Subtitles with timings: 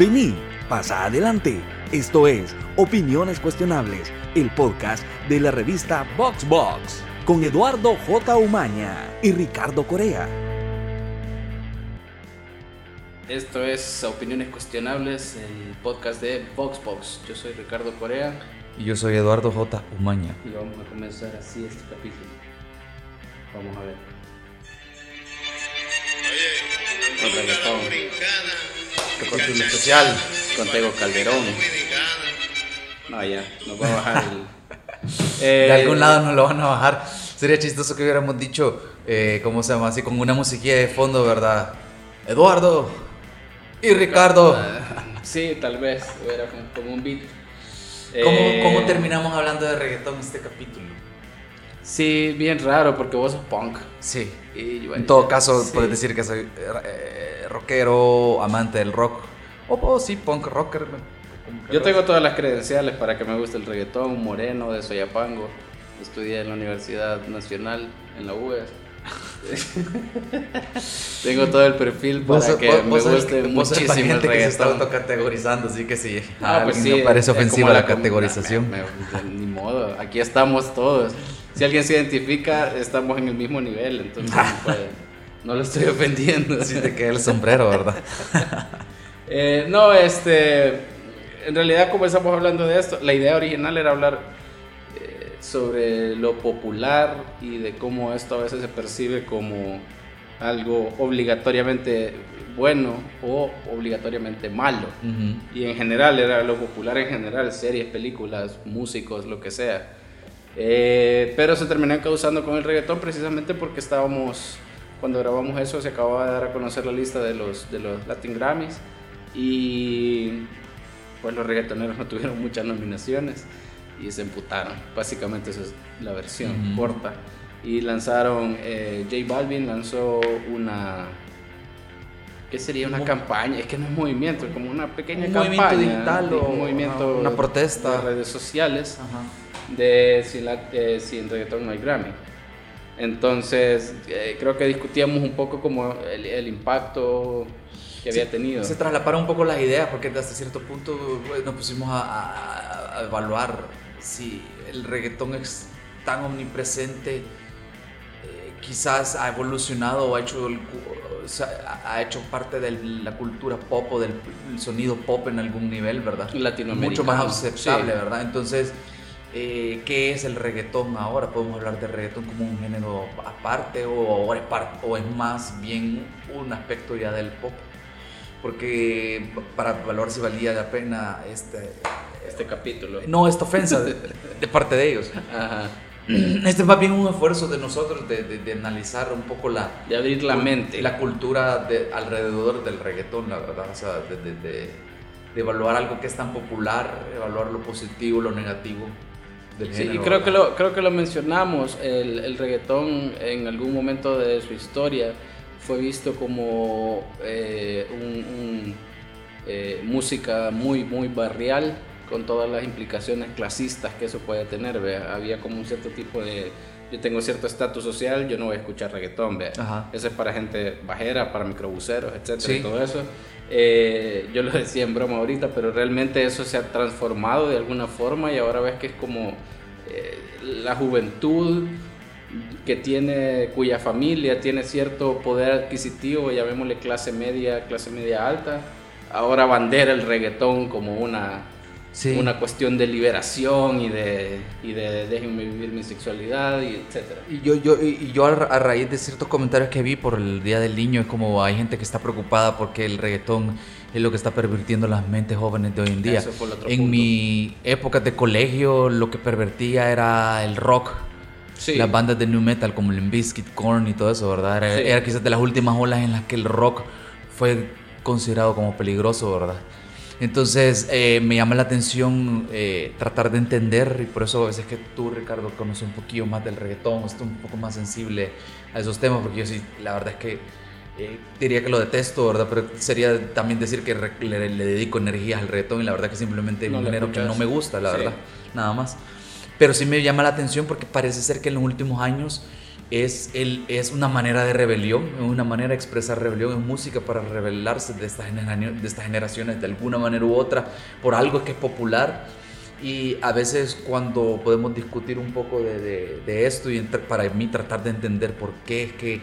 [0.00, 0.34] Vení,
[0.66, 1.60] pasa adelante.
[1.92, 8.34] Esto es Opiniones Cuestionables, el podcast de la revista Box Box, con Eduardo J.
[8.38, 10.26] Umaña y Ricardo Corea.
[13.28, 17.20] Esto es Opiniones Cuestionables, el podcast de Box Box.
[17.28, 18.40] Yo soy Ricardo Corea
[18.78, 19.82] Y yo soy Eduardo J.
[19.98, 20.34] Umaña.
[20.46, 22.30] y vamos a comenzar así este capítulo.
[23.52, 23.96] Vamos a ver.
[27.20, 28.79] Reggaetón,
[29.20, 30.16] Capítulo especial.
[30.56, 31.44] con Tego Calderón.
[33.08, 34.42] No, ya, nos va a bajar el...
[35.42, 37.04] Eh, De algún lado nos lo van a bajar.
[37.36, 39.88] Sería chistoso que hubiéramos dicho, eh, ¿cómo se llama?
[39.88, 41.72] Así con una musiquilla de fondo, ¿verdad?
[42.26, 42.90] Eduardo
[43.82, 44.58] y Ricardo.
[45.22, 47.20] Sí, tal vez, era como- un beat.
[48.24, 50.86] ¿Cómo, Eh, cómo terminamos hablando de reggaetón en este capítulo?
[51.82, 53.78] Sí, bien raro porque vos sos punk.
[54.00, 54.30] Sí.
[54.54, 55.70] Y yo- En todo caso, sí.
[55.74, 56.48] puedes decir que soy
[56.84, 59.20] eh, rockero, amante del rock.
[59.68, 60.86] O o sí, punk rocker.
[61.72, 65.48] Yo tengo todas las credenciales para que me guste el reggaetón, moreno, de Soyapango.
[66.02, 68.68] Estudié en la Universidad Nacional, en la UES.
[71.22, 74.40] tengo todo el perfil para Vos, que vos- me guste vos muchísimo el gente que
[74.40, 76.22] se está autocategorizando, así que sí.
[76.42, 78.70] Ah, pues sí, me parece ofensiva la com- categorización.
[78.70, 81.12] me- me- ni modo, aquí estamos todos.
[81.54, 84.88] Si alguien se identifica, estamos en el mismo nivel, entonces no, puede-
[85.44, 86.62] no lo estoy ofendiendo.
[86.64, 87.96] Sí te queda el sombrero, ¿verdad?
[89.32, 90.74] Eh, no, este.
[91.46, 94.18] En realidad, como estamos hablando de esto, la idea original era hablar
[95.00, 99.80] eh, sobre lo popular y de cómo esto a veces se percibe como
[100.40, 102.12] algo obligatoriamente
[102.56, 104.88] bueno o obligatoriamente malo.
[105.54, 109.92] Y en general, era lo popular en general, series, películas, músicos, lo que sea.
[110.56, 114.56] Eh, pero se terminó causando con el reggaetón precisamente porque estábamos,
[115.00, 118.06] cuando grabamos eso, se acababa de dar a conocer la lista de los, de los
[118.06, 118.78] Latin Grammys
[119.34, 120.42] y
[121.22, 123.44] pues los reggaetoneros no tuvieron muchas nominaciones
[124.02, 124.72] y se emputaron.
[124.96, 126.80] Básicamente esa es la versión Ujú.
[126.80, 127.12] corta.
[127.62, 130.20] Y lanzaron, eh, J Balvin lanzó
[130.52, 131.04] una...
[132.50, 133.58] ¿Qué sería una campaña?
[133.60, 135.62] Es que no es movimiento, es como una pequeña Un campaña.
[135.70, 137.92] movimiento digital o un movimiento una protesta.
[137.92, 139.22] de redes sociales Ajá.
[139.76, 142.10] De si, la, eh, si en reggaetón no hay Grammy.
[142.98, 147.46] Entonces, eh, creo que discutíamos un poco como el, el impacto
[148.02, 148.62] que había tenido.
[148.64, 152.98] Se traslaparon un poco las ideas porque hasta cierto punto pues, nos pusimos a, a-
[152.98, 153.64] a evaluar
[154.00, 155.68] si el reggaetón es
[156.04, 157.22] tan omnipresente, eh,
[158.60, 160.58] quizás ha evolucionado o ha hecho, el
[161.24, 164.12] o sea, ha hecho parte de la cultura pop o del
[164.52, 166.30] el sonido pop en algún nivel, ¿verdad?
[166.32, 167.98] Latinoamericano, Mucho más aceptable, sí.
[167.98, 168.22] ¿verdad?
[168.22, 168.72] Entonces,
[169.34, 171.28] eh, ¿qué es el reggaetón ahora?
[171.28, 174.46] ¿Podemos hablar de reggaetón como un género aparte o, ahora es
[174.84, 177.52] o es más bien un aspecto ya del pop?
[178.42, 181.72] Porque para evaluar si valía la pena este,
[182.26, 183.00] este capítulo.
[183.06, 183.94] no esta ofensa de,
[184.40, 185.10] de parte de ellos.
[185.34, 185.68] Ajá.
[186.08, 189.70] Este es más bien un esfuerzo de nosotros de, de- de analizar un poco la,
[189.88, 190.82] De abrir la mente.
[190.82, 193.66] la cultura de, alrededor del reggaetón, la verdad.
[193.70, 194.70] O sea, de
[195.36, 198.86] evaluar algo que es tan popular, evaluar lo positivo, lo negativo
[199.60, 200.02] del Sí, y género.
[200.02, 204.52] creo que, lo, creo que lo mencionamos, el, el reggaetón en algún momento de su
[204.54, 205.14] historia
[205.60, 208.74] fue visto como eh, un, un,
[209.46, 211.76] eh, música muy, muy barrial,
[212.08, 214.78] con todas las implicaciones clasistas que eso puede tener.
[215.08, 216.50] Había como un cierto tipo de...
[216.90, 219.52] Yo tengo cierto estatus social, yo no voy a escuchar reggaetón, ¿vea?
[219.58, 219.88] Ajá.
[219.92, 222.52] Eso es para gente bajera, para microbuseros, etcétera, Sí.
[222.54, 223.02] y todo eso.
[223.50, 227.86] Eh, yo lo decía en broma ahorita, pero realmente eso se ha transformado de alguna
[227.86, 229.34] forma y ahora ves que es como
[229.88, 230.18] eh,
[230.62, 231.66] la juventud
[232.64, 238.60] que tiene, cuya familia tiene cierto poder adquisitivo, llamémosle clase media, clase media alta,
[239.12, 241.42] ahora bandera el reggaetón como una,
[241.92, 242.16] Sí.
[242.16, 247.22] una cuestión de liberación y de, y de déjenme vivir mi sexualidad y etcétera.
[247.28, 250.14] Y yo, yo, y yo a, ra- a raíz de ciertos comentarios que vi por
[250.14, 253.56] el Día del Niño, es como hay gente que está preocupada porque el reggaetón
[253.92, 256.20] es lo que está pervirtiendo las mentes jóvenes de hoy en día.
[256.20, 256.90] Eso fue el otro en punto.
[256.92, 260.92] mi época de colegio, lo que pervertía era el rock.
[261.58, 261.74] Sí.
[261.74, 264.58] Las bandas de new metal como Limp Bizkit, Korn y todo eso, ¿verdad?
[264.58, 264.82] Era, Sí.
[264.86, 266.82] era quizás de las últimas olas en las que el rock
[267.36, 267.68] fue
[268.04, 269.56] considerado como peligroso, ¿verdad?
[270.20, 274.66] Entonces eh, me llama la atención eh, tratar de entender y por eso a veces
[274.66, 278.30] que tú, Ricardo, conoces un poquillo más del reggaetón, estás un poco más sensible
[278.74, 280.38] a esos temas, porque yo sí, la verdad es que
[280.98, 282.46] eh, diría que lo detesto, ¿verdad?
[282.50, 286.16] Pero sería también decir que le, le dedico energías al reggaetón y la verdad que
[286.16, 287.96] simplemente es No un género que no me gusta, la Sí.
[287.98, 288.12] verdad,
[288.52, 288.96] nada más.
[289.58, 292.42] Pero sí me llama la atención porque parece ser que en los últimos años
[292.90, 297.00] es, el, es una manera de rebelión, es una manera de expresar rebelión, es música
[297.00, 300.66] para rebelarse de estas, de estas generaciones de alguna manera u otra
[301.02, 302.26] por algo que es popular.
[302.82, 307.84] Y a veces cuando podemos discutir un poco de, de, esto y para mí tratar
[307.84, 309.20] de entender por qué es que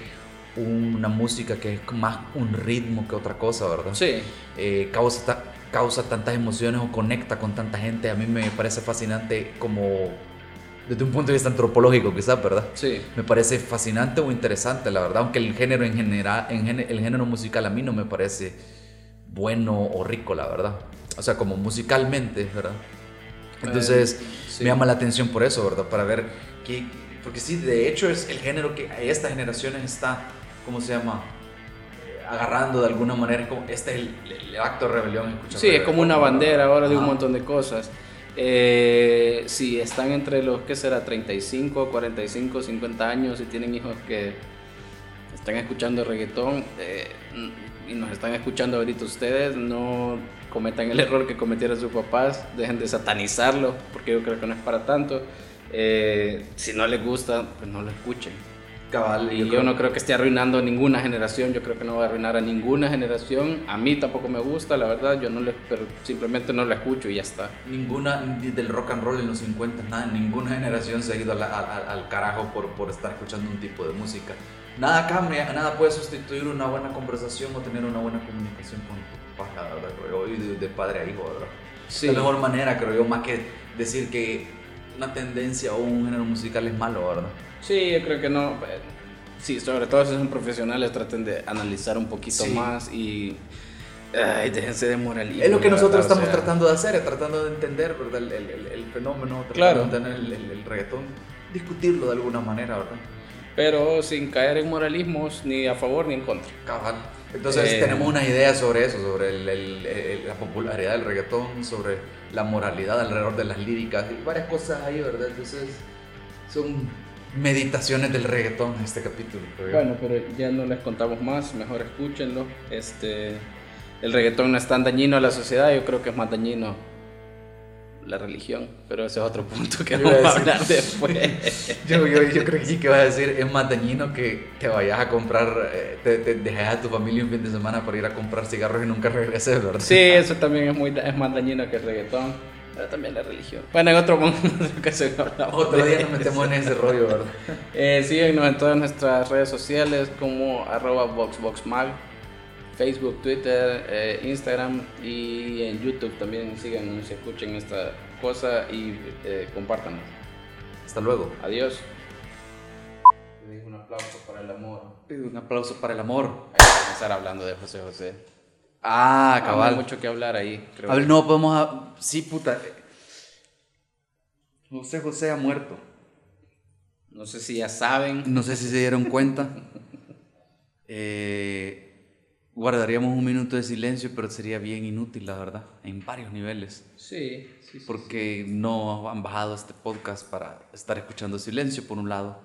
[0.56, 3.94] una música que es más un ritmo que otra cosa, ¿verdad?
[3.94, 4.22] Sí.
[4.58, 9.54] Eh, causa, causa tantas emociones o conecta con tanta gente, a mí me parece fascinante
[9.58, 10.12] como
[10.88, 12.68] desde un punto de vista antropológico quizás, ¿verdad?
[12.74, 13.02] Sí.
[13.16, 17.26] Me parece fascinante o interesante, la verdad, aunque el género en general, en el género
[17.26, 18.54] musical a mí no me parece
[19.28, 20.76] bueno o rico, la verdad.
[21.18, 22.74] O sea, como musicalmente, ¿verdad?
[23.64, 25.86] Entonces, eh, me llama la atención por eso, ¿verdad?
[25.86, 26.26] Para ver
[26.66, 26.86] qué...
[27.24, 30.24] Porque sí, de hecho es el género que esta generación está,
[30.66, 31.24] ¿cómo se llama?
[32.30, 35.40] Agarrando de alguna manera, como, este es el, acto de rebelión.
[35.50, 37.90] Sí, es como una bandera ahora de un montón de cosas.
[38.40, 41.04] Eh, si están entre los, ¿qué será?
[41.04, 44.34] 35, 45, 50 años y tienen hijos que
[45.34, 47.08] están escuchando reggaetón eh,
[47.88, 50.20] y nos están escuchando ahorita ustedes, no
[50.52, 54.54] cometan el error que cometieron sus papás, dejen de satanizarlo, porque yo creo que no
[54.54, 55.24] es para tanto.
[55.72, 58.34] Eh, si no les gusta, pues no lo escuchen.
[58.92, 62.04] Cabal, y yo, no creo que esté arruinando ninguna generación, yo creo que no va
[62.04, 63.64] a arruinar a ninguna generación.
[63.68, 67.10] A mí tampoco me gusta, la verdad, yo no le, pero simplemente no la escucho
[67.10, 67.50] y ya está.
[67.70, 72.08] Ninguna del rock and roll en los 50, nada, ninguna generación se ha ido al,
[72.08, 74.34] carajo por, por estar escuchando un tipo de música.
[74.80, 79.38] Nada cambia, nada puede sustituir una buena conversación o tener una buena comunicación con tu
[79.38, 79.90] papá, ¿verdad?
[80.28, 81.48] Y de, padre a hijo, ¿verdad?
[81.90, 82.08] Sí.
[82.08, 83.48] La mejor manera, creo yo, más que
[83.78, 84.48] decir que
[84.96, 87.30] una tendencia o un género musical es malo, ¿verdad?
[87.62, 88.58] Sí, yo creo que no.
[89.40, 93.36] Sí, sobre todo si son profesionales, traten de analizar un poquito más y.
[94.14, 95.44] Ay, déjense de moralismo.
[95.44, 98.24] Es lo que nosotros estamos tratando de hacer, tratando de entender ¿verdad?
[98.24, 99.80] El, el, el, fenómeno, claro.
[99.80, 101.04] de entender el, reggaetón,
[101.54, 102.96] discutirlo de alguna manera, ¿verdad?
[103.56, 106.50] Pero sin caer en moralismos ni a favor ni en contra.
[106.66, 106.96] Cabal.
[107.34, 109.44] Entonces eh, tenemos una idea sobre eso, sobre
[110.26, 111.98] la popularidad del reggaetón, sobre
[112.32, 115.28] la moralidad alrededor de las líricas y varias cosas ahí, ¿verdad?
[115.28, 115.70] Entonces
[116.52, 116.88] son
[117.38, 119.44] meditaciones del reggaetón en este capítulo.
[119.72, 122.46] Bueno, pero ya no les contamos más, mejor escúchenlo.
[122.70, 123.38] Este,
[124.02, 126.76] el reggaetón no es tan dañino a la sociedad, yo creo que es más dañino
[128.06, 131.78] la religión, pero ese es otro punto que vamos a, hablar después.
[131.88, 134.68] yo, yo, yo, creo que sí que vas a decir, es más dañino que te
[134.68, 137.98] vayas a comprar, eh, te, te, dejes a tu familia un fin de semana para
[137.98, 139.80] ir a comprar cigarros y nunca regreses, ¿verdad?
[139.80, 143.64] Sí, eso también es, muy, es más dañino que el reggaetón pero también la religión.
[143.74, 144.48] Bueno, en otro momento
[145.52, 147.26] Otro día nos metemos en ese rollo, ¿verdad?
[147.74, 151.88] Eh, síguenos en todas nuestras redes sociales como arroba boxboxmag,
[152.78, 157.92] Facebook, Twitter, eh, Instagram y en YouTube también síganos y escuchen esta
[158.22, 160.00] cosa y eh, compartan.
[160.86, 161.32] Hasta luego.
[161.44, 161.80] Adiós.
[163.66, 164.84] Un aplauso para el amor.
[165.10, 166.26] Un aplauso para el amor.
[166.54, 168.37] Hay que comenzar hablando de José José.
[168.90, 169.74] Ah, cabal.
[169.74, 170.66] Hay mucho que hablar ahí.
[170.78, 171.56] Creo a ver, no podemos.
[171.56, 171.94] A...
[172.00, 172.60] Sí, puta.
[174.70, 175.78] José José ha muerto.
[177.12, 178.24] No sé si ya saben.
[178.28, 179.50] No sé si se dieron cuenta.
[180.88, 181.88] Eh,
[182.56, 186.86] guardaríamos un minuto de silencio, pero sería bien inútil, la verdad, en varios niveles.
[186.96, 192.42] Sí, sí, Porque no han bajado este podcast para estar escuchando silencio, por un lado.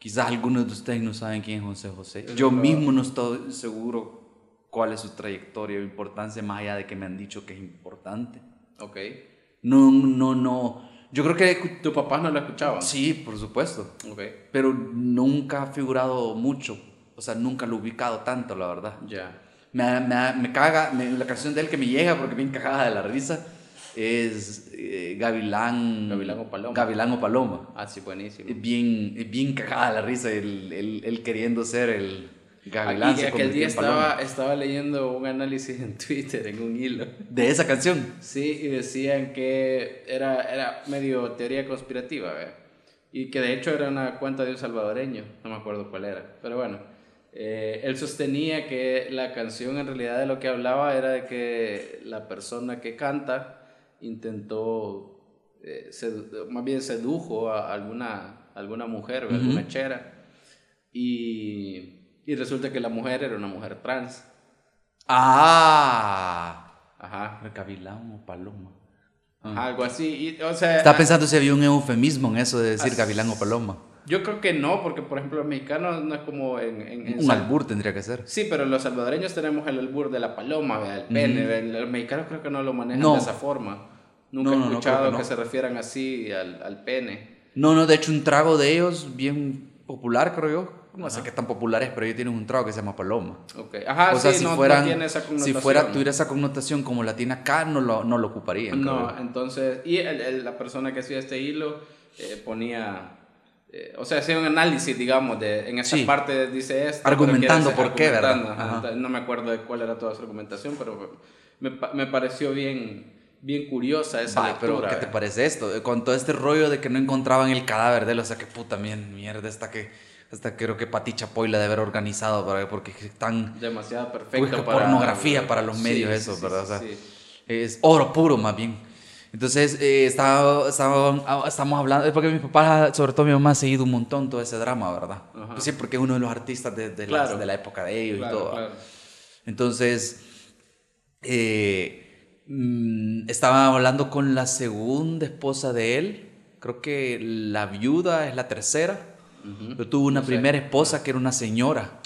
[0.00, 2.26] Quizás algunos de ustedes no saben quién es José José.
[2.34, 4.25] Yo mismo no estoy seguro
[4.70, 7.60] cuál es su trayectoria o importancia, más allá de que me han dicho que es
[7.60, 8.40] importante.
[8.78, 8.96] Ok.
[9.62, 10.88] No, no, no.
[11.12, 11.80] Yo creo que...
[11.82, 12.80] ¿Tu papá no lo escuchaba?
[12.82, 13.94] Sí, por supuesto.
[14.10, 14.20] Ok.
[14.52, 16.78] Pero nunca ha figurado mucho.
[17.14, 18.94] O sea, nunca lo he ubicado tanto, la verdad.
[19.06, 19.42] Ya.
[19.72, 22.94] Me, me, me, caga, la canción de él que me llega porque me encajaba de
[22.94, 23.46] la risa
[23.94, 26.10] es eh, Gavilán.
[26.10, 26.74] Gavilán o Paloma.
[26.74, 27.70] Gavilán o Paloma.
[27.74, 28.48] Ah, sí, buenísimo.
[28.54, 32.35] Bien, bien cagada la risa, él, él queriendo ser el,
[32.66, 37.06] Gavilán y aquel día estaba, estaba leyendo un análisis en Twitter, en un hilo.
[37.30, 38.14] ¿De esa canción?
[38.20, 42.48] Sí, y decían que era, era medio teoría conspirativa, ¿ve?
[43.12, 46.38] Y que de hecho era una cuenta de un salvadoreño, no me acuerdo cuál era.
[46.42, 46.80] Pero bueno,
[47.32, 52.00] eh, él sostenía que la canción en realidad de lo que hablaba era de que
[52.04, 53.68] la persona que canta
[54.00, 55.20] intentó,
[55.62, 55.90] eh,
[56.50, 60.14] más bien sedujo a alguna, alguna mujer o alguna chera.
[60.92, 61.95] Y
[62.26, 64.24] y resulta que la mujer era una mujer trans.
[65.08, 66.72] Ah.
[66.98, 67.40] Ajá.
[67.54, 68.72] Gavilán o paloma.
[69.42, 70.36] algo así.
[70.38, 73.38] Y, o sea, Estaba pensando si había un eufemismo en eso de decir gavilán o
[73.38, 73.78] paloma.
[74.06, 77.16] Yo creo que no, porque por ejemplo los mexicanos no es como en...
[77.18, 78.22] un albur tendría que ser.
[78.24, 81.62] Sí, pero los salvadoreños tenemos el albur de la paloma, el pene.
[81.62, 83.88] Los mexicanos creo que no lo manejan de esa forma.
[84.32, 87.36] Nunca he escuchado que, se refieran así al, al, pene.
[87.54, 90.72] No, no, de hecho un trago de ellos bien popular, creo yo.
[90.96, 93.38] No sé qué tan popular es, pero ellos tienen un trago que se llama paloma.
[93.58, 93.76] Ok.
[93.86, 96.82] Ajá, o sea, sí, si, no, no fueran, tiene esa si fuera, tuviera esa connotación
[96.82, 98.80] como la tiene acá, no lo, no lo ocuparían.
[98.82, 101.80] No, entonces, y el- el- la persona que hacía este hilo
[102.18, 103.18] eh, ponía,
[103.70, 106.04] eh, o sea, hacía un análisis, digamos, de en esta Sí.
[106.04, 107.06] parte dice esto.
[107.06, 108.40] Argumentando por qué, ¿verdad?
[108.52, 108.78] ajá.
[108.78, 108.90] Ajá.
[108.92, 111.16] No me acuerdo de cuál era toda su argumentación, pero
[111.60, 113.12] me, me pareció bien,
[113.42, 114.72] bien curiosa esa Va, lectura.
[114.78, 115.82] pero ¿qué te parece esto?
[115.82, 118.46] Con todo este rollo de que no encontraban el cadáver de él, o sea, que
[118.46, 119.90] puta mierda, hasta que,
[120.32, 124.64] hasta creo que Pati Chapoy la de haber organizado, para, porque es tan Demasiado perfecto
[124.64, 124.78] para...
[124.80, 126.62] pornografía para los medios sí, eso, sí, ¿verdad?
[126.64, 126.98] o sea, sí.
[127.46, 128.76] es oro puro más bien.
[129.32, 130.66] Entonces, eh, estaba-
[131.26, 134.30] ah, estamos hablando, es porque mi papá, sobre todo mi mamá, ha seguido un montón
[134.30, 135.22] todo ese drama, ¿verdad?
[135.52, 137.30] Pues sí, porque es uno de los artistas de, de, Claro.
[137.30, 138.50] las- de la época de ellos Claro, y todo.
[138.52, 138.72] claro.
[139.44, 140.20] Entonces,
[141.22, 146.30] eh, mm, estaba hablando con la segunda esposa de él.
[146.60, 149.15] Creo que la viuda es la tercera.
[149.46, 149.74] Ujú.
[149.76, 150.32] Pero tuvo una No sé.
[150.32, 152.00] primera esposa que era una señora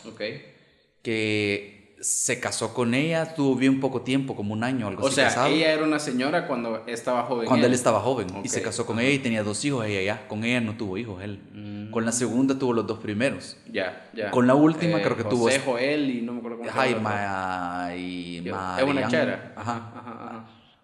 [1.03, 5.17] que se casó con ella, tuvo bien poco tiempo, como un año, algo O así
[5.17, 7.47] sea, casado, ella era una señora cuando estaba joven.
[7.47, 8.47] cuando él estaba joven y Ok.
[8.47, 10.27] se casó con ella y tenía dos hijos ella ya.
[10.29, 11.41] Con ella no tuvo hijos él.
[11.53, 11.91] Mm.
[11.91, 13.59] Con la segunda tuvo los dos primeros.
[13.71, 14.31] Ya, ya.
[14.31, 16.77] Con la última creo que tuvo José este- Joel y no me acuerdo cómo se
[16.91, 17.11] llama.
[17.11, 19.53] Jaima y Es una chera.
[19.57, 20.30] Ajá, ajá.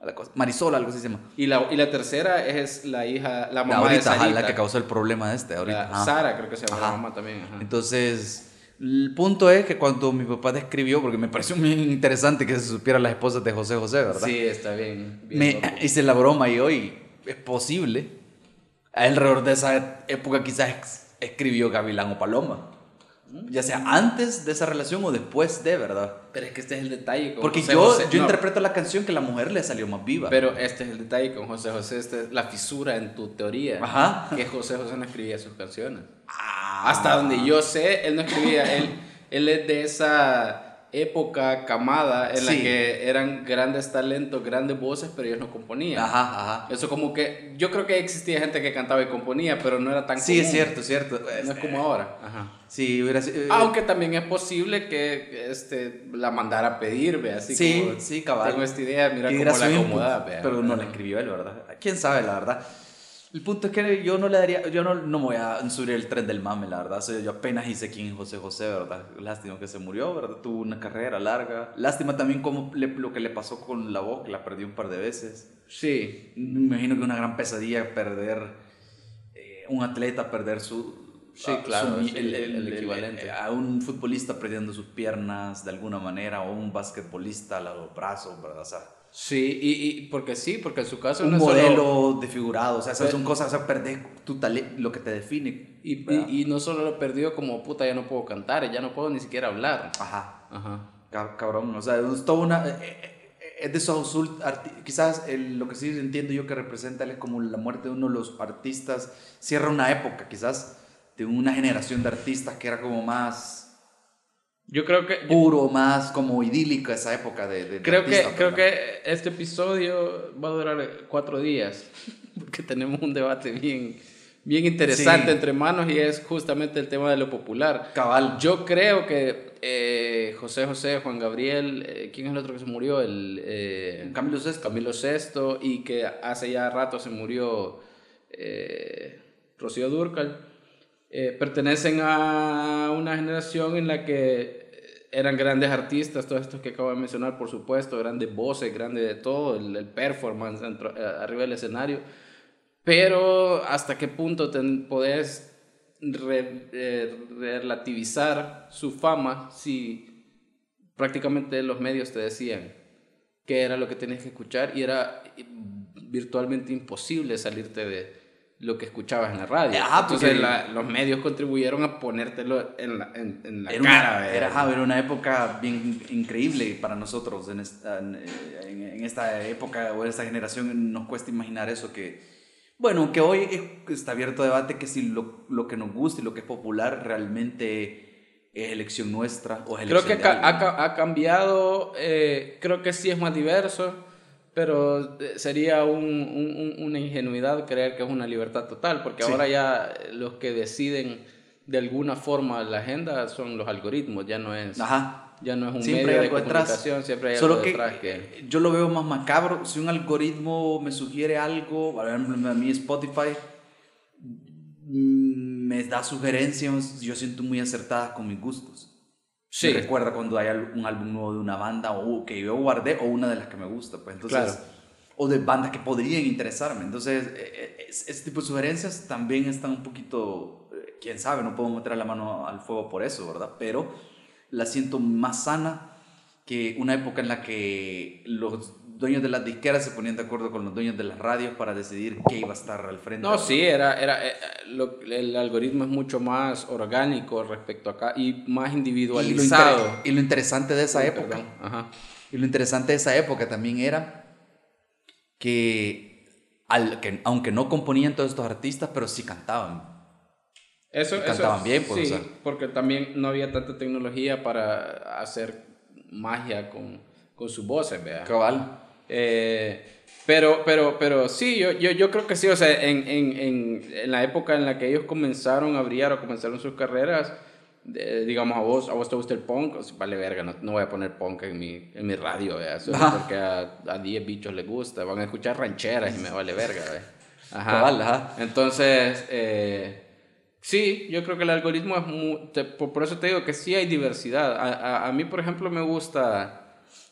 [0.05, 1.21] La cosa- Marisol, algo así se llama.
[1.37, 4.41] Y la, y la tercera es la hija, la La mamá de ahorita, ajá, Sarita.
[4.41, 5.89] la que causó el problema este, ahorita.
[5.91, 6.05] La.
[6.05, 6.91] Sara creo que se llama Ajá.
[6.93, 7.43] la mamá también.
[7.43, 7.57] ajá.
[7.61, 12.55] Entonces, el punto es que cuando mi papá describió, porque me pareció muy interesante que
[12.55, 14.27] se supieran las esposas de José José, ¿verdad?
[14.27, 15.21] Sí, está bien.
[15.25, 15.67] bien Me loco.
[15.83, 18.11] hice la broma y hoy es posible.
[18.93, 22.71] Alrededor de esa época quizás escribió Gavilán o Paloma.
[23.51, 26.15] Ya sea antes de esa relación o después de, ¿verdad?
[26.33, 27.35] Pero es que este es el detalle.
[27.35, 28.07] Con Porque José yo, José.
[28.11, 30.31] yo no, interpreto la canción que la mujer le salió más viva.
[30.31, 31.99] Pero este es el detalle con José José.
[31.99, 33.81] Esta es la fisura en tu teoría.
[33.83, 34.29] Ajá.
[34.35, 36.03] Que José José no escribía sus canciones.
[36.29, 36.91] Ah.
[36.91, 38.77] Hasta donde yo sé, él no escribía.
[38.77, 38.91] él,
[39.31, 42.63] él es de esa época camada en la Sí.
[42.63, 46.03] que eran grandes talentos, grandes voces, pero ellos no componían.
[46.03, 46.69] Ajá, ajá.
[46.75, 50.07] Eso como que, yo creo que existía gente que cantaba y componía, pero no era
[50.07, 50.45] tan Sí, común.
[50.47, 51.21] es cierto, es cierto.
[51.45, 52.17] No es como ahora.
[52.23, 52.53] Ajá.
[52.69, 53.43] Sí, hubiera sido...
[53.43, 58.01] eh, Aunque también es posible que este, la mandara a pedir, ve, así Sí, como,
[58.01, 58.51] sí, cabal.
[58.53, 60.41] Tengo esta idea, mira cómo la su input, acomoda, vea.
[60.43, 61.53] Pero no la escribió él, ¿verdad?
[61.81, 62.67] ¿Quién sabe, la verdad?
[63.37, 65.91] El punto es que yo no le daría, yo no, no me voy a subir
[65.91, 66.99] el tren del mame, la verdad.
[67.01, 69.05] O sea, yo apenas hice quién es José José, ¿verdad?
[69.21, 70.37] Lástima que se murió, ¿verdad?
[70.43, 71.75] Tuvo una carrera larga.
[71.77, 74.73] Lástima también como le- lo que le pasó con la voz, que la perdió un
[74.73, 75.53] par de veces.
[75.69, 78.55] Sí, Me imagino que una gran pesadilla perder
[79.35, 81.05] eh, un atleta, perder su...
[81.35, 83.31] Sí, a- claro, su- es el- el equivalente.
[83.31, 88.63] a un futbolista perdiendo sus piernas de alguna manera o un basquetbolista los brazos, ¿verdad?
[88.63, 88.79] O sea,
[89.19, 92.79] sí, y, y porque sí, porque en su caso un no es solo- modelo desfigurado,
[92.79, 95.79] o sea, esas son cosas, o sea, perder tu talento, lo que te define.
[95.83, 98.93] y, y, y no solo lo perdió como puta, ya no puedo cantar, ya no
[98.93, 99.93] puedo ni siquiera hablar.
[99.99, 100.91] Ajá, Ajá.
[101.11, 102.69] cab- cabrón, o sea, es toda una...
[102.69, 103.13] eh, eh,
[103.63, 104.15] Es de esos
[104.85, 108.09] quizás el- lo que sí entiendo yo que representa es como la muerte de uno
[108.09, 110.77] de los artistas, cierra una época quizás
[111.17, 113.66] de una generación de artistas que era como más
[114.69, 117.65] Yo creo que puro, más como idílica esa época de...
[117.67, 121.87] de- Creo que, creo que este episodio va a durar cuatro días,
[122.41, 123.97] porque tenemos un debate bien,
[124.45, 125.31] bien interesante Sí.
[125.33, 127.93] entre manos y es justamente el tema de lo popular.
[127.95, 128.39] Cabal.
[128.41, 132.67] Yo creo que eh, José José, Juan Gabriel, eh, ¿quién es el otro que se
[132.67, 133.01] murió?
[133.01, 134.63] El, eh, Camilo Sesto.
[134.69, 137.79] Camilo VI y que hace ya rato se murió
[138.31, 139.21] eh,
[139.59, 140.39] Rocío Durcal,
[141.19, 146.91] eh, pertenecen a una generación en la que eran grandes artistas, todos estos que acabo
[146.91, 151.43] de mencionar, por supuesto, grandes voces, grandes de todo, el, el performance dentro- eh, arriba
[151.43, 152.01] del escenario,
[152.85, 154.51] pero hasta qué punto
[154.89, 155.57] podés
[156.01, 160.25] re- eh, relativizar su fama si
[160.97, 162.73] prácticamente los medios te decían
[163.47, 165.23] que era lo que tenías que escuchar y era
[165.95, 168.26] virtualmente imposible salirte de
[168.61, 169.79] lo que escuchabas en la radio.
[169.83, 174.17] Ajá, Entonces la- los medios contribuyeron a ponértelo en la, en, en la Era cara.
[174.19, 178.15] una, era, ajá, era una época bien increíble para nosotros en esta, en,
[178.67, 182.23] en esta época o en esta generación nos cuesta imaginar eso que
[182.79, 186.25] bueno que hoy es- está abierto debate que si lo, lo que nos gusta y
[186.25, 190.41] lo que es popular realmente es elección nuestra o es Creo elección que de ca-
[190.49, 193.95] ha, ha cambiado, eh, creo que sí es más diverso,
[194.57, 199.23] pero eh, sería un- un- un- una ingenuidad creer que es una libertad total, porque
[199.23, 199.31] Sí.
[199.31, 201.19] ahora ya los que deciden
[201.67, 205.35] de alguna forma la agenda son los algoritmos, ya no es, Ajá.
[205.43, 206.63] ya no es un Siempre medio de algo detrás.
[206.63, 208.11] comunicación, siempre hay Solo algo que, detrás que...
[208.15, 209.67] eh, yo lo veo más macabro.
[209.67, 213.37] Si un algoritmo me sugiere algo, por ejemplo, a mí Spotify,
[214.87, 218.91] mm, me da sugerencias, yo siento muy acertadas con mis gustos.
[219.59, 219.69] Sí.
[219.69, 223.05] Me recuerda cuando hay un álbum nuevo de una banda o que yo guardé o
[223.05, 224.61] una de las que me gusta, pues entonces, Claro.
[225.17, 226.85] o de bandas que podrían interesarme.
[226.85, 231.57] Entonces, eh, es- ese tipo de sugerencias también están un poquito, eh, quién sabe, no
[231.57, 233.53] puedo meter la mano al fuego por eso, ¿verdad?
[233.59, 233.95] Pero
[234.51, 235.93] la siento más sana
[236.45, 240.51] que una época en la que los dueños de las disqueras se ponían de acuerdo
[240.51, 243.23] con los dueños de las radios para decidir qué iba a estar al frente.
[243.27, 244.33] No, sí, era, era, eh,
[244.69, 250.01] lo- el algoritmo es mucho más orgánico respecto acá y más Y lo, individualizado.
[250.05, 251.91] y lo interesante de esa Uy, época Ajá.
[252.33, 254.25] Y lo interesante de esa época también era
[255.39, 256.25] que,
[256.69, 259.95] al, que aunque no componían todos estos artistas, pero sí cantaban.
[260.91, 262.27] Eso, Y eso- cantaban bien, pues, sí, o sea.
[262.43, 265.67] porque también no había tanta tecnología para hacer
[266.11, 267.03] magia con,
[267.35, 268.25] con sus voces, ¿vea?
[268.25, 268.83] Cabal.
[269.09, 269.85] Eh,
[270.27, 273.91] pero, pero, pero sí, yo, yo, yo creo que sí, o sea, en, en, en,
[273.95, 277.33] en la época en la que ellos comenzaron a brillar o comenzaron sus carreras,
[277.85, 280.73] digamos, a vos, a vos te gusta el punk, o sea, vale verga, no, no
[280.73, 282.57] voy a poner punk en mi, en mi radio.
[282.81, 283.19] Solo Ajá.
[283.19, 286.83] porque a, a 10 bichos les gusta, van a escuchar rancheras y me vale verga,
[286.91, 287.03] ¿vea?
[287.53, 287.89] Ajá.
[287.89, 288.35] Ajá.
[288.41, 290.03] Entonces, eh,
[290.61, 292.51] sí, yo creo que el algoritmo es muy...
[292.53, 294.57] te- por, por eso te digo que sí hay diversidad.
[294.57, 294.73] A,
[295.05, 296.66] a- a mí, por ejemplo, me gusta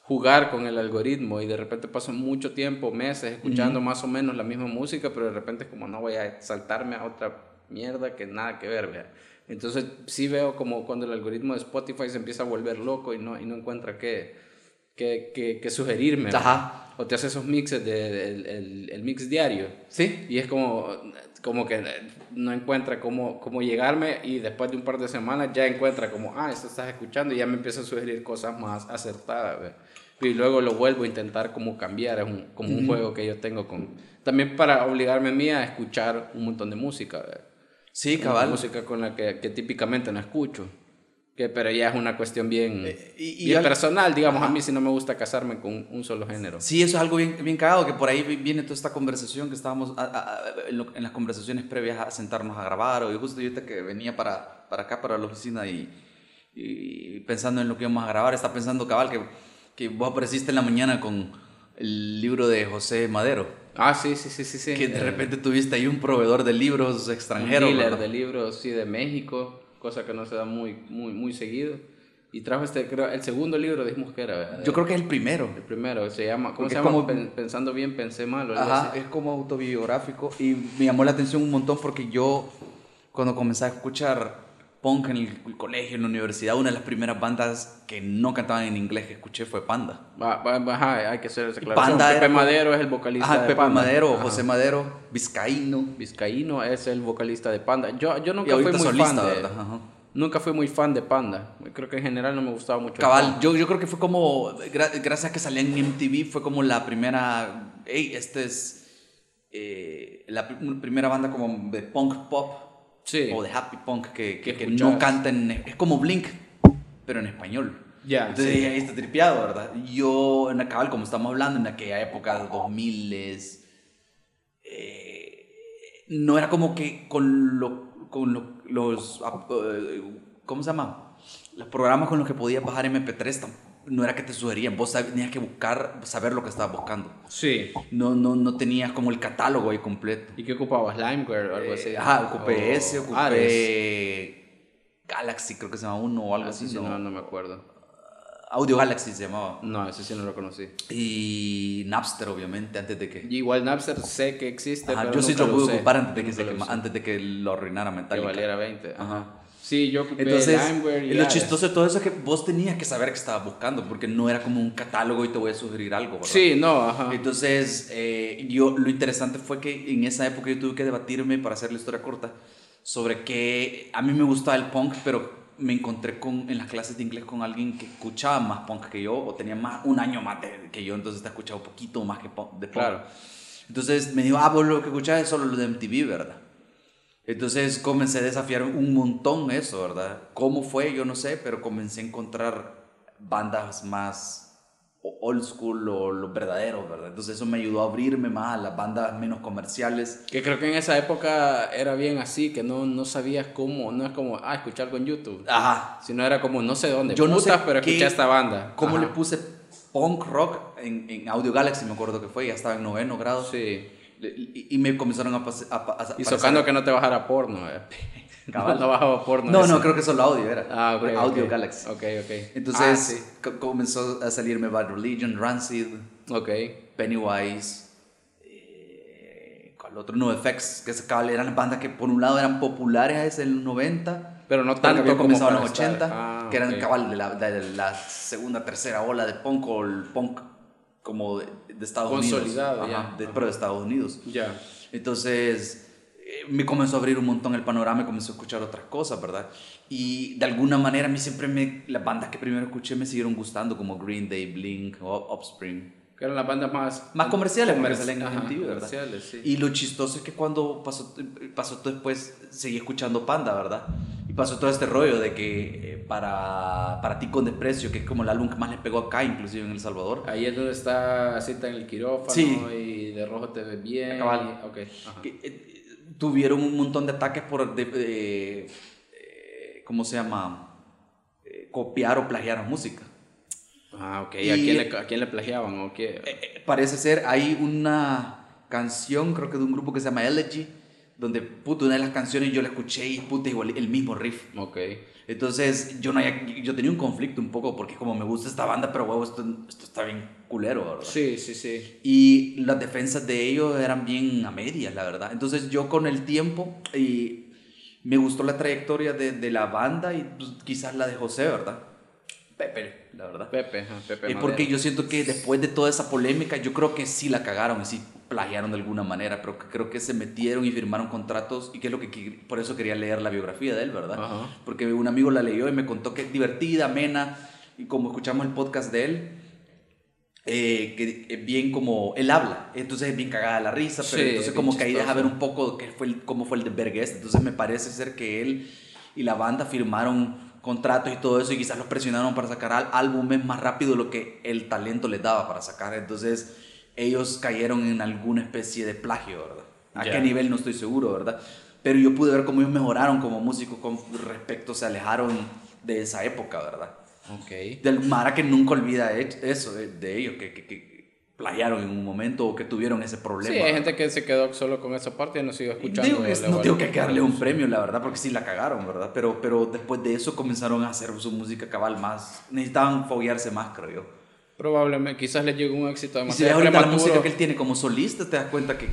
[0.04, 4.36] jugar con el algoritmo y de repente paso mucho tiempo, meses, escuchando más o menos
[4.36, 7.36] la misma música, pero de repente es como no voy a saltarme a otra
[7.70, 9.10] mierda que nada que ver, vea.
[9.48, 13.18] Entonces sí veo como cuando el algoritmo de Spotify se empieza a volver loco y
[13.18, 14.36] no, y no encuentra qué,
[14.94, 16.30] qué, qué- qué sugerirme.
[16.30, 16.38] vea.
[16.40, 16.80] Ajá.
[16.96, 19.66] O te hace esos mixes del el, el mix diario.
[19.88, 20.26] Sí.
[20.28, 20.86] Y es como,
[21.42, 21.82] como que
[22.30, 26.34] no encuentra cómo, cómo llegarme y después de un par de semanas ya encuentra como,
[26.38, 29.60] ah, esto estás escuchando y ya me empieza a sugerir cosas más acertadas.
[29.60, 29.72] ¿ve?
[30.20, 33.36] Y luego lo vuelvo a intentar como cambiar, es un, como un juego que yo
[33.40, 33.94] tengo con...
[34.22, 37.22] También para obligarme a mí a escuchar un montón de música.
[37.92, 38.48] Sí, cabal.
[38.48, 40.68] Música con la que, que típicamente no escucho.
[41.36, 44.48] Que, pero ya es una cuestión bien, Eh, y- y bien al- personal, digamos, a
[44.48, 46.60] mí si no me gusta casarme con un solo género.
[46.60, 49.48] Sí, eso es algo bien, bien cagado, que por ahí vi- viene toda esta conversación
[49.48, 53.02] que estábamos a- a- a- en, lo- en las conversaciones previas a sentarnos a grabar,
[53.02, 55.88] o justo yo ahorita que venía para, para acá, para la oficina, y,
[56.54, 59.20] y pensando en lo que íbamos a grabar, está pensando, cabal, que,
[59.76, 61.32] que vos apareciste en la mañana con
[61.76, 64.58] el libro de José Madero, Ah, sí, sí, sí, sí.
[64.58, 64.74] sí.
[64.74, 67.70] que de Eh, repente tuviste ahí un proveedor de libros extranjeros.
[67.70, 71.32] Un dealer de libros, sí, de México, cosa que no se da muy, muy, muy
[71.32, 71.74] seguido.
[72.30, 74.64] Y trajo este, creo, el segundo libro, dijimos que era, ¿verdad?
[74.64, 75.50] Yo creo que es el primero.
[75.56, 76.90] El primero, se llama, ¿cómo Porque se llama?
[76.90, 78.56] como- Pen- Pensando bien, pensé mal.
[78.56, 82.48] Ajá, es como autobiográfico y me llamó la atención un montón porque yo
[83.10, 84.43] cuando comencé a escuchar
[84.84, 88.64] punk en el colegio, en la universidad, una de las primeras bandas que no cantaban
[88.64, 90.08] en inglés que escuché fue Panda.
[90.20, 91.96] Ajá, hay que hacer esa aclaración.
[91.98, 93.80] Panda Pepe era Madero es el vocalista Ajá, de Pepe Panda.
[93.80, 94.22] Madero, Ajá.
[94.24, 95.84] José Madero, Vizcaíno.
[95.96, 97.96] Vizcaíno es el vocalista de Panda.
[97.98, 99.48] Yo, yo nunca fui muy solista, fan de...
[100.12, 101.56] Nunca fui muy fan de Panda.
[101.72, 103.00] Creo que en general no me gustaba mucho.
[103.00, 106.42] Cabal, yo, yo creo que fue como, gra- gracias a que salía en MTV, fue
[106.42, 108.86] como la primera, hey, este es
[109.50, 112.73] eh, la pr- primera banda como de punk pop
[113.04, 113.30] Sí.
[113.34, 116.26] o de happy punk que, que, Que no cantan, es como Blink,
[117.06, 117.80] pero en español.
[118.06, 118.64] Ya, Entonces sí.
[118.66, 119.70] ahí está tripeado, ¿verdad?
[119.86, 123.12] Yo, en la cabal, como estamos hablando, en aquella época de 2000
[124.64, 125.48] eh,
[126.08, 130.02] no era como que con, lo, con lo- los, eh,
[130.44, 131.16] ¿cómo se llama?
[131.56, 133.52] Los programas con los que podías bajar MP3, tam-
[133.86, 137.10] no era que te sugerían, vos tenías que buscar, saber lo que estabas buscando.
[137.28, 137.72] Sí.
[137.90, 140.32] No, no, no tenías como el catálogo ahí completo.
[140.36, 140.96] ¿Y qué ocupabas?
[140.96, 141.90] ¿Limeware o algo así?
[141.90, 144.34] Eh, ajá, ocupé O ese, ocupé Ares.
[145.06, 146.68] Galaxy, creo que se llama uno o algo Ah, así.
[146.68, 146.82] sí, ¿no?
[146.88, 147.72] no, no me acuerdo.
[148.50, 149.58] Audio Galaxy se llamaba.
[149.62, 150.68] No, ese sí no lo conocí.
[150.88, 153.26] Y Napster, obviamente, antes de que...
[153.28, 156.44] Y igual Napster sé que existe, Ajá, pero yo sí lo pude ocupar antes de,
[156.44, 158.26] que antes de que lo arruinara Que Metallica.
[158.28, 158.94] valiera 20.
[158.96, 159.24] Ajá.
[159.64, 162.44] Sí, yo ocupé Entonces, Limeware y y lo chistoso de todo eso es que vos
[162.44, 165.52] tenías que saber qué estabas buscando, porque no era como un catálogo y te voy
[165.52, 166.28] a sugerir algo, ¿verdad?
[166.28, 167.14] Sí, no, ajá.
[167.14, 171.54] Entonces, eh, yo, lo interesante fue que en esa época yo tuve que debatirme, para
[171.54, 172.34] hacer la historia corta,
[172.82, 176.98] sobre que a mí me gustaba el punk, pero me encontré con, en las clases
[176.98, 180.20] de inglés con alguien que escuchaba más punk que yo, o tenía más, un año
[180.20, 182.72] más de- que yo, entonces te escuchaba un poquito más que punk, de punk.
[182.74, 183.02] Claro.
[183.66, 186.43] Entonces me dijo, ah, vos lo que escuchás es solo lo de MTV, ¿verdad?
[187.26, 190.18] Entonces comencé a desafiar un montón eso, ¿verdad?
[190.34, 190.92] ¿Cómo fue?
[190.92, 192.84] Yo no sé, pero comencé a encontrar
[193.18, 194.40] bandas más
[195.20, 197.08] old school o los verdaderos, ¿verdad?
[197.08, 200.24] Entonces eso me ayudó a abrirme más a las bandas menos comerciales.
[200.30, 204.04] Que creo que en esa época era bien así, que no, no sabías cómo, no
[204.06, 205.44] es como, ah, escuchar en YouTube.
[205.48, 205.98] Ajá.
[206.02, 208.72] Sino era como, no sé dónde, Yo no sé putas, pero qué- escuché esta banda.
[208.76, 209.06] ¿Cómo Ajá.
[209.06, 209.38] le puse
[209.92, 211.84] punk rock en, en Audio Galaxy?
[211.84, 213.44] Me acuerdo que fue, ya estaba en noveno grado.
[213.44, 213.86] Sí.
[214.28, 215.68] Y, y me comenzaron a pasar...
[216.18, 217.80] Y socando que no te bajara porno, eh.
[218.52, 218.78] Cabal.
[218.78, 219.50] No bajaba porno.
[219.50, 220.66] No, no, creo que solo audio era.
[220.70, 221.00] Ah.
[221.18, 221.48] Audio.
[221.48, 221.88] Galaxy.
[221.88, 222.30] Ok, ok.
[222.54, 223.50] Entonces Ah, sí.
[223.58, 225.86] comenzó a salirme Bad Religion, Rancid,
[226.30, 226.48] Ok.
[226.96, 227.88] Pennywise,
[228.42, 230.14] eh, ¿cuál otro?
[230.16, 234.42] No FX, que se eran bandas que por un lado eran populares desde el 90,
[234.48, 237.30] Pero no tanto como comenzado en los estar- 80, Ah, que eran cabal de la,
[237.34, 240.40] de la segunda, tercera ola de punk o el punk
[241.04, 243.18] como de, de Estados Consolidado, Unidos.
[243.18, 243.32] de- Ajá.
[243.34, 244.20] pero de Estados Unidos.
[244.26, 244.58] Ya.
[244.90, 245.90] Entonces
[246.26, 249.20] eh, me comenzó a abrir un montón el panorama y comencé a escuchar otras cosas,
[249.20, 249.50] ¿verdad?
[249.90, 253.34] Y de alguna manera a mí siempre me, las bandas que primero escuché me siguieron
[253.34, 255.92] gustando, como Green Day, Blink o Offspring.
[256.16, 257.10] Que eran las bandas más...
[257.14, 258.48] Más comerciales, porque comerci- salen en ¿verdad?
[258.76, 259.40] comerciales, sí.
[259.44, 261.14] Y lo chistoso es que cuando pasó,
[261.54, 263.84] pasó después, seguí escuchando Panda, ¿verdad?
[264.34, 268.04] Y pasó todo este rollo de que eh, para, para ti con desprecio, que es
[268.04, 270.24] como el álbum que más le pegó acá, inclusive en El Salvador.
[270.26, 272.58] Ahí es donde está cita en el quirófano Sí.
[272.76, 274.18] y de rojo te ves bien.
[274.18, 275.84] Y- que, eh,
[276.18, 278.66] tuvieron un montón de ataques por, de, de-
[279.12, 280.80] eh, ¿cómo se llama?
[281.44, 283.04] Eh, copiar o plagiar música.
[283.92, 284.34] Ah, ok.
[284.34, 286.20] Y- ¿A, quién le, ¿A quién le plagiaban o qué?
[286.26, 290.66] Eh, parece ser, hay una canción, creo que de un grupo que se llama Elegy,
[291.16, 294.42] donde, puta, una de las canciones yo la escuché y, puta, igual el mismo riff.
[294.56, 294.78] ok.
[295.26, 298.66] Entonces, yo, no había- yo tenía un conflicto un poco, porque como me gusta esta
[298.66, 301.04] banda, pero, huevo, esto, esto está bien culero, ¿verdad?
[301.04, 301.98] Sí, sí, sí.
[302.02, 305.30] Y las defensas de ellos eran bien a medias, la verdad.
[305.32, 307.46] Entonces yo con el tiempo y
[308.02, 311.78] me gustó la trayectoria de, de la banda y pues, quizás la de José, ¿verdad?
[312.56, 313.50] Pepe, la verdad.
[313.50, 314.32] Pepe, ajá, Pepe.
[314.32, 317.42] Eh, porque yo siento que después de toda esa polémica, yo creo que sí la
[317.42, 321.70] cagaron y sí plagiaron de alguna manera, pero creo que se metieron y firmaron contratos
[321.74, 324.22] y que es lo que por eso quería leer la biografía de él, ¿verdad?
[324.22, 324.48] Ajá.
[324.64, 327.36] Porque un amigo la leyó y me contó que es divertida, amena
[327.76, 329.30] y como escuchamos el podcast de él,
[330.46, 334.28] eh, que es bien como él habla, entonces es bien cagada la risa, pero Sí,
[334.30, 336.70] entonces como que ahí deja ver un poco que fue el, cómo fue el de
[336.70, 338.70] Berguest, entonces me parece ser que él
[339.16, 342.88] y la banda firmaron contratos y todo eso y quizás los presionaron para sacar al-
[342.92, 346.56] álbumes más rápido de lo que el talento les daba para sacar, entonces
[346.96, 349.64] ellos cayeron en alguna especie de plagio, ¿verdad?
[349.94, 351.40] A qué nivel no estoy seguro, ¿verdad?
[351.82, 355.30] Pero yo pude ver cómo ellos mejoraron como músicos con respecto, se alejaron
[355.82, 356.90] de esa época, ¿verdad?
[357.30, 357.82] Ok.
[357.82, 360.93] Del Mara que nunca olvida e- eso de, de ellos, que, que, que
[361.36, 363.54] playaron en un momento o que tuvieron ese problema.
[363.54, 366.02] Sí, hay gente que se quedó solo con esa parte y no siguió escuchando.
[366.18, 369.10] digo, es- no tengo que darle un premio, la verdad, porque sí la cagaron, ¿verdad?
[369.12, 372.44] Pero, pero después de eso comenzaron a hacer su música cabal más.
[372.50, 374.06] Necesitaban foguearse más, creo yo.
[374.56, 377.56] Probablemente, quizás le llegó un éxito Y si demasiado ahorita la música que él tiene
[377.56, 378.88] como solista, te das cuenta que.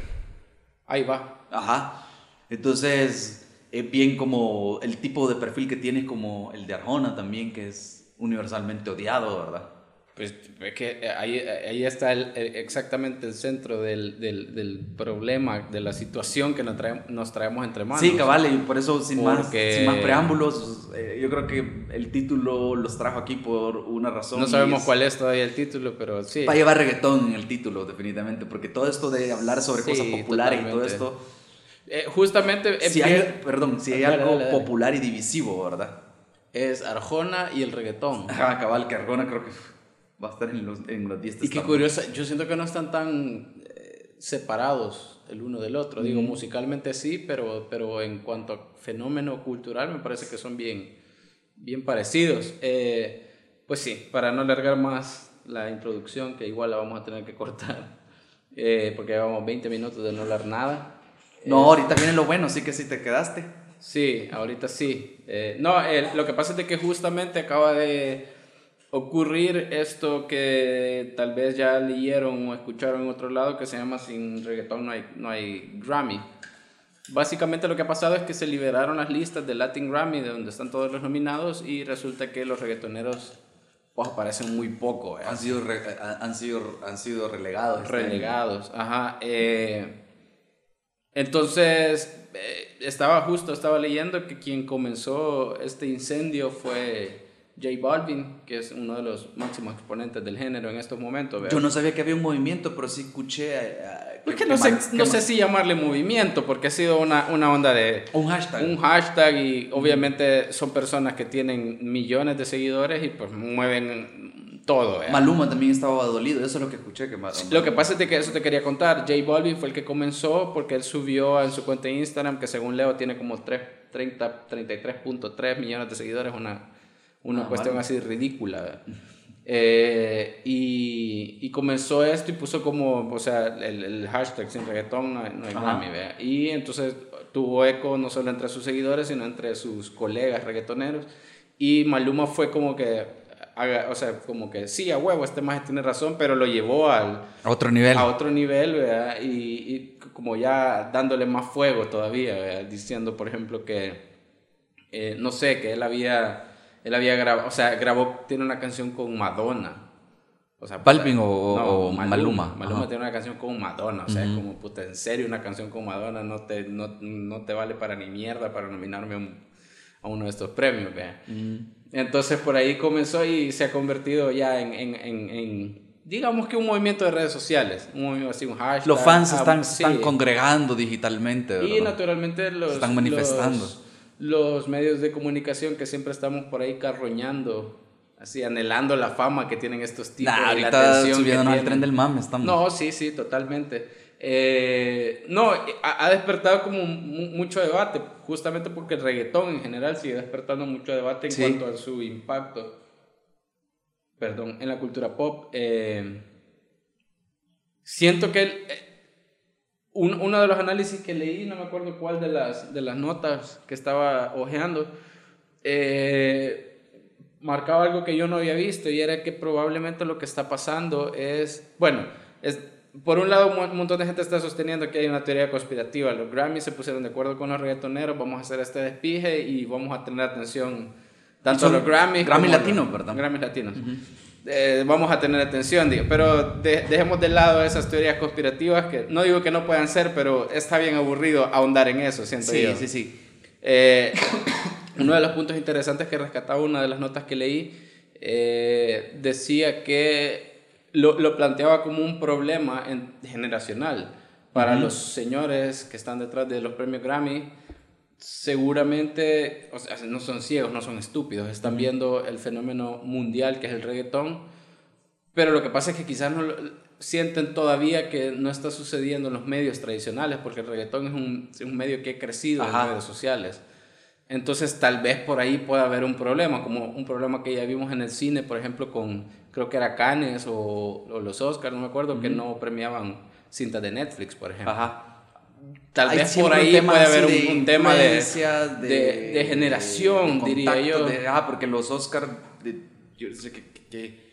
[0.88, 1.46] Ahí va.
[1.52, 2.08] Ajá.
[2.50, 7.54] Entonces, es bien como el tipo de perfil que tiene, como el de Arjona también,
[7.54, 9.70] que es universalmente odiado, ¿verdad?
[10.16, 14.80] Pues es que eh, ahí, ahí está el- el- exactamente el centro del, del, del
[14.98, 18.02] problema, de la situación que nos traemos, nos traemos entre manos.
[18.02, 21.86] Sí, cabal, y por eso, sin, más, Porque- sin más preámbulos, eh, yo creo que
[21.96, 24.42] el título los trajo aquí por una razón.
[24.42, 26.44] No sabemos es cuál es todavía el título, pero sí.
[26.44, 30.06] Para llevar reggaetón en el título, definitivamente, porque todo esto de hablar sobre Sí, cosas
[30.08, 30.94] populares y todo totalmente.
[30.94, 31.28] esto,
[31.88, 34.58] Eh, justamente eh, si hay, bien- perdón, si hay Dale, algo dale, dale.
[34.60, 36.02] popular y divisivo, ¿verdad?
[36.54, 38.30] es Arjona y el reggaetón.
[38.30, 39.52] Ajá, cabal, que Arjona creo que
[40.24, 42.64] va a estar en los, en los 10 Y qué curioso, yo siento que no
[42.64, 46.04] están tan eh, separados el uno del otro.
[46.04, 50.98] Digo, musicalmente sí, pero, pero en cuanto a fenómeno cultural me parece que son bien,
[51.56, 52.54] bien parecidos.
[52.62, 53.28] Eh,
[53.66, 57.34] pues sí, para no alargar más la introducción, que igual la vamos a tener que
[57.34, 58.00] cortar,
[58.56, 61.02] eh, porque llevamos 20 minutos de no hablar nada.
[61.46, 63.46] No, ahorita viene lo bueno, sí que sí te quedaste.
[63.80, 65.24] Sí, ahorita sí.
[65.26, 65.76] Eh, no,
[66.14, 68.28] lo que pasa es de que justamente acaba de
[68.92, 73.98] ocurrir esto que tal vez ya leyeron o escucharon en otro lado que se llama
[73.98, 76.22] Sin reggaetón no hay, no hay Grammy.
[77.10, 80.30] Básicamente lo que ha pasado es que se liberaron las listas de Latin Grammy de
[80.30, 83.40] donde están todos los nominados y resulta que los reggaetoneros
[83.96, 85.20] pues aparecen muy poco.
[85.20, 85.24] ¿eh?
[85.28, 87.84] Han sido, re- han sido, han sido relegados.
[87.84, 87.92] este.
[87.94, 89.18] Relegados, ajá.
[89.22, 89.96] eh,
[91.14, 97.28] entonces, eh, estaba justo, estaba leyendo que quien comenzó este incendio fue
[97.62, 101.42] J Balvin, que es uno de los máximos exponentes del género en estos momentos.
[101.42, 101.56] ¿verdad?
[101.56, 103.54] Yo no sabía que había un movimiento, pero sí escuché.
[103.56, 107.00] eh, eh, Pues que que no, sé, no que si llamarle movimiento, porque ha sido
[107.00, 108.64] una, una onda de Un hashtag.
[108.64, 115.00] un hashtag y obviamente son personas que tienen millones de seguidores y pues mueven todo.
[115.00, 115.12] ¿verdad?
[115.14, 117.10] Maluma también estaba dolido, eso es lo que escuché.
[117.10, 119.00] Que Ma- Lo que pasa es que eso te quería contar.
[119.08, 122.48] J Balvin fue el que comenzó porque él subió en su cuenta de Instagram, que
[122.48, 123.62] según Leo tiene como 3,
[123.92, 126.70] 30, 33.3 millones de seguidores, una,
[127.24, 127.86] una Ah, cuestión vale.
[127.86, 128.82] así ridícula.
[129.46, 135.14] Eh, y, y comenzó esto y puso como, o sea, el, el hashtag sin reggaetón
[135.14, 135.54] no no hay.
[135.54, 135.88] Grammy.
[136.20, 136.96] Y entonces
[137.32, 141.06] tuvo eco no solo entre sus seguidores, sino entre sus colegas reggaetoneros.
[141.58, 143.06] Y Maluma fue como que,
[143.56, 146.90] haga- o sea, como que sí, a huevo, este más tiene razón, pero lo llevó
[146.92, 147.98] al, A otro nivel.
[147.98, 149.18] a otro nivel, ¿verdad?
[149.22, 152.66] Y, y como ya dándole más fuego todavía, ¿verdad?
[152.66, 153.94] Diciendo, por ejemplo, que,
[154.92, 156.51] eh, no sé, que él había,
[156.84, 159.88] él había grabado, o sea, grabó, tiene una canción con Madonna.
[160.60, 162.54] O sea, ¿Balvin o- o Maluma?
[162.56, 162.88] Maluma Ajá.
[162.88, 165.86] tiene una canción con Madonna, o sea, es como, puta, en serio, una canción con
[165.86, 169.40] Madonna no te, no, no te vale para ni mierda para nominarme a, un-
[170.04, 171.16] a uno de estos premios, ¿verdad?
[171.92, 176.56] Entonces por ahí comenzó y se ha convertido ya en, en, en- en, digamos que
[176.58, 178.88] un movimiento de redes sociales, un movimiento así, un hashtag.
[178.88, 179.84] Los fans ah, están, sí.
[179.84, 181.56] están congregando digitalmente.
[181.66, 181.92] Y ¿verdad?
[181.92, 183.58] naturalmente los, están manifestando.
[183.66, 183.84] Los,
[184.22, 187.82] los medios de comunicación que siempre estamos por ahí carroñando,
[188.20, 191.66] así anhelando la fama que tienen estos tipos Nah, y la atención que subiéndonos al
[191.66, 192.46] tren del mame estamos.
[192.46, 193.88] No, sí, sí, totalmente.
[194.20, 200.14] Eh, no, ha, despertado como mu- mucho debate, justamente porque el reggaetón en general sigue
[200.14, 201.42] despertando mucho debate en Sí.
[201.42, 202.80] cuanto a su impacto,
[204.20, 205.50] perdón, en la cultura pop.
[205.54, 206.22] Eh,
[207.84, 208.91] siento que el, eh,
[209.94, 212.96] un- uno de los análisis que leí, no me acuerdo cuál de las, de las
[212.96, 214.90] notas que estaba hojeando,
[215.64, 216.80] eh,
[217.42, 221.14] marcaba algo que yo no había visto y era que probablemente lo que está pasando
[221.14, 222.06] es, bueno,
[222.42, 222.60] es,
[223.04, 226.30] por un lado un montón de gente está sosteniendo que hay una teoría conspirativa, los
[226.32, 229.98] Grammys se pusieron de acuerdo con los reggaetoneros, vamos a hacer este despije y vamos
[229.98, 230.90] a tener atención
[231.42, 233.16] tanto a los Grammys Grammy como a latinos, ¿verdad?
[233.16, 233.74] Grammys latinos.
[234.46, 239.06] Eh, vamos a tener atención, digo, pero de- dejemos de lado esas teorías conspirativas que
[239.08, 242.64] no digo que no puedan ser, pero está bien aburrido ahondar en eso, siento Sí,
[242.64, 242.76] yo.
[242.76, 243.20] sí, sí.
[243.62, 244.12] Eh,
[244.98, 247.88] uno de los puntos interesantes que rescataba una de las notas que leí
[248.20, 250.62] eh, decía que
[250.94, 254.12] lo, lo planteaba como un problema en- generacional
[254.54, 257.44] para los señores que están detrás de los premios Grammy.
[258.22, 263.66] Seguramente, o sea, no son ciegos, no son estúpidos, están viendo el fenómeno mundial que
[263.66, 264.44] es el reggaetón,
[265.34, 266.54] pero lo que pasa es que quizás no
[267.00, 271.50] sienten todavía que no está sucediendo en los medios tradicionales, porque el reggaetón es un,
[271.52, 273.60] es un medio que ha crecido en las redes sociales.
[274.30, 277.92] Entonces tal vez por ahí pueda haber un problema, como un problema que ya vimos
[277.92, 281.82] en el cine, por ejemplo, con creo que era Cannes o, o los Oscars, no
[281.82, 283.18] me acuerdo, que no premiaban
[283.50, 284.74] cintas de Netflix, por ejemplo.
[284.74, 285.11] Ajá.
[285.94, 289.46] Tal Hay vez por ahí puede haber un, de un tema de, influencias, de, de
[289.46, 291.06] generación, de diría yo.
[291.06, 292.30] de- ah, porque los Oscars,
[293.18, 294.32] yo sé que, que,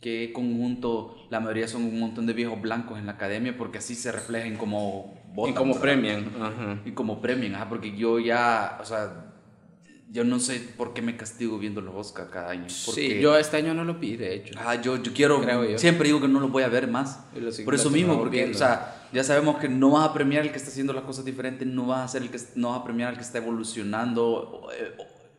[0.00, 3.94] que conjunto, la mayoría son un montón de viejos blancos en la academia porque así
[3.94, 5.52] se reflejan como votan.
[5.54, 6.30] y como premian.
[6.40, 6.78] Ajá.
[6.84, 9.24] Y como premian, ajá, porque yo ya, o sea,
[10.10, 12.66] yo no sé por qué me castigo viendo los Oscars cada año.
[12.86, 14.58] Porque, Sí, yo este año no lo vi, de hecho.
[14.58, 15.78] Ajá, yo, yo quiero, yo.
[15.78, 17.24] siempre digo que no los voy a ver más.
[17.64, 18.56] Por eso mismo, porque, viendo.
[18.56, 21.24] o sea, ya sabemos que no vas a premiar al que está haciendo las cosas
[21.24, 24.26] diferentes, no vas a ser el que no vas a premiar al que está evolucionando,
[24.26, 24.94] o, eh,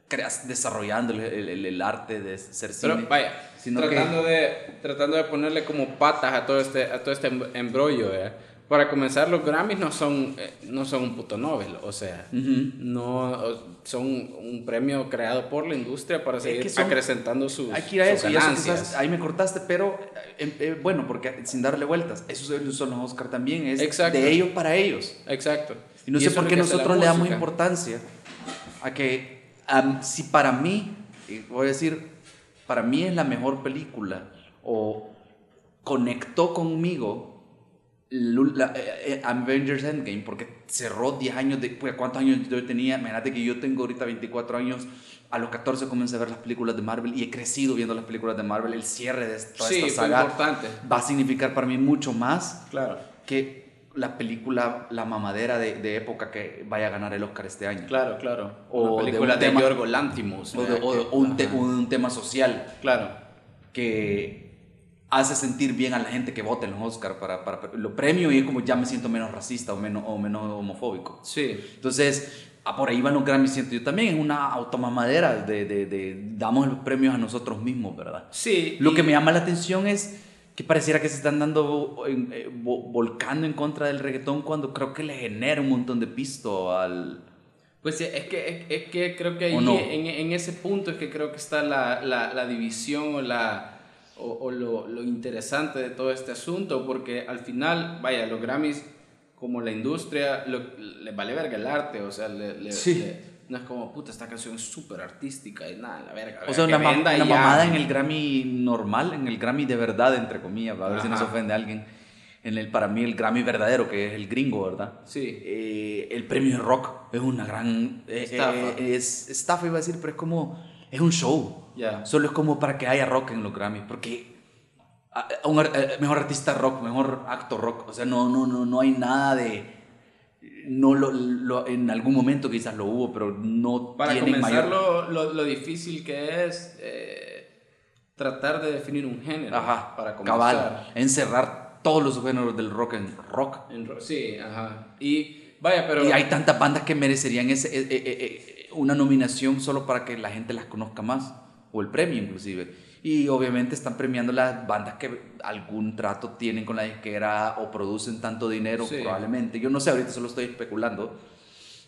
[0.08, 2.94] creas- desarrollando el, el- el arte de ser cine.
[2.96, 7.12] Pero vaya, sino tratando, de, tratando de ponerle como patas a todo este, a todo
[7.12, 8.32] este em- embrollo, ¿eh?
[8.70, 13.42] Para comenzar, los Grammys no son, eh, no son un puto Nobel, o sea, no
[13.84, 17.96] son un premio creado por la industria para seguir que son- acrecentando sus, Hay que
[17.96, 18.80] ir a sus eso, eso ganancias.
[18.82, 19.98] quizás ahí me cortaste, pero
[20.38, 24.20] eh, eh, bueno, porque sin darle vueltas, esos son los Oscar también, es Exacto.
[24.20, 25.16] de ellos para ellos.
[25.28, 25.74] Exacto.
[26.06, 28.00] Y no sé eso es por qué nosotros le damos importancia
[28.84, 29.50] a que,
[30.02, 30.96] si para mí,
[31.50, 32.08] voy a decir,
[32.68, 34.30] para mí es la mejor película
[34.64, 35.10] o
[35.84, 37.29] conectó conmigo
[38.12, 42.98] la- eh, eh, Avengers Endgame porque cerró 10 años de pues, cuántos años yo tenía
[42.98, 44.88] imagínate que yo tengo ahorita 24 años
[45.30, 48.06] a los 14 comencé a ver las películas de Marvel y he crecido viendo las
[48.06, 50.68] películas de Marvel el cierre de toda Sí, esta saga importante.
[50.92, 55.96] va a significar para mí mucho más Claro, que la película La Mamadera de, de
[55.98, 57.86] época que vaya a ganar el Oscar este año.
[57.88, 58.54] claro, claro.
[58.72, 60.56] O Una de película un de, tema- Yorgo Lanthimos.
[60.56, 63.10] O, de- o de- o un, te- un tema social Claro.
[63.74, 64.49] que
[65.10, 68.32] hace sentir bien a la gente que vota en los Oscar para, para, lo premio
[68.32, 71.20] y es como ya me siento menos racista o menos, o menos homofóbico.
[71.24, 71.60] Sí.
[71.76, 75.86] Entonces, ah, por ahí van los Grammys, siento yo también, es una automamadera de, de,
[75.88, 78.26] de damos los premios a nosotros mismos, ¿verdad?
[78.32, 78.78] Sí.
[78.80, 80.22] Lo y- que me llama la atención es
[80.56, 84.94] que pareciera que se están dando, eh, vo- volcando en contra del reggaetón cuando creo
[84.94, 87.24] que le genera un montón de pisto al...
[87.82, 90.98] Pues sí, es que, es, es que creo que ahí, en, en ese punto es
[90.98, 93.79] que creo que está la, la, la división o, la,
[94.20, 98.84] o, o lo, lo interesante de todo este asunto, porque al final, vaya, los Grammys,
[99.36, 102.96] como la industria, lo- les vale verga el arte, o sea, le- le- Sí.
[102.96, 106.42] le- no es como, puta, esta canción es súper artística y nada, la verga.
[106.48, 110.14] O sea, una, ma- una mamada en el Grammy normal, en el Grammy de verdad,
[110.16, 111.32] entre comillas, a ver si no se Ajá.
[111.34, 111.84] ofende a alguien.
[112.42, 114.94] en el, para mí, el Grammy verdadero, que es el gringo, ¿verdad?
[115.04, 115.40] Sí.
[115.44, 118.04] Eh, el premio de rock es una gran...
[118.08, 118.54] eh, Estafa.
[118.78, 120.58] eh, es estafa, iba a decir, pero es como...
[120.90, 121.66] Es un show.
[121.80, 122.06] Ya.
[122.06, 124.36] Solo es como para que haya rock en los Grammys, porque
[125.14, 128.46] a- a un ar- eh, mejor artista rock, mejor actor rock, o sea, no, no,
[128.48, 129.78] no, no hay nada de...
[130.66, 135.10] No lo, lo- en algún momento quizás lo hubo, pero no Para tienen comenzar, mayor...
[135.10, 137.48] lo, lo, lo difícil que es eh,
[138.16, 139.56] tratar de definir un género.
[139.56, 140.38] Ajá, para comenzar.
[140.38, 143.72] cabal, encerrar todos los géneros del rock en rock.
[143.72, 144.88] En ro- sí, ajá.
[145.00, 146.04] Y vaya, pero.
[146.08, 150.18] Y hay tantas bandas que merecerían ese, eh, eh, eh, una nominación solo para que
[150.18, 151.34] la gente las conozca más,
[151.72, 152.90] o el premio inclusive.
[153.02, 158.20] Y obviamente están premiando las bandas que algún trato tienen con la disquera o producen
[158.20, 158.98] tanto dinero, Sí.
[159.02, 159.60] probablemente.
[159.60, 161.18] Yo no sé, ahorita solo estoy especulando.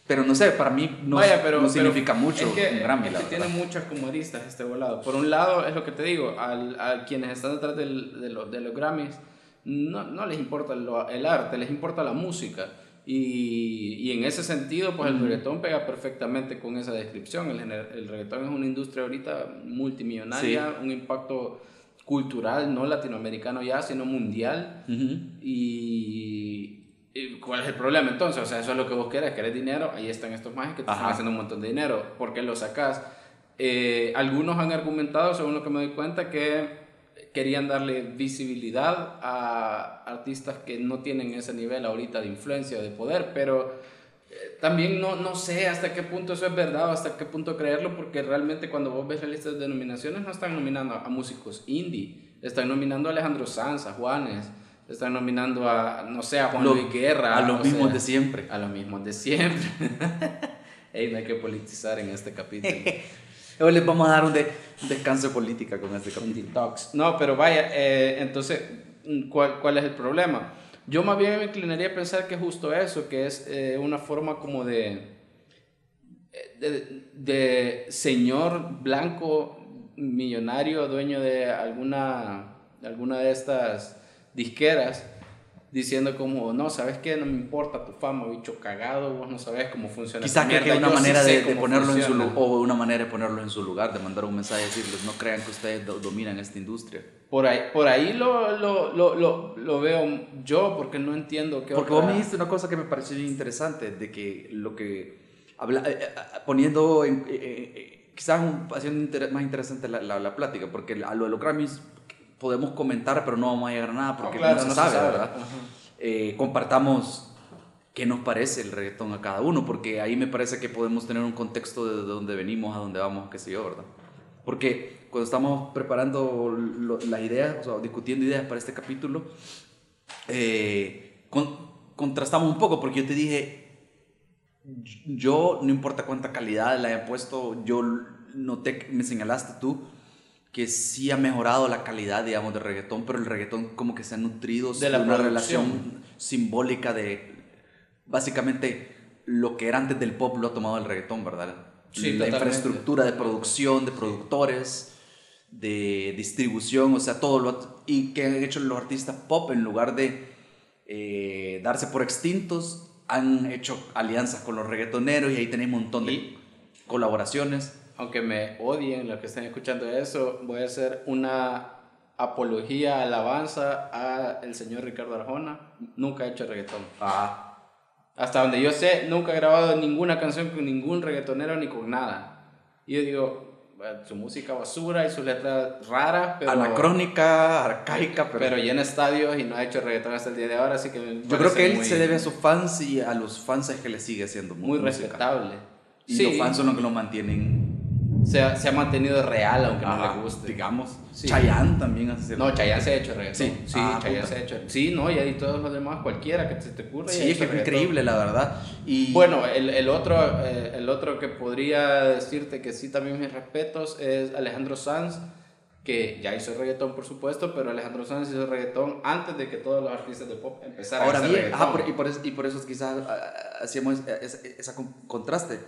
[0.08, 2.80] Pero no sé, para mí no, Vaya, pero, no pero significa mucho es que, un
[2.80, 5.02] Grammy, es que tiene muchas como aristas este volado.
[5.02, 8.30] Por un lado, es lo que te digo, al, a quienes están detrás del- de,
[8.30, 9.16] los, de los Grammys,
[9.64, 12.68] no, no les importa el arte, les importa la música.
[13.06, 17.50] Y, y en ese sentido, pues el reggaetón pega perfectamente con esa descripción.
[17.50, 21.62] El, el reggaetón es una industria ahorita multimillonaria, un impacto
[22.06, 24.84] cultural, no latinoamericano ya, sino mundial.
[24.88, 25.18] Ujú.
[25.42, 26.84] Y,
[27.14, 28.44] y ¿cuál es el problema entonces?
[28.44, 30.84] O sea, eso es lo que vos querés, querés dinero, ahí están estos mages que
[30.84, 31.10] te están Ajá.
[31.10, 32.16] haciendo un montón de dinero.
[32.18, 33.04] ¿Por qué lo sacás?
[33.58, 36.81] Eh, algunos han argumentado, según lo que me doy cuenta, que
[37.34, 43.32] querían darle visibilidad a artistas que no tienen ese nivel ahorita de influencia de poder,
[43.34, 43.80] pero
[44.30, 47.56] eh, también no, no sé hasta qué punto eso es verdad o hasta qué punto
[47.58, 51.64] creerlo, porque realmente cuando vos ves la lista de nominaciones no están nominando a músicos
[51.68, 54.50] indie, están nominando a Alejandro Sanz, a Juanes,
[54.90, 57.38] están nominando a, no sé, a Juan Lo- Luis Guerra.
[57.38, 58.48] a los mismos sea, de siempre.
[58.50, 59.62] A los mismos de siempre.
[60.94, 62.74] Ey, no hay que politizar en este capítulo.
[63.62, 66.48] Hoy les vamos a dar un, de- un descanso de política con este capítulo.
[66.94, 68.62] No, pero vaya, eh, entonces,
[69.30, 70.54] ¿cuál, ¿cuál es el problema?
[70.88, 74.40] Yo más bien me inclinaría a pensar que justo eso, que es eh, una forma
[74.40, 75.18] como de,
[76.60, 79.58] de, de señor blanco
[79.96, 83.98] millonario, dueño de alguna, alguna de estas
[84.34, 85.06] disqueras,
[85.72, 87.16] diciendo como, no, ¿sabes qué?
[87.16, 90.24] No me importa tu fama, bicho cagado, vos no sabes cómo funciona.
[90.26, 92.26] Quizás que mierda, una yo sí manera sé de, de ponerlo en su funciona".
[92.34, 95.04] lu- o una manera de ponerlo en su lugar, de mandar un mensaje y decirles
[95.06, 97.02] no crean que ustedes do- dominan esta industria.
[97.30, 101.94] Por ahí, por ahí lo, lo, lo, lo, veo yo, porque no entiendo qué Porque
[101.94, 105.22] otra- vos me dijiste una cosa que me pareció interesante, de que lo que
[105.58, 106.08] habla, eh, eh,
[106.46, 110.68] poniendo, en, eh, eh, eh, quizás un- haciendo inter- más interesante la, la, la plática,
[110.70, 111.82] porque a lo de los Grammys
[112.42, 114.74] podemos comentar, pero no vamos a llegar a nada porque No, claro, no se no
[114.74, 115.12] se sabe, sabe.
[115.12, 115.36] ¿verdad?
[116.00, 117.32] Eh, compartamos
[117.94, 121.22] qué nos parece el reggaetón a cada uno, porque ahí me parece que podemos tener
[121.22, 123.84] un contexto de dónde venimos, a dónde vamos, qué sé yo, ¿verdad?
[124.44, 129.26] Porque cuando estamos preparando lo- las ideas, o sea, discutiendo ideas para este capítulo,
[130.28, 133.68] eh, con- contrastamos un poco, porque yo te dije,
[135.06, 137.84] yo, no importa cuánta calidad le haya puesto, yo
[138.34, 139.82] noté, me señalaste tú,
[140.52, 144.16] que sí ha mejorado la calidad, digamos, de reggaetón, pero el reggaetón como que se
[144.16, 145.64] ha nutrido De la una producción.
[145.64, 147.36] relación simbólica de,
[148.06, 151.56] básicamente, lo que era antes del pop lo ha tomado el reggaetón, ¿verdad?
[151.94, 152.38] Sí, la totalmente.
[152.38, 154.94] infraestructura de producción, de productores,
[155.52, 157.50] de distribución, o sea, todo lo...
[157.50, 160.32] ha- Y que han hecho los artistas pop en lugar de
[160.86, 166.06] eh, darse por extintos, han hecho alianzas con los reggaetoneros y ahí tenés un montón
[166.06, 166.38] de Y-
[166.88, 167.74] colaboraciones.
[168.02, 171.68] Aunque me odien los que estén escuchando eso, voy a hacer una
[172.18, 175.60] apología, alabanza a el señor Ricardo Arjona.
[175.98, 176.82] Nunca ha hecho reggaetón.
[177.00, 177.60] Ah,
[178.16, 182.50] Hasta donde yo sé, nunca ha grabado ninguna canción con ningún reggaetonero ni con nada.
[182.88, 183.76] Y yo digo,
[184.08, 189.44] su música basura y sus letras raras, pero, anacrónica, arcaica, pero, pero llena estadios y
[189.44, 191.76] no ha hecho reggaetón hasta el día de ahora, así que yo creo que él
[191.76, 194.56] muy- se debe a sus fans y a los fans es que le sigue haciendo
[194.56, 194.86] muy música.
[195.04, 195.54] respetable.
[196.08, 197.71] Y Sí, los fans son los que lo mantienen
[198.32, 200.48] se, ha, se ha mantenido real, aunque no ajá, le guste.
[200.48, 200.90] digamos.
[201.12, 201.28] Sí.
[201.28, 203.48] Chayanne también hace No, Chayanne se ha hecho reggaetón.
[203.48, 203.62] Sí.
[203.66, 204.28] Sí, Ah, Chayanne puta.
[204.34, 204.60] se ha hecho.
[204.68, 207.10] Sí, no, y todos los demás, cualquiera que se te ocurra.
[207.10, 208.62] Sí, es que es increíble, la verdad.
[208.86, 210.16] Y Bueno, el, el otro,
[210.46, 215.18] eh, el otro que podría decirte que sí también mis respetos es Alejandro Sanz,
[215.84, 219.84] que ya hizo reggaetón por supuesto, pero Alejandro Sanz hizo reggaetón antes de que todos
[219.84, 221.68] los artistas de pop empezaran Ahora a hacer bien, reggaetón.
[221.70, 225.60] ajá, por- y, por eso, y por eso quizás ah, hacíamos ese, ese con- contraste.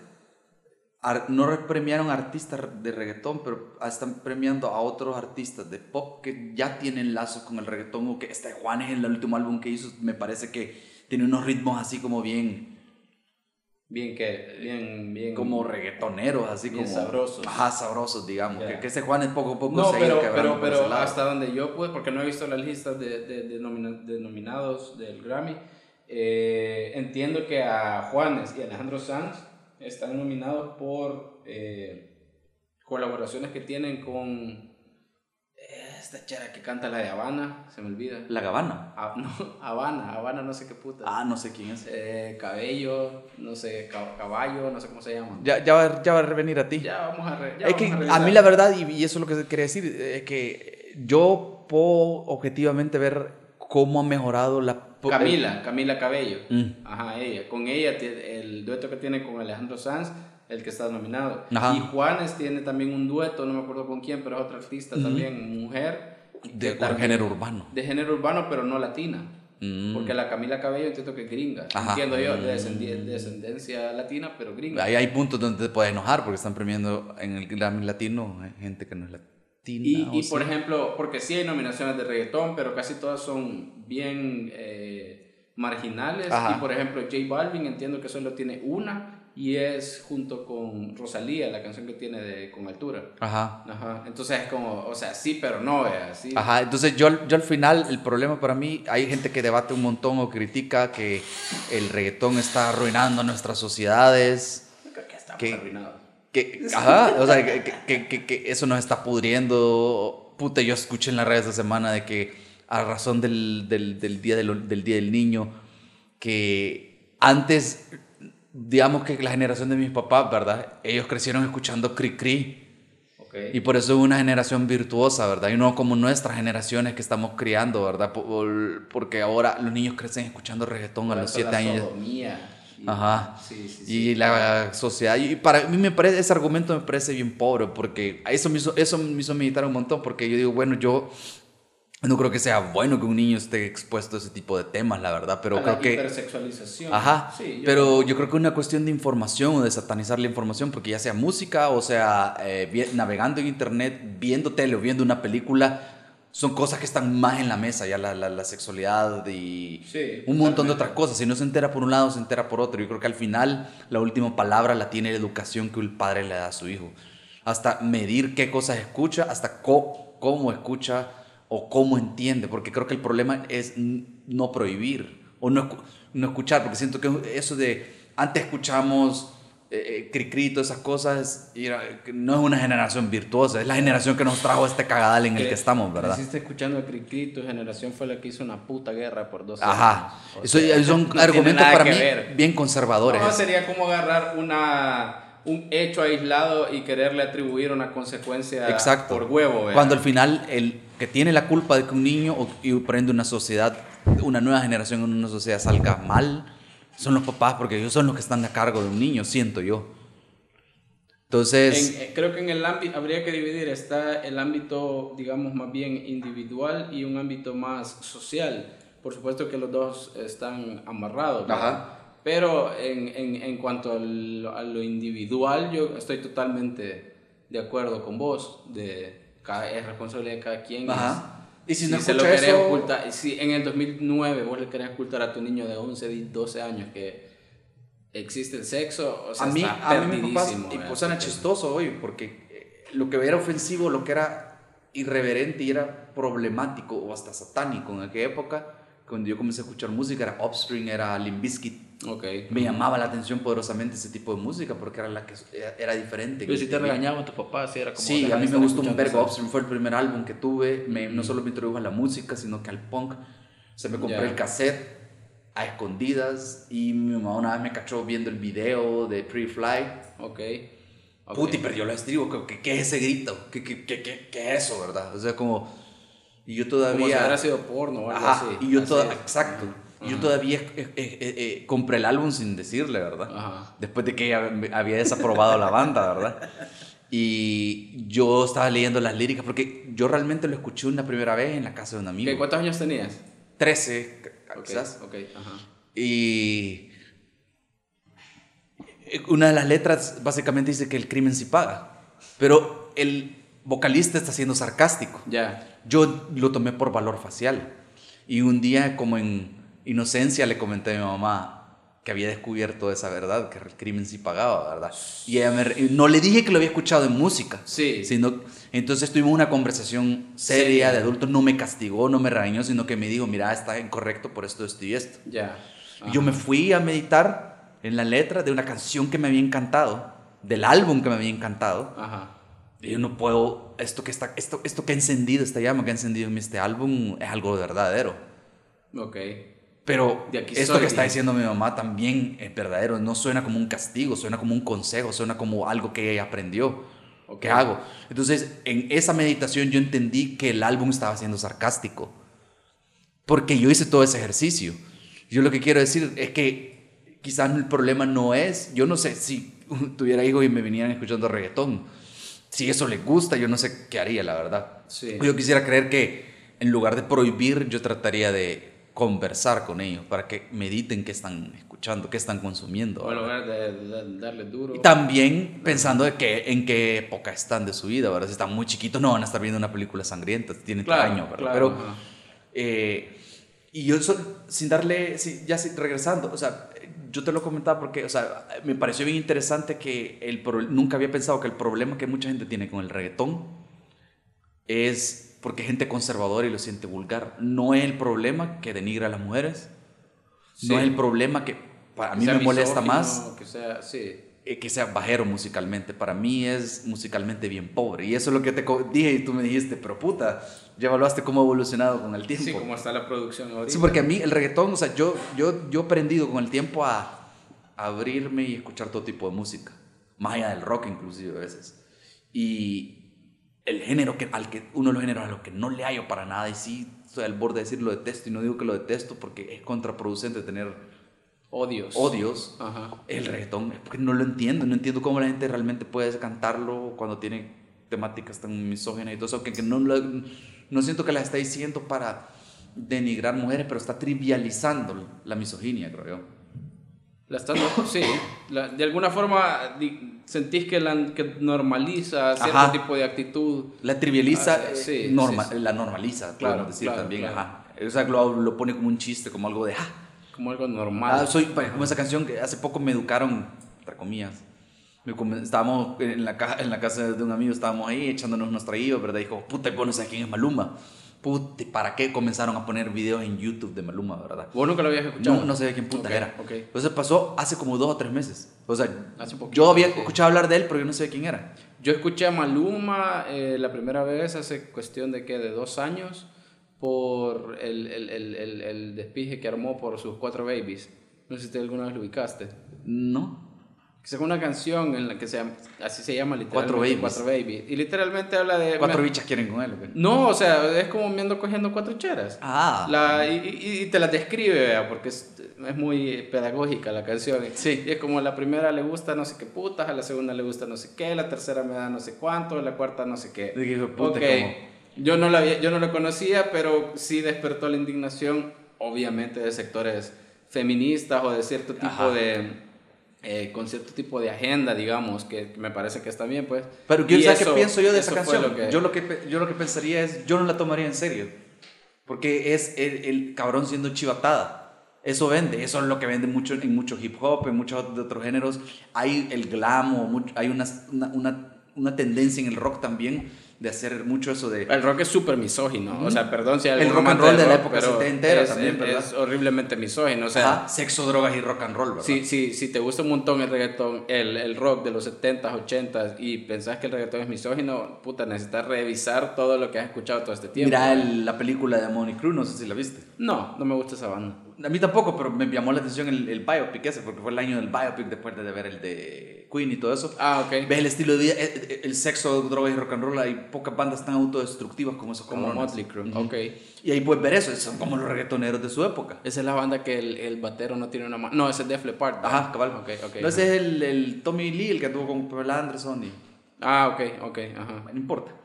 [1.27, 6.51] No re- premiaron artistas de reggaetón, pero están premiando a otros artistas de pop que
[6.55, 8.07] ya tienen lazos con el reggaetón.
[8.07, 11.45] O que este Juanes en el último álbum que hizo, me parece que tiene unos
[11.45, 12.79] ritmos así como bien,
[13.89, 15.35] bien que, bien, bien.
[15.35, 16.95] Como reggaetoneros, así Bien como.
[16.95, 17.45] sabrosos.
[17.45, 18.63] Ajá, sabrosos, digamos.
[18.63, 20.93] Que, que ese Juan es poco a poco No, se ha ido pero, pero, pero
[20.93, 24.19] hasta donde yo pude, porque no he visto las listas de, de, de, nomina- de
[24.21, 25.55] nominados del Grammy,
[26.07, 29.37] eh, entiendo que a Juanes y Alejandro Sanz
[29.85, 32.09] están nominados por eh,
[32.85, 34.73] colaboraciones que tienen con
[35.55, 38.19] eh, esta chera que canta la de Habana, se me olvida.
[38.29, 38.93] La Gabana.
[38.97, 39.29] Ah, no,
[39.61, 41.03] Habana, Habana, no sé qué puta.
[41.07, 41.87] Ah, no sé quién es.
[41.89, 45.39] Eh, cabello, no sé, ca- caballo, no sé cómo se llama.
[45.43, 46.79] Ya, ya, va, ya va a revenir a ti.
[46.81, 48.21] Ya vamos a, re- ya es que vamos a, revisar.
[48.25, 52.23] mí la verdad, y, y eso es lo que quería decir, es que yo puedo
[52.25, 54.89] objetivamente ver cómo ha mejorado la...
[55.11, 56.37] Camila, Camila Cabello.
[56.49, 56.63] Mm.
[56.85, 57.47] Ajá, ella.
[57.49, 60.11] Con ella, el dueto que tiene con Alejandro Sanz,
[60.49, 61.45] el que está nominado.
[61.53, 61.75] Ajá.
[61.75, 64.95] Y Juanes tiene también un dueto, no me acuerdo con quién, pero es otra artista
[65.01, 66.13] también, mujer.
[66.53, 67.65] De también- género urbano.
[67.73, 69.19] De género urbano, pero no latina.
[69.61, 69.93] Mm.
[69.93, 71.67] Porque la Camila Cabello entiendo que es gringa.
[71.73, 71.91] Ajá.
[71.91, 74.83] Entiendo yo, de, descendi- de descendencia latina, pero gringa.
[74.83, 78.51] Ahí hay puntos donde te puedes enojar porque están premiando en el Grammy latino eh,
[78.59, 79.29] gente que no es latina.
[79.65, 80.29] Y, o y sí.
[80.29, 86.31] por ejemplo, porque sí hay nominaciones de reggaetón, pero casi todas son bien eh, marginales.
[86.31, 86.55] Ajá.
[86.57, 91.49] Y por ejemplo, J Balvin entiendo que solo tiene una y es junto con Rosalía,
[91.49, 93.03] la canción que tiene de Con Altura.
[93.19, 93.63] Ajá.
[93.67, 94.03] Ajá.
[94.05, 96.31] Entonces es como, o sea, sí, pero no, vea, sí.
[96.35, 99.81] Ajá, entonces yo, yo al final, el problema para mí, hay gente que debate un
[99.81, 101.23] montón o critica que
[101.71, 106.02] el reggaetón está arruinando nuestras sociedades, Creo que estamos que- arruinados.
[106.33, 110.35] Que, ajá, o sea, que, que- que- que eso nos está pudriendo.
[110.37, 112.33] Puta, yo escuché en las redes esta semana de que
[112.67, 115.53] a razón del, del, del día del, del Día del Niño,
[116.19, 117.89] que antes,
[118.51, 120.73] digamos que la generación de mis papás, ¿verdad?
[120.83, 122.59] Ellos crecieron escuchando Cri Cri.
[123.51, 125.49] Y por eso es una generación virtuosa, ¿verdad?
[125.49, 128.13] Y no como nuestras generaciones que estamos criando, ¿verdad?
[128.13, 131.77] Por- porque ahora los niños crecen escuchando reggaetón a los eso 7 la años.
[131.79, 133.37] sodomía y- Ajá.
[133.47, 133.93] Sí, sí, sí.
[134.11, 138.23] Y la sociedad, y para mí me parece, ese argumento me parece bien pobre, porque
[138.29, 141.09] eso me hizo, eso me hizo meditar un montón, porque yo digo, bueno, yo
[142.01, 145.01] no creo que sea bueno que un niño esté expuesto a ese tipo de temas,
[145.01, 145.93] la verdad, pero A la creo que...
[145.93, 146.93] hipersexualización.
[146.93, 150.19] Ajá, Sí, yo- pero yo creo que es una cuestión de información o de satanizar
[150.19, 154.79] la información, porque ya sea música o sea eh, navegando en internet, viendo tele o
[154.81, 155.92] viendo una película,
[156.33, 160.23] son cosas que están más en la mesa, ya la, la, la sexualidad y Sí,
[160.25, 161.15] un montón de otras cosas.
[161.15, 162.81] Si no se entera por un lado, se entera por otro.
[162.81, 166.23] Yo creo que al final la última palabra la tiene la educación que el padre
[166.23, 166.91] le da a su hijo.
[167.45, 171.11] Hasta medir qué cosas escucha, hasta cómo escucha
[171.49, 175.69] o cómo entiende, porque creo que el problema es no prohibir o no,
[176.13, 179.33] no escuchar, porque siento que eso de antes escuchamos
[179.75, 181.67] eh, eh, cri-cri, todas esas cosas, y
[182.13, 185.47] no es una generación virtuosa, es la generación que nos trajo este cagadal en el
[185.47, 186.13] que estamos, ¿verdad?
[186.13, 189.63] Creciste escuchando a Cricri, tu generación fue la que hizo una puta guerra por dos
[189.63, 190.13] Ajá, años.
[190.35, 192.35] O eso sea, son no argumentos para mí ver.
[192.35, 193.19] bien conservadores.
[193.19, 199.17] No, sería como agarrar una, un hecho aislado y quererle atribuir una consecuencia Exacto.
[199.17, 199.61] por huevo.
[199.61, 199.73] ¿verdad?
[199.73, 202.95] Cuando al final el que tiene la culpa de que un niño o, y por
[202.95, 203.75] ende una sociedad,
[204.21, 206.45] una nueva generación en una sociedad salga mal,
[206.95, 209.61] son los papás, porque ellos son los que están a cargo de un niño, siento
[209.61, 209.85] yo.
[211.25, 215.53] Entonces, En- eh, creo que en el ámbito, habría que dividir, está el ámbito, digamos,
[215.55, 218.77] más bien individual y un ámbito más social.
[219.01, 221.49] Por supuesto que los dos están amarrados.
[221.49, 221.99] Ajá.
[222.23, 227.15] Pero en, en, en cuanto a lo, a lo individual, yo estoy totalmente
[227.49, 228.61] de acuerdo con vos.
[228.71, 230.89] De cada, es responsabilidad de cada quien.
[230.89, 231.32] Ajá.
[231.32, 231.32] Y
[231.67, 234.67] Y si si, no se lo querés eso- ocultar, si en el 2009 vos le
[234.69, 237.31] querés ocultar a tu niño de 11, 12 años que
[238.11, 241.17] existe el sexo, o sea, a mí, está a mí papás, perdidísimo, y pues era
[241.17, 244.59] chistoso hoy, porque eh, lo que era ofensivo, lo que era
[244.93, 248.75] irreverente y era problemático o hasta satánico en aquella época,
[249.07, 251.81] cuando yo comencé a escuchar música, era Upstream, era Limp Bizkit.
[252.05, 252.23] Ok.
[252.49, 255.95] Me llamaba la atención poderosamente ese tipo de música porque era la que era, era
[255.95, 256.45] diferente.
[256.45, 258.05] Pero si te regañaban tus papás, si era como...
[258.05, 259.21] Sí, a mí me gustó un vergo.
[259.23, 260.85] Upstream fue el primer álbum que tuve.
[260.87, 263.13] Me, No solo me introdujo a la música, sino que al punk.
[263.75, 264.29] Se me compré Ya.
[264.29, 265.01] el cassette
[265.55, 269.83] a escondidas y mi mamá una vez me cachó viendo el video de Pretty Fly.
[270.19, 270.39] Ok.
[271.25, 271.35] ok.
[271.35, 272.45] Puti, perdió la estribo.
[272.47, 273.47] ¿Qué, qué, es ese grito?
[273.51, 275.15] ¿Qué, qué, qué, qué, qué es eso, verdad?
[275.15, 275.73] O sea, como...
[276.45, 277.05] Y yo Como si todavía...
[277.19, 278.57] hubiera sido porno o algo Ajá, así.
[278.65, 279.11] y yo Así toda, es.
[279.13, 279.65] exacto.
[280.03, 280.21] Y yo Ajá.
[280.21, 283.29] todavía eh, eh, eh, eh, compré el álbum sin decirle, ¿verdad?
[283.35, 283.75] Ajá.
[283.79, 286.49] Después de que había desaprobado la banda, ¿verdad?
[287.09, 291.63] Y yo estaba leyendo las líricas porque yo realmente lo escuché una primera vez en
[291.63, 292.31] la casa de un amigo.
[292.31, 293.19] Ok, ¿Cuántos años tenías?
[293.57, 294.21] 13,
[294.57, 294.99] Ok, quizás.
[295.03, 295.51] Ok, ajá.
[295.95, 296.89] Y
[299.27, 302.01] una de las letras básicamente dice que el crimen sí paga.
[302.39, 305.21] Pero el vocalista está siendo sarcástico.
[305.27, 305.79] Ya.
[305.85, 307.73] Yo lo tomé por valor facial.
[308.27, 311.59] Y un día, como en inocencia, le comenté a mi mamá,
[312.03, 314.91] que había descubierto esa verdad, que el crimen sí pagaba, ¿verdad?
[315.25, 317.61] Y ella me re- y no le dije que lo había escuchado en música.
[317.63, 318.03] Sí.
[318.03, 318.41] Sino,
[318.73, 322.97] entonces tuvimos una conversación seria de adultos, no me castigó, no me regañó, sino que
[322.97, 325.19] me dijo, mira, está incorrecto por esto, esto y esto.
[325.25, 325.57] Ya.
[326.05, 329.39] Y yo me fui a meditar en la letra de una canción que me había
[329.39, 331.95] encantado, del álbum que me había encantado.
[331.97, 332.31] Ajá.
[332.81, 335.91] Y yo no puedo, esto que, está, esto, esto que ha encendido, esta llama que
[335.91, 338.13] ha encendido en este álbum es algo verdadero.
[338.97, 339.15] Ok.
[339.85, 343.43] Pero De aquí esto soy, que está diciendo mi mamá también es verdadero, no suena
[343.43, 346.85] como un castigo, suena como un consejo, suena como algo que ella aprendió.
[347.27, 347.41] Ok.
[347.41, 347.79] ¿Qué hago?
[348.09, 352.13] Entonces, en esa meditación yo entendí que el álbum estaba siendo sarcástico.
[353.25, 354.73] Porque yo hice todo ese ejercicio.
[355.29, 359.15] Yo lo que quiero decir es que quizás el problema no es, yo no sé
[359.15, 359.53] si
[359.97, 361.85] tuviera hijos y me vinieran escuchando reggaetón.
[362.49, 364.83] Si eso les gusta, yo no sé qué haría, la verdad.
[364.87, 365.17] Sí.
[365.21, 370.27] Yo quisiera creer que en lugar de prohibir, yo trataría de conversar con ellos para
[370.27, 373.09] que mediten qué están escuchando, qué están consumiendo.
[373.09, 374.75] De, de darle duro.
[374.75, 378.27] Y también pensando de que, en qué época están de su vida, ¿verdad?
[378.27, 381.29] Si están muy chiquitos, no van a estar viendo una película sangrienta, tienen Claro, años,
[381.29, 381.51] ¿verdad?
[381.51, 381.95] claro, Pero,
[382.53, 383.17] eh,
[383.71, 383.97] y yo,
[384.47, 385.17] sin darle,
[385.47, 386.69] ya regresando, o sea,
[387.09, 391.11] yo te lo comentaba porque, o sea, me pareció bien interesante que el nunca había
[391.11, 393.63] pensado que el problema que mucha gente tiene con el reggaetón
[394.67, 397.35] es porque es gente conservadora y lo siente vulgar.
[397.39, 399.69] No es el problema que denigra a las mujeres,
[400.63, 400.73] no Sí.
[400.73, 401.55] es el problema que
[401.95, 404.15] para Que mí me molesta más Que sea, sí.
[404.45, 405.93] eh, que sea bajero musicalmente.
[405.93, 408.05] Para mí es musicalmente bien pobre.
[408.05, 410.41] Y eso es lo que te dije y tú me dijiste, pero puta,
[410.77, 412.45] ya evaluaste cómo ha evolucionado con el tiempo.
[412.45, 413.71] Sí, como está la producción ahorita.
[413.71, 416.49] Sí, porque a mí el reggaetón, o sea, yo, yo, yo he aprendido con el
[416.49, 417.19] tiempo a
[417.75, 419.71] abrirme y escuchar todo tipo de música.
[420.17, 421.79] Más allá del rock inclusive a veces.
[422.31, 423.02] Y
[423.65, 426.07] el género que, al que, uno de los géneros a los que no le hallo
[426.07, 428.65] para nada y sí estoy al borde de decir lo detesto y no digo que
[428.65, 430.73] lo detesto porque es contraproducente tener
[431.55, 431.95] Odios.
[431.95, 433.03] odios Ajá.
[433.07, 436.95] el reggaetón, es porque no lo entiendo, no entiendo cómo la gente realmente puede cantarlo
[436.97, 437.51] cuando tiene
[437.89, 441.87] temáticas tan misógenas y todo eso, que, que no, no siento que las está diciendo
[441.87, 442.29] para
[442.75, 446.32] denigrar mujeres, pero está trivializando la misoginia, creo yo.
[447.29, 447.57] La están,
[447.87, 448.01] sí.
[448.49, 452.71] La- de alguna forma di- sentís que, la, que normaliza cierto Ajá.
[452.71, 453.65] tipo de actitud.
[453.81, 455.59] La trivializa, Ah, eh, sí, norma- sí, sí.
[455.59, 457.39] la normaliza, Claro, decir claro, también, claro.
[457.39, 457.59] ajá.
[457.85, 459.87] O sea, lo, lo pone como un chiste, como algo de, ah,
[460.35, 461.21] Como algo normal.
[461.23, 463.47] Ah, soy como esa canción que hace poco me educaron,
[463.79, 464.43] entre comillas.
[465.41, 469.19] Estábamos en la, en la casa de un amigo, estábamos ahí echándonos unos traídos, ¿verdad?
[469.19, 470.77] Dijo, puta, vos no sabes quién es Maluma.
[471.23, 474.49] Puta, ¿para qué comenzaron a poner videos en YouTube de Maluma, verdad?
[474.53, 475.37] Vos nunca lo habías escuchado.
[475.37, 476.35] No, no sabía quién puta Ok, era.
[476.37, 476.51] ok.
[476.51, 478.53] Entonces pasó hace como dos o tres meses.
[478.67, 479.93] O sea, Hace poquito, yo había sí.
[479.99, 481.55] escuchado hablar de él, pero yo no sabía quién era.
[481.81, 486.27] Yo escuché a Maluma eh, la primera vez hace cuestión de que de dos años
[486.79, 490.89] por el, el, el, el, el despije que armó por sus cuatro babies.
[491.29, 492.49] No sé si te alguna vez lo ubicaste.
[492.83, 493.42] No.
[494.03, 495.51] Que sacó una canción en la que se llama,
[495.81, 496.81] así se llama Cuatro literalmente.
[496.81, 496.99] babies.
[496.99, 497.63] Cuatro babies.
[497.69, 498.77] Y literalmente habla de...
[498.77, 499.91] Cuatro me- bichas quieren con él, ¿o?
[499.95, 502.37] No, o sea, es como me ando cogiendo cuatro cheras.
[502.41, 502.85] Ah.
[502.89, 505.33] La, y, y- y te las describe, vea, porque es,
[505.65, 507.45] es muy pedagógica la canción.
[507.53, 507.81] Sí.
[507.87, 510.43] Y es como la primera le gusta no sé qué putas, a la segunda le
[510.43, 513.31] gusta no sé qué, la tercera me da no sé cuánto, la cuarta no sé
[513.31, 513.53] qué.
[513.55, 514.53] Hijo de puta, Ok, como-
[514.97, 519.51] yo no, la había- yo no lo conocía, pero sí despertó la indignación, obviamente, de
[519.53, 520.11] sectores
[520.49, 522.09] feministas o de cierto tipo Ajá.
[522.11, 522.72] de...
[523.23, 526.63] eh, con cierto tipo de agenda, digamos, que me parece que está bien, pues.
[526.87, 528.41] Pero Y ¿sabes qué pienso yo de esa canción?
[528.41, 530.93] lo que- Yo, lo que, yo lo que pensaría es, yo no la tomaría en
[530.93, 531.27] serio.
[532.05, 534.59] Porque es el, el cabrón siendo chivatada.
[535.03, 538.01] Eso vende, eso es lo que vende mucho en mucho hip hop, en muchos de
[538.01, 538.59] otros géneros.
[538.93, 543.31] Hay el glam, hay una, una, una, una tendencia en el rock también
[543.63, 544.63] de hacer mucho eso de...
[544.63, 545.97] El rock es súper misógino.
[546.03, 548.77] O sea, perdón si hay El rock and roll de la época setentera es, también,
[548.77, 548.99] ¿verdad?
[548.99, 550.25] es horriblemente misógino.
[550.25, 552.03] O sea, Ajá, sexo, drogas y rock and roll, ¿verdad?
[552.03, 555.65] si, si, si te gusta un montón el reggaetón, el, el rock de los 70s,
[555.65, 559.85] 80s y pensás que el reggaetón es misógino, puta, necesitas revisar todo lo que has
[559.85, 560.67] escuchado todo este tiempo.
[560.75, 563.01] Mira el- la película de Money Crew, no sé si la viste.
[563.17, 564.35] No, no me gusta esa banda.
[564.63, 567.39] A mí tampoco, pero me llamó la atención el, el biopic ese, porque fue el
[567.39, 570.15] año del biopic después de ver el de Queen y todo eso.
[570.19, 570.67] Ah, ok.
[570.67, 573.47] Ves el estilo de vida, el, el- el sexo, drogas y rock and roll, hay
[573.51, 575.69] pocas bandas tan autodestructivas como esos Como cabrones.
[575.71, 576.11] Motley Crue.
[576.13, 576.33] Ok.
[576.83, 579.19] Y ahí puedes ver eso, son como los reggaetoneros de su época.
[579.23, 581.33] Esa es la banda que el, el batero no tiene una mano.
[581.35, 582.15] No, ese es Def Leppard.
[582.17, 582.31] ¿verdad?
[582.35, 582.71] Ajá, cabal.
[582.81, 583.15] Ok, ok.
[583.21, 586.11] No, ese es el, el Tommy Lee, el que tuvo con Pamela Anderson y...
[586.61, 587.83] Ah, ok, ok, ajá.
[587.91, 588.35] No importa.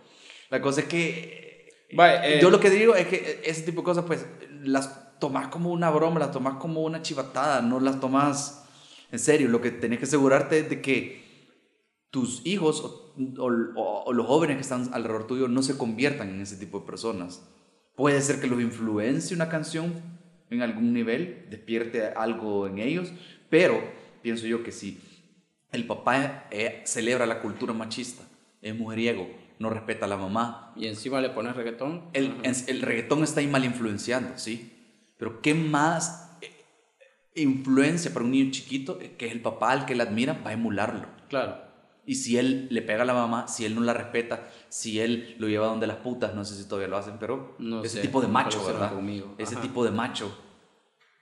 [0.51, 1.87] La cosa es que...
[1.95, 4.27] Vaya, eh, Yo lo que digo es que ese tipo de cosas, pues,
[4.63, 8.65] las tomas como una broma, las tomas como una chivatada, no las tomas
[9.11, 9.49] en serio.
[9.49, 11.27] Lo que tenés que asegurarte es de que
[12.11, 13.15] tus hijos o,
[13.77, 16.87] o- o los jóvenes que están alrededor tuyo no se conviertan en ese tipo de
[16.87, 17.43] personas.
[17.97, 19.93] Puede ser que los influencie una canción
[20.51, 23.13] en algún nivel, despierte algo en ellos,
[23.51, 23.81] Pero
[24.23, 25.01] pienso yo que si
[25.73, 28.23] el papá eh, celebra la cultura machista,
[28.63, 29.27] es mujeriego,
[29.59, 32.05] no respeta a la mamá, Y encima le pones reggaetón.
[32.13, 34.78] el, el reggaetón está ahí mal influenciando, ¿sí?
[35.19, 36.65] Pero ¿qué más eh,
[37.35, 40.55] influencia para un niño chiquito que es el papá al que le admira va a
[40.55, 41.07] emularlo?
[41.29, 41.57] Claro.
[42.07, 45.37] Y si él le pega a la mamá, si él no la respeta, si él
[45.39, 48.01] lo lleva donde las putas, no sé si todavía lo hacen, pero No ese sé,
[48.01, 48.93] tipo de macho, ¿verdad?
[49.37, 50.35] Ese tipo de macho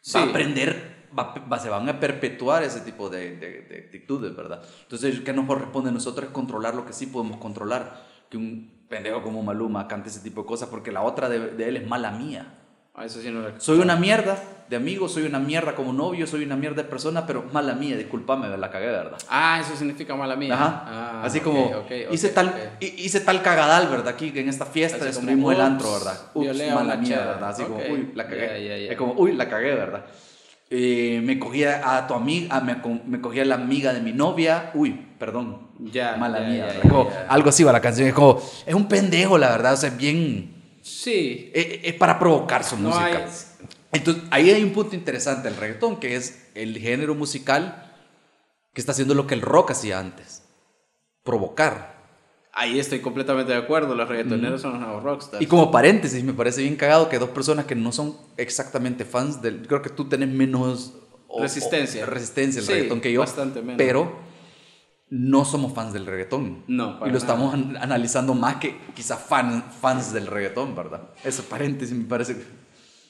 [0.01, 0.13] Sí.
[0.17, 4.37] va a aprender, va, va- se van a perpetuar ese tipo de, de- de actitudes,
[4.37, 4.63] ¿verdad?
[4.83, 6.27] Entonces, ¿qué nos corresponde a nosotros?
[6.27, 8.07] Es controlar lo que sí podemos controlar.
[8.31, 11.69] Que un pendejo como Maluma cante ese tipo de cosas, porque la otra de, de
[11.69, 12.66] él es mala mía.
[12.97, 16.45] A eso sí no Soy una mierda de amigo, soy una mierda como novio, soy
[16.45, 19.19] una mierda de persona, pero mala mía, discúlpame, la cagué, ¿verdad?
[19.29, 20.55] Ah, eso significa mala mía.
[20.55, 20.85] Ajá.
[20.87, 21.77] Ah, Así ok, como ok,
[22.07, 22.55] ok, hice, tal, ok.
[22.83, 24.09] hi- hice tal cagadal, ¿verdad?
[24.09, 26.21] Aquí en esta fiesta Así como, destruimos el ups, antro, ¿verdad?
[26.35, 27.19] Ups, mala mía.
[27.19, 27.49] ¿verdad?
[27.51, 28.47] Así como, uy, la cagué.
[28.47, 28.93] Ya, ya, ya.
[28.93, 30.07] Es como, uy, la cagué, ¿verdad?
[30.71, 32.77] Eh, me cogía a tu amiga, me,
[33.07, 37.51] me cogía a la amiga de mi novia, uy, perdón, Ya, mala mía, Como, algo
[37.51, 40.56] así va la canción, es como, es un pendejo, la verdad, o sea, bien,
[40.89, 41.51] Sí.
[41.53, 43.07] es, es para provocar su No música.
[43.07, 43.25] hay-
[43.93, 47.93] Entonces, ahí hay un punto interesante el reggaetón, que es el género musical
[48.73, 50.43] que está haciendo lo que el rock hacía antes.
[51.25, 51.97] Provocar.
[52.53, 53.95] Ahí estoy completamente de acuerdo.
[53.95, 55.43] Los reggaetoneros son los nuevos rockstars.
[55.43, 59.43] Y como paréntesis, me parece bien cagado que dos personas que no son exactamente fans
[59.43, 59.67] del...
[59.67, 60.95] Creo que tú tenés menos...
[61.29, 62.05] o- Resistencia.
[62.05, 63.21] o- resistencia al Sí, reggaetón que yo.
[63.21, 63.77] bastante menos.
[63.77, 64.19] Pero
[65.11, 66.65] no somos fans del reggaetón.
[66.67, 67.33] No, para Y lo nada.
[67.33, 71.03] estamos an- analizando más que quizá fan, fans del reggaetón, ¿verdad?
[71.25, 72.37] Ese paréntesis me parece...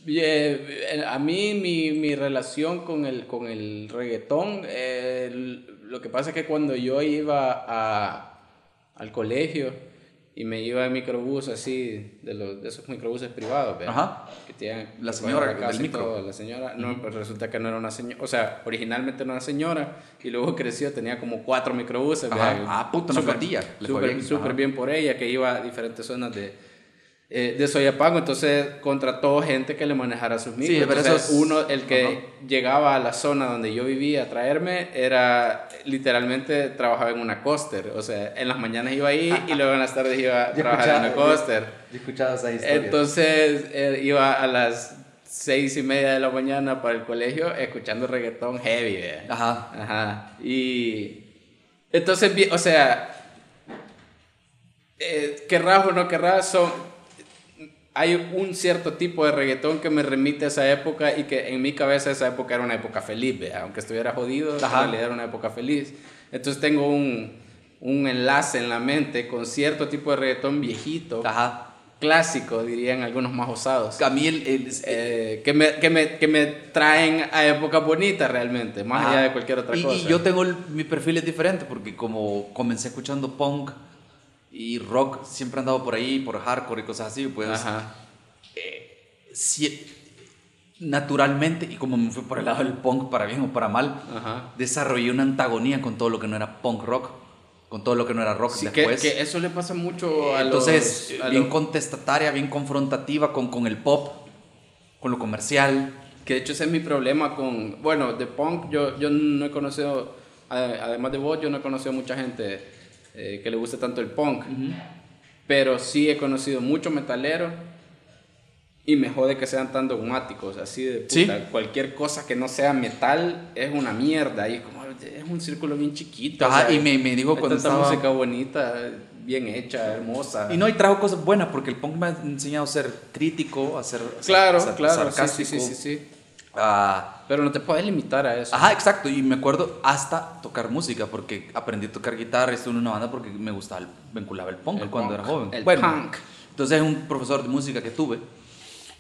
[0.04, 6.08] Y, eh, a mí mi, mi relación con el, con el reggaetón, eh, lo que
[6.08, 8.40] pasa es que cuando yo iba a,
[8.94, 9.72] al colegio
[10.38, 13.94] y me iba en microbús así, de, los, de esos microbuses privados, ¿verdad?
[13.96, 14.28] Ajá.
[14.46, 16.00] que tienen La señora la del micro.
[16.04, 19.32] todo, la señora, no, pues resulta que no era una señora, o sea, originalmente no
[19.32, 22.28] era señora y luego creció, tenía como cuatro microbuses.
[22.32, 23.38] Ah, puta, una Súper-
[24.10, 24.22] bien.
[24.50, 24.56] Ajá.
[24.56, 26.52] bien por ella, que iba a diferentes zonas de,
[27.28, 30.78] eh, de Soyapango, entonces contrató gente que le manejara sus micros.
[30.78, 32.16] Sí, pero entonces, eso es- uno, el que Ajá.
[32.46, 37.92] llegaba a la zona donde yo vivía a traerme, era literalmente trabajaba en una coaster,
[37.96, 40.62] o sea, en las mañanas iba ahí y luego en las tardes iba a Yo
[40.62, 41.64] trabajar en una coaster.
[41.90, 42.76] Yo escuchado esa historia.
[42.76, 48.06] Entonces eh, iba a las seis y media de la mañana para el colegio escuchando
[48.06, 49.22] reggaetón heavy, ¿ve?
[49.28, 49.70] Ajá.
[49.76, 50.36] Ajá.
[50.42, 51.24] Y
[51.92, 53.12] entonces, o sea,
[54.98, 56.70] eh, querrás o no querrás, son,
[57.96, 61.62] hay un cierto tipo de reggaetón que me remite a esa época y que en
[61.62, 64.66] mi cabeza esa época era una época feliz, aunque estuviera jodido, Ajá.
[64.66, 65.94] en realidad era una época feliz.
[66.30, 67.32] Entonces tengo un,
[67.80, 71.74] un enlace en la mente con cierto tipo de reggaetón viejito, Ajá.
[71.98, 74.02] clásico, dirían algunos más osados.
[74.02, 74.46] A mí el...
[74.46, 79.10] el- eh, que, me, que, me, que me traen a épocas bonitas realmente, más Ajá.
[79.12, 79.96] allá de cualquier otra y, cosa.
[79.96, 83.70] Y yo tengo el- mi perfil es diferente porque como comencé escuchando punk
[84.58, 87.94] y rock, siempre he andado por ahí, por hardcore y cosas así, pues Ajá.
[89.32, 89.86] si-
[90.80, 94.02] naturalmente, y como me fui por el lado del punk para bien o para mal,
[94.14, 94.52] Ajá.
[94.58, 97.10] desarrollé una antagonía con todo lo que no era punk rock,
[97.68, 99.00] con todo lo que no era rock Sí, después.
[99.00, 101.20] que eso le pasa mucho a Entonces, los...
[101.26, 104.12] a bien los- contestataria, bien confrontativa con, con el pop,
[105.00, 105.92] con lo comercial.
[106.24, 107.80] que de hecho ese es mi problema con...
[107.82, 110.14] Bueno, de punk yo, yo no he conocido...
[110.48, 112.75] Además de vos, yo no he conocido mucha gente
[113.16, 114.44] eh, que le guste tanto el punk.
[115.46, 117.50] Pero sí he conocido mucho metalero
[118.84, 121.28] y me jode que sean tan dogmáticos, así de puta, Sí.
[121.50, 125.76] cualquier cosa que no sea metal es una mierda y es como es un círculo
[125.76, 126.46] bien chiquito.
[126.46, 127.88] Ajá, o sea, y me, me dijo hay cuando tanta estaba...
[127.90, 128.74] música bonita,
[129.24, 130.48] bien hecha, hermosa.
[130.52, 133.76] Y no, y trajo cosas buenas porque el punk me ha enseñado a ser crítico,
[133.78, 135.48] a ser, claro, a ser claro, sarcástico.
[135.50, 136.06] sí, sí, sí, sí.
[136.56, 138.54] A- Pero no te puedes limitar a eso.
[138.54, 139.08] Ajá, exacto.
[139.08, 142.90] Y me acuerdo hasta tocar música porque aprendí a tocar guitarra y estuve en una
[142.92, 145.48] banda porque me gustaba, el, me vinculaba el punk El cuando punk, era joven.
[145.54, 146.16] el bueno, punk.
[146.50, 148.20] entonces un profesor de música que tuve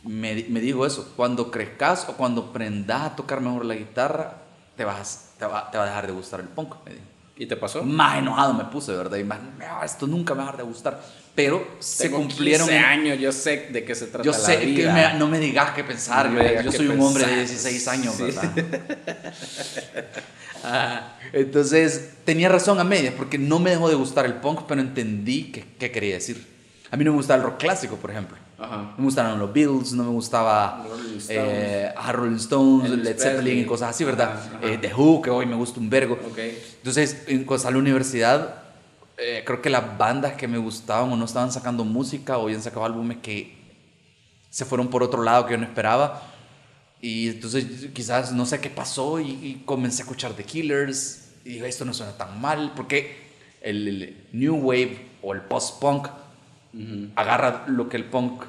[0.04, 1.12] me, me dijo eso.
[1.16, 4.34] Cuando crezcas o cuando aprendas a tocar mejor la guitarra,
[4.76, 6.74] te, vas, te, va, te va a dejar de gustar el punk.
[6.84, 7.04] Me dijo.
[7.38, 7.82] ¿Y te pasó?
[7.82, 9.18] Más enojado me puse, ¿verdad?
[9.18, 11.02] Y más, "No, esto nunca me va a dejar de gustar.
[11.34, 12.66] Pero se Tengo cumplieron.
[12.66, 14.92] 15 años, yo sé de qué se trata Yo la sé que vida.
[15.12, 17.46] me- no me digas qué pensar, No digas yo soy un hombre de pensar.
[17.46, 18.22] 16 años, Sí.
[18.22, 18.52] ¿verdad?
[20.64, 24.80] Ah, Entonces, tenía razón a medias, porque no me dejó de gustar el punk, pero
[24.80, 26.44] entendí qué, qué quería decir.
[26.90, 28.36] A mí no me gustaba el rock clásico, por ejemplo.
[28.58, 28.76] Ajá.
[28.76, 31.28] No me gustaban los Beatles, no me gustaba Rolling Stones.
[31.30, 34.30] eh, a Rolling Stones, Elvis Led Zeppelin y cosas así, ¿verdad?
[34.32, 34.66] Ajá, ajá.
[34.72, 36.14] Eh, The Who, que hoy me gusta un vergo.
[36.30, 36.38] Ok.
[36.78, 38.62] Entonces, en- cuando a la universidad,
[39.18, 42.62] eh, creo que las bandas que me gustaban o no estaban sacando música o habían
[42.62, 43.56] sacado álbumes que
[44.50, 46.22] se fueron por otro lado que yo no esperaba,
[47.02, 51.50] Y entonces quizás no sé qué pasó y, y comencé a escuchar The Killers y
[51.50, 53.14] dije, esto no suena tan mal, porque
[53.60, 56.08] el, el New Wave o el post-punk
[57.14, 58.44] agarra lo que el punk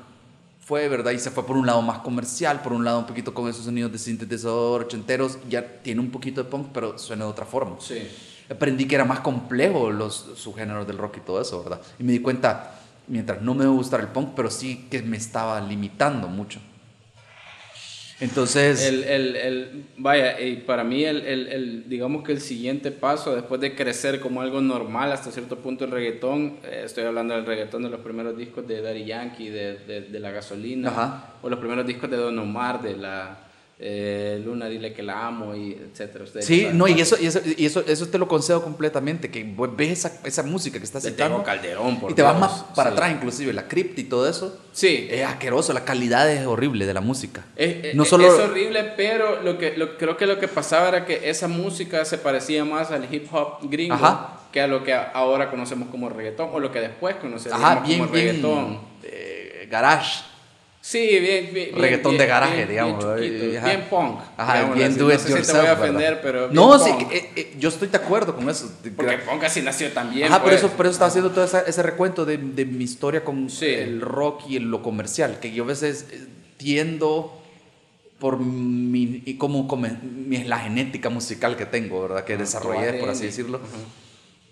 [0.60, 1.12] fue, ¿verdad?
[1.12, 3.64] Y se fue por un lado más comercial, por un lado un poquito con esos
[3.64, 7.78] sonidos de sintetizador ochenteros, ya tiene un poquito de punk, pero suena de otra forma.
[7.80, 8.06] Sí.
[8.50, 11.82] Aprendí que era más complejo los subgéneros del rock y todo eso, ¿verdad?
[12.00, 15.16] Y me di cuenta, mientras no me debe gustar el punk, pero sí que me
[15.16, 16.60] estaba limitando mucho.
[18.20, 18.84] Entonces...
[18.86, 23.36] El, el, el, vaya, y para mí el, el, el, digamos que el siguiente paso,
[23.36, 27.46] después de crecer como algo normal hasta cierto punto el reggaetón, eh, estoy hablando del
[27.46, 31.34] reggaetón de los primeros discos de Daddy Yankee, de, de, de La Gasolina, Ajá.
[31.42, 33.47] o los primeros discos de Don Omar, de la
[33.80, 36.24] eh, Luna, dile que la amo, y etcétera.
[36.24, 39.44] Ustedes Sí, no, y eso, y eso, y eso, eso te lo concedo completamente, que
[39.76, 42.94] ves esa, esa música que estás citando Calderón, por y te vas más para sí.
[42.94, 44.60] atrás, inclusive la cripta y todo eso.
[44.72, 47.46] Sí, Es asqueroso, la calidad es horrible de la música.
[47.56, 48.26] Es, no es- solo...
[48.28, 52.04] es horrible, pero lo que, lo, creo que lo que pasaba era que esa música
[52.06, 54.40] se parecía más al hip hop gringo Ajá.
[54.52, 58.00] que a lo que ahora conocemos como reggaetón o lo que después conoceríamos Ajá, bien,
[58.00, 58.26] como bien...
[58.28, 58.80] reggaetón.
[59.04, 60.24] eh, garage.
[60.90, 61.76] Sí, bien, bien.
[61.76, 64.20] Reggaetón bien- de garaje, bien- digamos, Bien, chiquito, bien punk.
[64.38, 64.98] Ajá, bien así.
[65.00, 66.48] do No it sé si te voy a ofender, pero.
[66.50, 68.72] No, sí, eh, eh, yo estoy de acuerdo con eso.
[68.96, 70.28] Porque punk así nació también.
[70.30, 70.64] Ajá, por pues.
[70.64, 73.66] eso, por eso estaba haciendo todo esa- ese recuento de, de mi historia con Sí.
[73.66, 76.26] el rock y lo comercial, que yo a veces eh,
[76.56, 77.34] tiendo
[78.20, 82.24] por mi, y como, como mi- la genética musical que tengo, ¿verdad?
[82.24, 83.60] Que desarrollé, por así decirlo.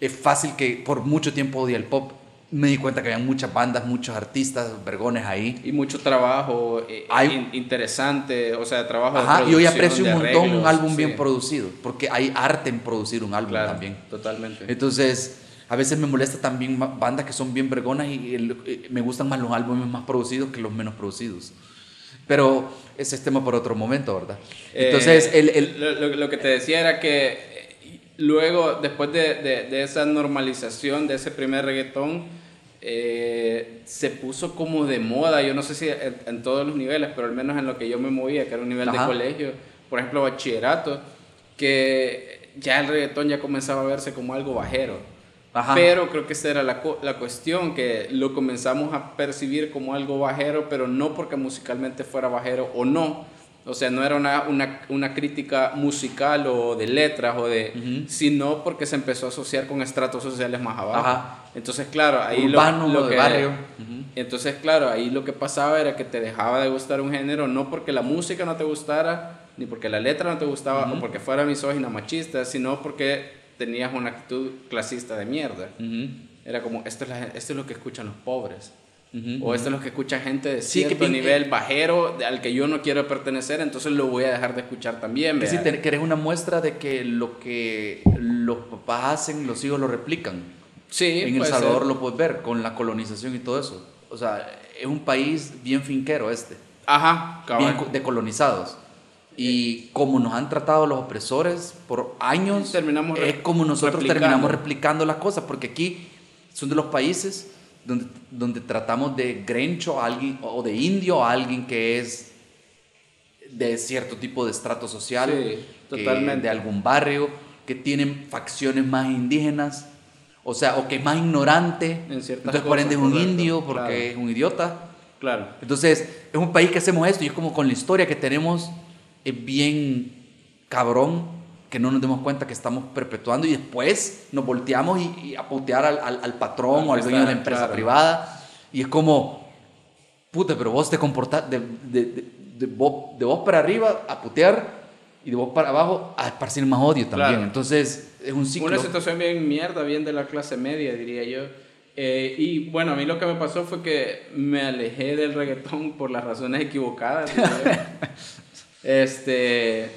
[0.01, 2.11] Es fácil que por mucho tiempo odie el pop.
[2.51, 5.59] Me di cuenta que había muchas bandas, muchos artistas, vergones ahí.
[5.63, 10.05] Y mucho trabajo eh, Hay- in- interesante, o sea, trabajo Ajá, de y hoy aprecio
[10.05, 10.97] un montón un arreglos, álbum sí.
[10.97, 13.97] bien producido, porque hay arte en producir un álbum Claro, también.
[14.09, 14.65] totalmente.
[14.67, 19.01] Entonces, a veces me molesta también bandas que son bien vergonas y el- eh, me
[19.01, 21.51] gustan más los álbumes más producidos que los menos producidos.
[22.27, 24.37] Pero ese es tema por otro momento, ¿verdad?
[24.73, 27.54] Entonces, Eh, el, el- lo, lo- que te decía era que eh,
[28.17, 32.25] luego, después de, de- de esa normalización de ese primer reggaetón,
[32.81, 37.09] eh, se puso como de moda, yo no sé si en, en todos los niveles,
[37.15, 39.01] pero al menos en lo que yo me movía, que era un nivel Ajá.
[39.01, 39.51] de colegio,
[39.89, 41.01] por ejemplo, bachillerato,
[41.57, 44.97] que ya el reggaetón ya comenzaba a verse como algo bajero.
[45.53, 45.73] Ajá.
[45.73, 50.19] Pero creo que esa era la, la cuestión, que lo comenzamos a percibir como algo
[50.19, 53.25] bajero, pero no porque musicalmente fuera bajero o no.
[53.67, 58.63] O sea, no era una, una, una crítica musical o de letras, o de, sino
[58.63, 60.99] porque se empezó a asociar con estratos sociales más abajo.
[61.07, 61.39] Ajá.
[61.55, 63.15] Entonces, claro, ahí lo- Urbano, lo, de que...
[63.17, 63.47] barrio.
[63.49, 64.03] Ujú.
[64.15, 67.69] Entonces, claro, ahí lo que pasaba era que te dejaba de gustar un género, no
[67.71, 71.19] porque la música no te gustara, ni porque la letra no te gustaba, o porque
[71.19, 75.69] fuera misógina, machista, sino porque tenías una actitud clasista de mierda.
[76.45, 78.71] Era como, esto es, la- esto es lo que escuchan los pobres.
[79.41, 82.53] O esto es lo que escucha gente de Sí, que cierto nivel bajero al que
[82.53, 85.39] yo no quiero pertenecer, entonces lo voy a dejar de escuchar también.
[85.39, 89.87] Que te- eres una muestra de que lo que los papás hacen, los hijos lo
[89.87, 90.43] replican.
[90.89, 91.87] Sí, en El Salvador ser.
[91.87, 93.87] lo puedes ver con la colonización y todo eso.
[94.09, 94.47] O sea,
[94.79, 96.57] es un país bien finquero este.
[96.85, 97.63] Ajá, cabal.
[97.63, 98.77] bien co- decolonizados.
[99.37, 104.19] Y como nos han tratado los opresores por años, Terminamos es como nosotros replicando.
[104.21, 106.07] terminamos replicando las cosas, porque aquí
[106.53, 107.51] son de los países
[107.85, 112.31] donde, donde tratamos de grencho a alguien, o de indio a alguien que es
[113.51, 116.41] de cierto tipo de estrato social, Sí, totalmente.
[116.41, 117.29] de algún barrio,
[117.65, 119.87] que tienen facciones más indígenas,
[120.43, 123.61] o sea, o que es más ignorante, En entonces por ende es un correcto, indio
[123.65, 123.93] porque claro.
[123.93, 124.79] es un idiota.
[125.19, 125.47] Claro.
[125.61, 128.69] Entonces, es un país que hacemos esto y es como con la historia que tenemos,
[129.23, 130.11] es bien
[130.69, 131.25] cabrón
[131.75, 135.43] que no nos demos cuenta que estamos perpetuando y después nos volteamos y, y a
[135.49, 137.73] putear al, al- al patrón Al o al dueño de la empresa claro.
[137.73, 138.47] privada.
[138.71, 139.45] Y es como,
[140.31, 142.25] puta, pero vos te comportás de, de, de-
[142.59, 144.85] de vos, de vos para arriba a putear
[145.25, 147.31] y de vos para abajo a esparcir más odio también.
[147.31, 147.43] Claro.
[147.43, 148.69] Entonces, es un ciclo.
[148.69, 151.41] Una situación bien mierda, bien de la clase media, diría yo.
[151.97, 155.91] Eh, y bueno, a mí lo que me pasó fue que me alejé del reggaetón
[155.97, 157.29] por las razones equivocadas.
[158.83, 159.89] este,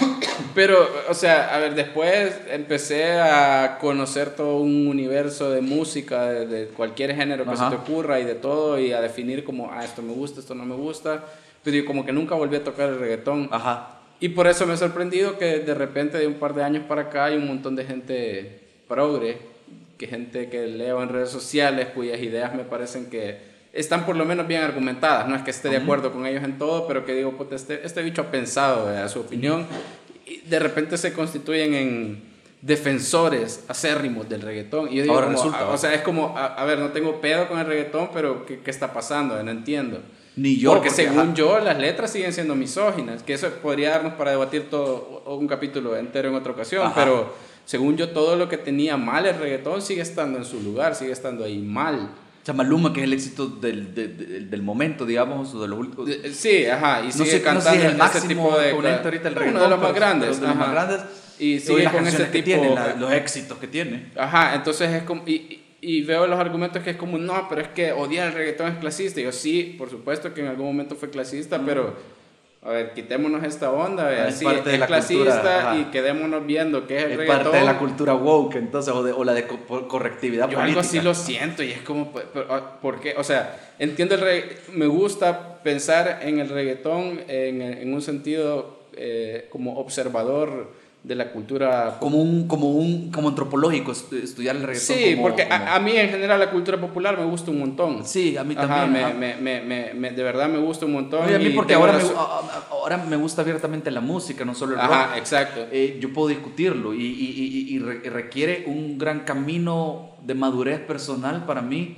[0.54, 6.46] pero, o sea, a ver, después empecé a conocer todo un universo de música, de,
[6.46, 7.70] de cualquier género que Ajá.
[7.70, 10.54] se te ocurra y de todo, y a definir como, ah, esto me gusta, esto
[10.54, 11.24] no me gusta.
[11.62, 13.48] Pero yo como que nunca volví a tocar el reggaetón.
[13.50, 13.96] Ajá.
[14.20, 17.02] Y por eso me ha sorprendido que de repente de un par de años para
[17.02, 19.38] acá hay un montón de gente progre,
[19.98, 24.24] que gente que leo en redes sociales cuyas ideas me parecen que están por lo
[24.24, 25.28] menos bien argumentadas.
[25.28, 27.84] No es que esté de acuerdo con ellos en todo, pero que digo, puta, este,
[27.86, 29.66] este bicho ha pensado a su opinión
[30.26, 34.88] y de repente se constituyen en defensores acérrimos del reggaetón.
[34.92, 36.88] Y yo digo, Ahora como, resulta, a- o sea, es como, a, a ver, no
[36.88, 39.40] tengo pedo con el reggaetón, pero ¿qué, qué está pasando?
[39.42, 40.00] No entiendo.
[40.36, 40.70] Ni yo.
[40.72, 45.22] porque, según yo, las letras siguen siendo misóginas, que eso podría darnos para debatir todo
[45.26, 46.94] un capítulo entero en otra ocasión, Ajá.
[46.94, 47.32] pero
[47.64, 51.12] según yo, todo lo que tenía mal el reggaetón sigue estando en su lugar, sigue
[51.12, 52.10] estando ahí mal.
[52.46, 55.80] Sea, Maluma, que es el éxito del, de- de- del momento, digamos, o de los
[55.80, 56.08] últimos.
[56.08, 58.58] Eh, Sí, ajá, y No sigue sé, no sé cantando si es el máximo tipo
[58.58, 59.62] de exponente ahorita el uno reggaetón.
[59.64, 61.00] de los más grandes, de los más grandes.
[61.40, 64.12] Y Y sigue las con ese canciones que tipo tiene, la- los éxitos que tiene.
[64.16, 65.22] Ajá, entonces es como.
[65.26, 68.32] Y, y- y veo los argumentos que es como, no, pero es que odiar el
[68.34, 69.20] reggaetón es clasista.
[69.20, 71.96] Y yo, sí, por supuesto que en algún momento fue clasista, pero.
[72.66, 75.84] A ver, quitémonos esta onda, vea, Ah, es sí, parte de la clasista cultura, y
[75.92, 77.42] quedémonos viendo qué es el Es reggaetón.
[77.44, 80.64] parte de la cultura woke, entonces, o, de- o la de co- correctividad Yo política.
[80.66, 82.12] algo así lo siento y es como,
[82.50, 83.14] ah, ¿por qué?
[83.16, 88.80] O sea, entiendo el regga- me gusta pensar en el reggaetón en, en un sentido
[88.96, 90.72] eh, como observador
[91.06, 94.96] de la cultura Como un, como un, como antropológico, estu- estudiar el reggaetón.
[94.96, 97.60] Sí, como- porque a- como- A, mí en general la cultura popular me gusta un
[97.60, 98.04] montón.
[98.04, 98.92] Sí, a mí también.
[98.92, 99.14] me, ajá.
[99.14, 101.24] me- me- me- me- me- de verdad me gusta un montón.
[101.24, 104.44] Oye, a mí y porque ahora me, a- a- ahora me gusta abiertamente la música,
[104.44, 105.18] no solo el Ajá, rock.
[105.18, 105.66] exacto.
[105.70, 107.04] Eh, yo puedo discutirlo y, y-
[107.70, 111.96] y- y re- y requiere un gran camino de madurez personal para mí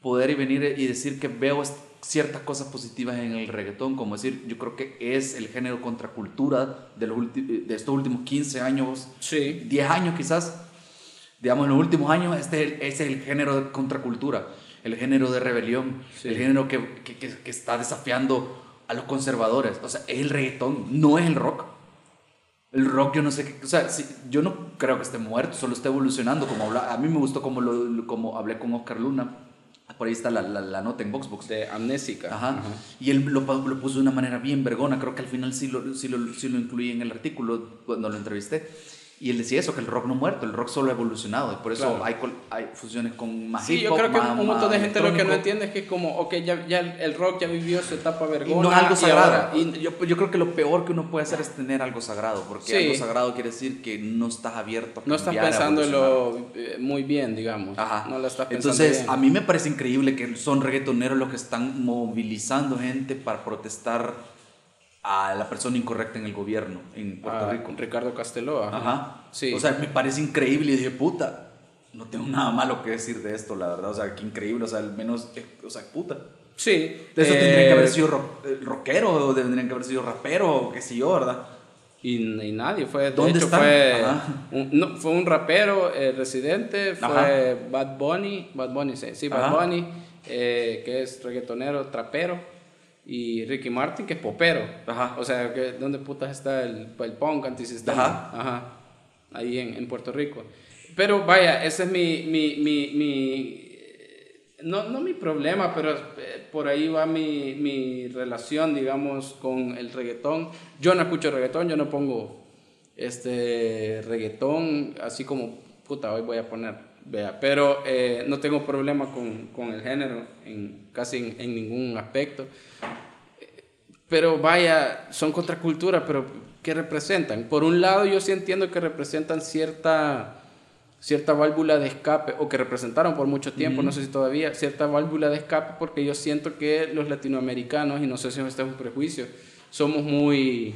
[0.00, 4.16] poder y venir y decir que veo est- ciertas cosas positivas en el reggaetón, como
[4.16, 9.08] decir, yo creo que es el género contracultura de, los de estos últimos 15 años,
[9.20, 9.62] Sí.
[9.66, 10.62] 10 años quizás,
[11.40, 14.48] digamos en los últimos años, este es el, género de contracultura,
[14.82, 16.28] el género de rebelión, Sí.
[16.28, 20.86] el género que, que- que- está desafiando a los conservadores, o sea, es el reggaetón,
[21.00, 21.64] no es el rock.
[22.72, 25.56] El rock yo no sé qué, o sea, sí, yo no creo que esté muerto,
[25.56, 28.98] solo está evolucionando, como habla, a mí me gustó como, lo- como hablé con Oscar
[28.98, 29.36] Luna,
[29.96, 31.48] por ahí está la, la, la nota en Voxbox.
[31.48, 32.34] De amnésica.
[32.34, 32.62] Ajá.
[33.00, 34.98] Y él lo, lo puso de una manera bien vergona.
[34.98, 38.08] Creo que al final sí lo, sí, lo, sí lo incluí en el artículo cuando
[38.08, 38.68] lo entrevisté.
[39.22, 41.52] Y él decía eso, que el rock no ha muerto, el rock solo ha evolucionado.
[41.52, 42.04] Y por eso Claro.
[42.04, 42.16] hay,
[42.50, 45.14] hay fusiones con más Sí, hip yo creo que más- un montón de gente lo
[45.14, 47.94] que no entiende es que es como, ok, ya, ya el rock ya vivió su
[47.94, 48.62] etapa Y vergona.
[48.62, 49.32] no es algo y sagrado.
[49.32, 52.00] ahora- Y yo, yo creo que lo peor que uno puede hacer es tener algo
[52.00, 52.42] sagrado.
[52.48, 52.74] Porque Sí.
[52.74, 57.36] algo sagrado quiere decir que no estás abierto a no estás pensándolo eh, muy bien,
[57.36, 57.78] digamos.
[57.78, 58.08] Ajá.
[58.10, 59.10] No lo estás pensando Entonces, bien.
[59.10, 64.14] a mí me parece increíble que son reggaetoneros los que están movilizando gente para protestar
[65.04, 67.72] a la persona incorrecta en el gobierno en Puerto Ah, Rico.
[67.76, 68.62] Ricardo Casteló.
[68.64, 68.76] Ajá.
[68.76, 69.16] Ajá.
[69.32, 69.52] Sí.
[69.52, 71.48] O sea, me parece increíble y dije, puta,
[71.92, 73.90] no tengo nada malo que decir de esto, la verdad.
[73.90, 76.18] O sea, qué increíble, o sea, al menos, eh, o sea, puta.
[76.56, 76.96] sí.
[77.16, 80.02] De eso eh, tendrían que haber sido rock- eh, rockero, o tendrían que haber sido
[80.02, 81.46] rapero, o qué sé yo, ¿verdad?
[82.04, 83.04] Y, y nadie fue.
[83.04, 84.04] De ¿Dónde hecho, fue
[84.52, 87.56] un, no, fue un rapero eh, residente, fue Ajá.
[87.70, 89.52] Bad Bunny, Bad Bunny, sí, sí, Bad.
[89.52, 89.86] Bunny,
[90.26, 92.40] eh, que es reggaetonero, trapero,
[93.04, 94.64] y Ricky Martin, que es popero.
[94.86, 95.16] Ajá.
[95.18, 98.04] O sea, que, ¿dónde putas está el, el punk antisistema?
[98.04, 98.40] Ajá.
[98.40, 98.72] Ajá.
[99.32, 100.44] Ahí en, en Puerto Rico.
[100.94, 102.24] Pero vaya, ese es mi.
[102.28, 103.68] mi, mi, mi
[104.62, 109.92] no, no mi problema, pero eh, por ahí va mi, mi relación, digamos, con el
[109.92, 110.50] reggaetón.
[110.80, 112.44] Yo no escucho reggaetón, yo no pongo
[112.96, 116.74] este reggaetón así como, puta, hoy voy a poner,
[117.04, 121.98] vea, pero eh, no tengo problema con, con el género en casi en, en ningún
[121.98, 122.46] aspecto.
[124.12, 126.26] Pero vaya, son contracultura, pero
[126.62, 127.44] ¿qué representan?
[127.44, 130.42] Por un lado, yo sí entiendo que representan cierta,
[131.00, 134.84] cierta válvula de escape, o que representaron por mucho tiempo, no sé si todavía, cierta
[134.84, 138.68] válvula de escape, porque yo siento que los latinoamericanos, y no sé si este es
[138.68, 139.24] un prejuicio,
[139.70, 140.74] somos muy,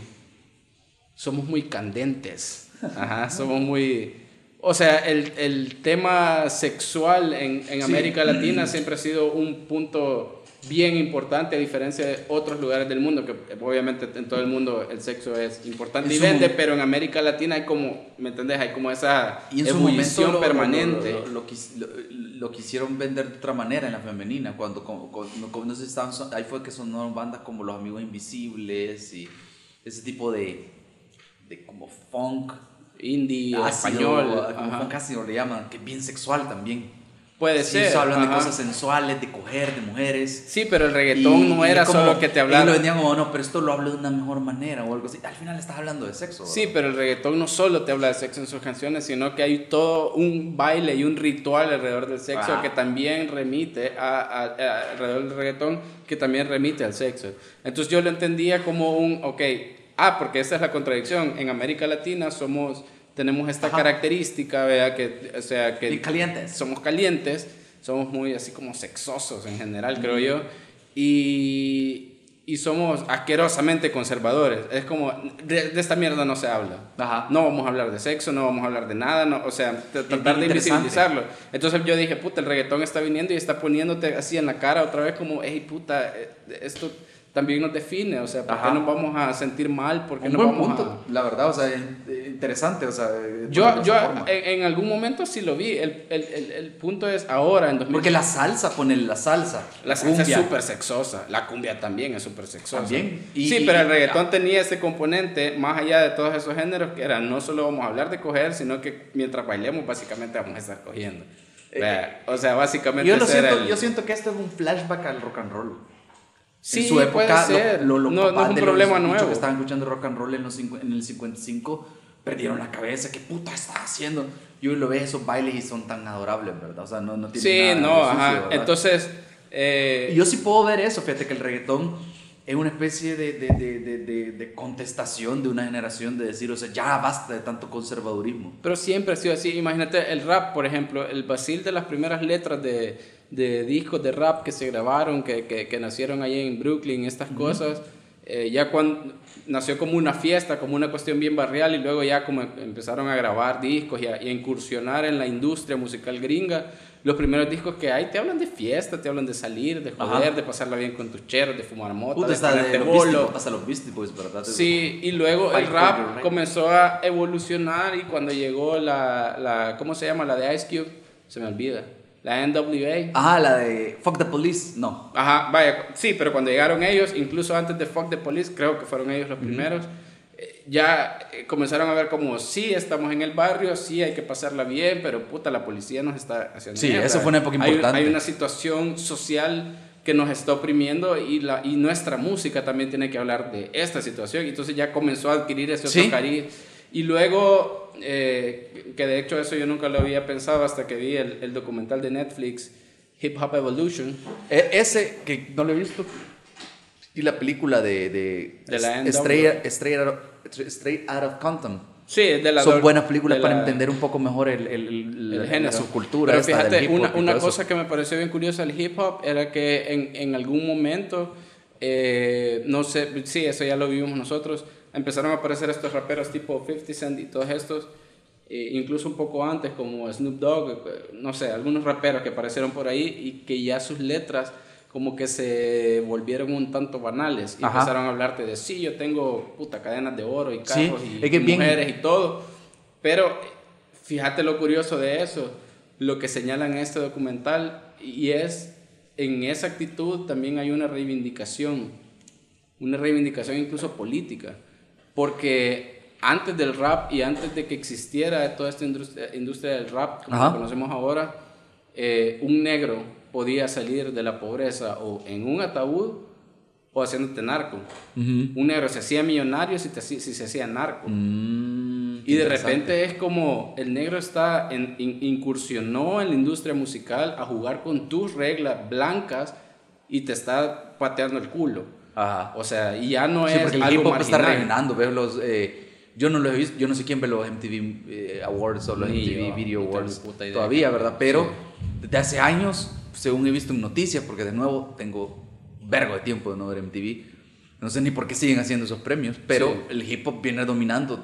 [1.14, 2.70] somos muy candentes.
[2.97, 4.14] Ajá, somos muy...
[4.62, 10.43] O sea, el, el tema sexual en, en América Latina siempre ha sido un punto
[10.68, 14.88] bien importante a diferencia de otros lugares del mundo, que obviamente en todo el mundo
[14.90, 18.58] el sexo es importante y vende, pero en América Latina hay como, ¿me entendés?
[18.60, 21.12] Hay como esa ebullición lo- permanente.
[21.12, 21.88] Lo, lo- lo quis- lo-
[22.36, 24.82] lo quisieron vender de otra manera en la femenina, cuando,
[25.64, 29.28] no sé si estaban ahí fue que sonaron bandas como Los Amigos Invisibles y
[29.84, 30.68] ese tipo de,
[31.48, 32.52] de como funk
[32.98, 34.54] Indie, ácido, español.
[34.56, 36.90] como funk ácido le llaman, que es bien sexual también.
[37.39, 37.91] Puede Sí, ser.
[37.93, 38.37] se hablan de ajá.
[38.37, 40.45] cosas sensuales, de coger, de mujeres.
[40.49, 42.64] Sí, pero el reggaetón Y- no y era como- solo que te ellos hablara.
[42.64, 45.18] lo vendían como, no, pero esto lo hablo de una mejor manera o algo así.
[45.22, 46.47] Al final estás hablando de sexo.
[46.47, 49.43] Sí, pero el reggaetón no solo te habla de sexo en sus canciones, sino que
[49.43, 52.62] hay todo un baile y un ritual alrededor del sexo Ajá.
[52.62, 57.32] que también remite a, a- a- alrededor del reggaetón, que también remite al sexo.
[57.64, 59.43] Entonces yo lo entendía como un, ok,
[59.99, 61.34] ah, porque esa es la contradicción.
[61.37, 62.82] En América Latina somos,
[63.16, 63.78] tenemos esta Ajá.
[63.78, 64.94] característica, ¿verdad?
[64.94, 66.52] Que, o sea, que Bien calientes.
[66.52, 67.48] somos calientes,
[67.80, 70.42] somos muy así como sexosos en general, creo yo.
[70.94, 72.12] Y,
[72.44, 74.60] y somos asquerosamente conservadores.
[74.70, 75.12] Es como,
[75.42, 76.78] de, de esta mierda no se habla.
[76.98, 77.26] Ajá.
[77.30, 79.82] No vamos a hablar de sexo, no vamos a hablar de nada, no, o sea,
[79.92, 81.24] tratar de invisibilizarlo.
[81.52, 84.82] Entonces yo dije, puta, el reggaetón está viniendo y está poniéndote así en la cara
[84.82, 86.92] otra vez como, hey, puta, eh, esto
[87.37, 88.68] también nos define, o sea, ¿por Ajá.
[88.68, 90.07] qué nos vamos a sentir mal?
[90.07, 93.11] ¿Por qué Un nos buen vamos punto, la verdad, o sea, eh, interesante, o sea,
[93.12, 93.51] eh, a...?
[93.51, 93.95] Yo, yo
[94.26, 97.76] en, en algún momento sí lo vi, el, el, el, el punto es ahora, en
[97.78, 97.93] 2000.
[97.93, 99.66] Porque la salsa, pone la salsa.
[99.84, 102.78] La salsa es súper sexosa, la cumbia también es súper sexosa.
[102.84, 103.26] También.
[103.34, 106.55] Y- sí, y- pero el y- reggaetón tenía ese componente, más allá de todos esos
[106.55, 110.39] géneros, que era no solo vamos a hablar de coger, sino que mientras bailemos básicamente
[110.39, 111.22] vamos a estar cogiendo.
[111.70, 115.20] Vea, o sea, básicamente Yo, lo siento, yo siento que esto es un flashback al
[115.20, 115.78] rock and roll.
[116.68, 117.12] Sí, en su época,
[117.46, 117.82] puede ser.
[117.82, 119.26] lo, lo, lo No- no es un de los problema bichos nuevo.
[119.28, 121.88] que estaban escuchando rock and roll en, los en el 55
[122.24, 123.12] perdieron la cabeza.
[123.12, 124.26] ¿Qué puta está haciendo?
[124.60, 126.82] Y hoy lo ves esos bailes y son tan adorables, ¿verdad?
[126.84, 128.32] O sea, no, no tiene Sí, nada no, sucio, ajá.
[128.32, 128.48] ¿verdad?
[128.52, 129.10] Entonces,
[129.52, 131.94] eh, Y yo sí puedo ver eso, fíjate que el reggaetón
[132.46, 136.72] es una especie de, de, de- de contestación de una generación de decir, o sea,
[136.72, 138.52] ya basta de tanto conservadurismo.
[138.62, 139.50] Pero siempre ha sido así.
[139.56, 142.98] Imagínate el rap, por ejemplo, el basil de las primeras letras de,
[143.31, 147.31] de discos de rap que se grabaron, que, que, que nacieron ahí en Brooklyn, estas
[147.31, 147.83] cosas,
[148.24, 149.12] eh, ya cuando
[149.47, 153.16] nació como una fiesta, como una cuestión bien barrial, y luego ya como empezaron a
[153.16, 156.66] grabar discos y a, y a incursionar en la industria musical gringa.
[157.05, 160.29] Los primeros discos que hay te hablan de fiesta, te hablan de salir, de joder,
[160.29, 160.31] Ajá.
[160.33, 163.33] de pasarla bien con tus cheros, de fumar mota, Puta, de ponerte bolo.
[163.33, 164.43] Hasta los Beastie Boys, ¿verdad?
[164.43, 169.77] Sí, y luego el Fight for rap comenzó a evolucionar y cuando llegó la, la,
[169.79, 170.24] ¿cómo se llama?
[170.24, 170.91] La de Ice Cube,
[171.29, 171.85] se me olvida.
[172.27, 173.11] La NWA.
[173.14, 175.12] Ah, la de Fuck the Police, no.
[175.14, 178.85] Ajá, vaya, sí, pero cuando llegaron ellos, incluso antes de Fuck the Police, creo que
[178.85, 179.85] fueron ellos los primeros,
[180.37, 184.22] eh, ya eh, comenzaron a ver como, sí, estamos en el barrio, sí, hay que
[184.22, 187.07] pasarla bien, pero puta, la policía nos está haciendo Sí, mierda.
[187.07, 187.99] eso fue una época Hay- importante.
[188.01, 193.09] Hay, una situación social que nos está oprimiendo y, la, y nuestra música también tiene
[193.09, 196.11] que hablar de esta situación, y entonces ya comenzó a adquirir ese otro Sí.
[196.11, 196.45] cariz.
[196.93, 201.16] Y luego, eh, que de hecho eso yo nunca lo había pensado hasta que vi
[201.16, 202.70] el, el documental de Netflix,
[203.20, 204.16] Hip Hop Evolution,
[204.51, 206.05] E- ese que no lo he visto.
[207.14, 209.09] Y la película de, de, De la NW.
[209.09, 211.80] Straight, Straight Out of, Straight Out of Compton.
[212.07, 215.32] Sí, de la Son buenas películas para la- entender un poco mejor el, el, el-
[215.41, 215.64] el género.
[215.64, 216.32] la subcultura.
[216.32, 217.41] Pero esta del fíjate, hip hop una, una eso.
[217.41, 221.34] cosa que me pareció bien curiosa del hip hop era que en, en algún momento,
[221.80, 224.64] eh, no sé, sí, eso ya lo vimos nosotros,
[224.97, 227.88] empezaron a aparecer estos raperos tipo 50 Cent y todos estos,
[228.49, 230.82] eh, incluso un poco antes como Snoop Dogg,
[231.12, 234.53] no sé, algunos raperos que aparecieron por ahí y que ya sus letras
[234.92, 237.80] como que se volvieron un tanto banales y Ajá.
[237.80, 241.22] empezaron a hablarte de sí, yo tengo puta cadenas de oro y Sí, carros y,
[241.24, 242.42] es que y bien- mujeres y todo,
[243.03, 243.38] pero
[244.05, 245.51] fíjate lo curioso de eso,
[245.99, 248.74] lo que señalan en este documental, y es,
[249.18, 251.90] en esa actitud también hay una reivindicación,
[252.80, 254.57] una reivindicación incluso política,
[255.16, 260.24] porque antes del rap y antes de que existiera toda esta industria, industria del rap,
[260.24, 261.34] como la conocemos ahora,
[261.94, 263.02] eh, un negro
[263.32, 266.18] podía salir de la pobreza o en un ataúd
[266.92, 267.78] o haciéndote narco.
[268.56, 271.08] Un negro se hacía millonario si, te si se hacía narco.
[271.08, 276.74] Mm, Y de repente es como el negro está en, in- incursionó en la industria
[276.74, 279.54] musical a jugar con tus reglas blancas
[280.08, 281.84] y te está pateando el culo.
[282.16, 282.52] Ajá.
[282.56, 284.54] O sea, y ya no Sí, es porque el algo hip hop está marginal.
[284.56, 285.38] rellenando, veo los...
[285.42, 285.82] eh,
[286.16, 288.96] yo no lo he visto, yo no sé quién ve los MTV eh, Awards o
[288.96, 291.16] los Ni MTV yo, Video Awards todavía, ¿verdad?
[291.18, 291.86] Pero Sí.
[292.00, 295.44] desde hace años, según he visto en noticias, porque de nuevo tengo
[295.82, 297.26] vergo de tiempo de no ver MTV,
[297.80, 299.80] no sé ni por qué siguen haciendo esos premios, pero Sí.
[299.90, 301.22] el hip hop viene dominando.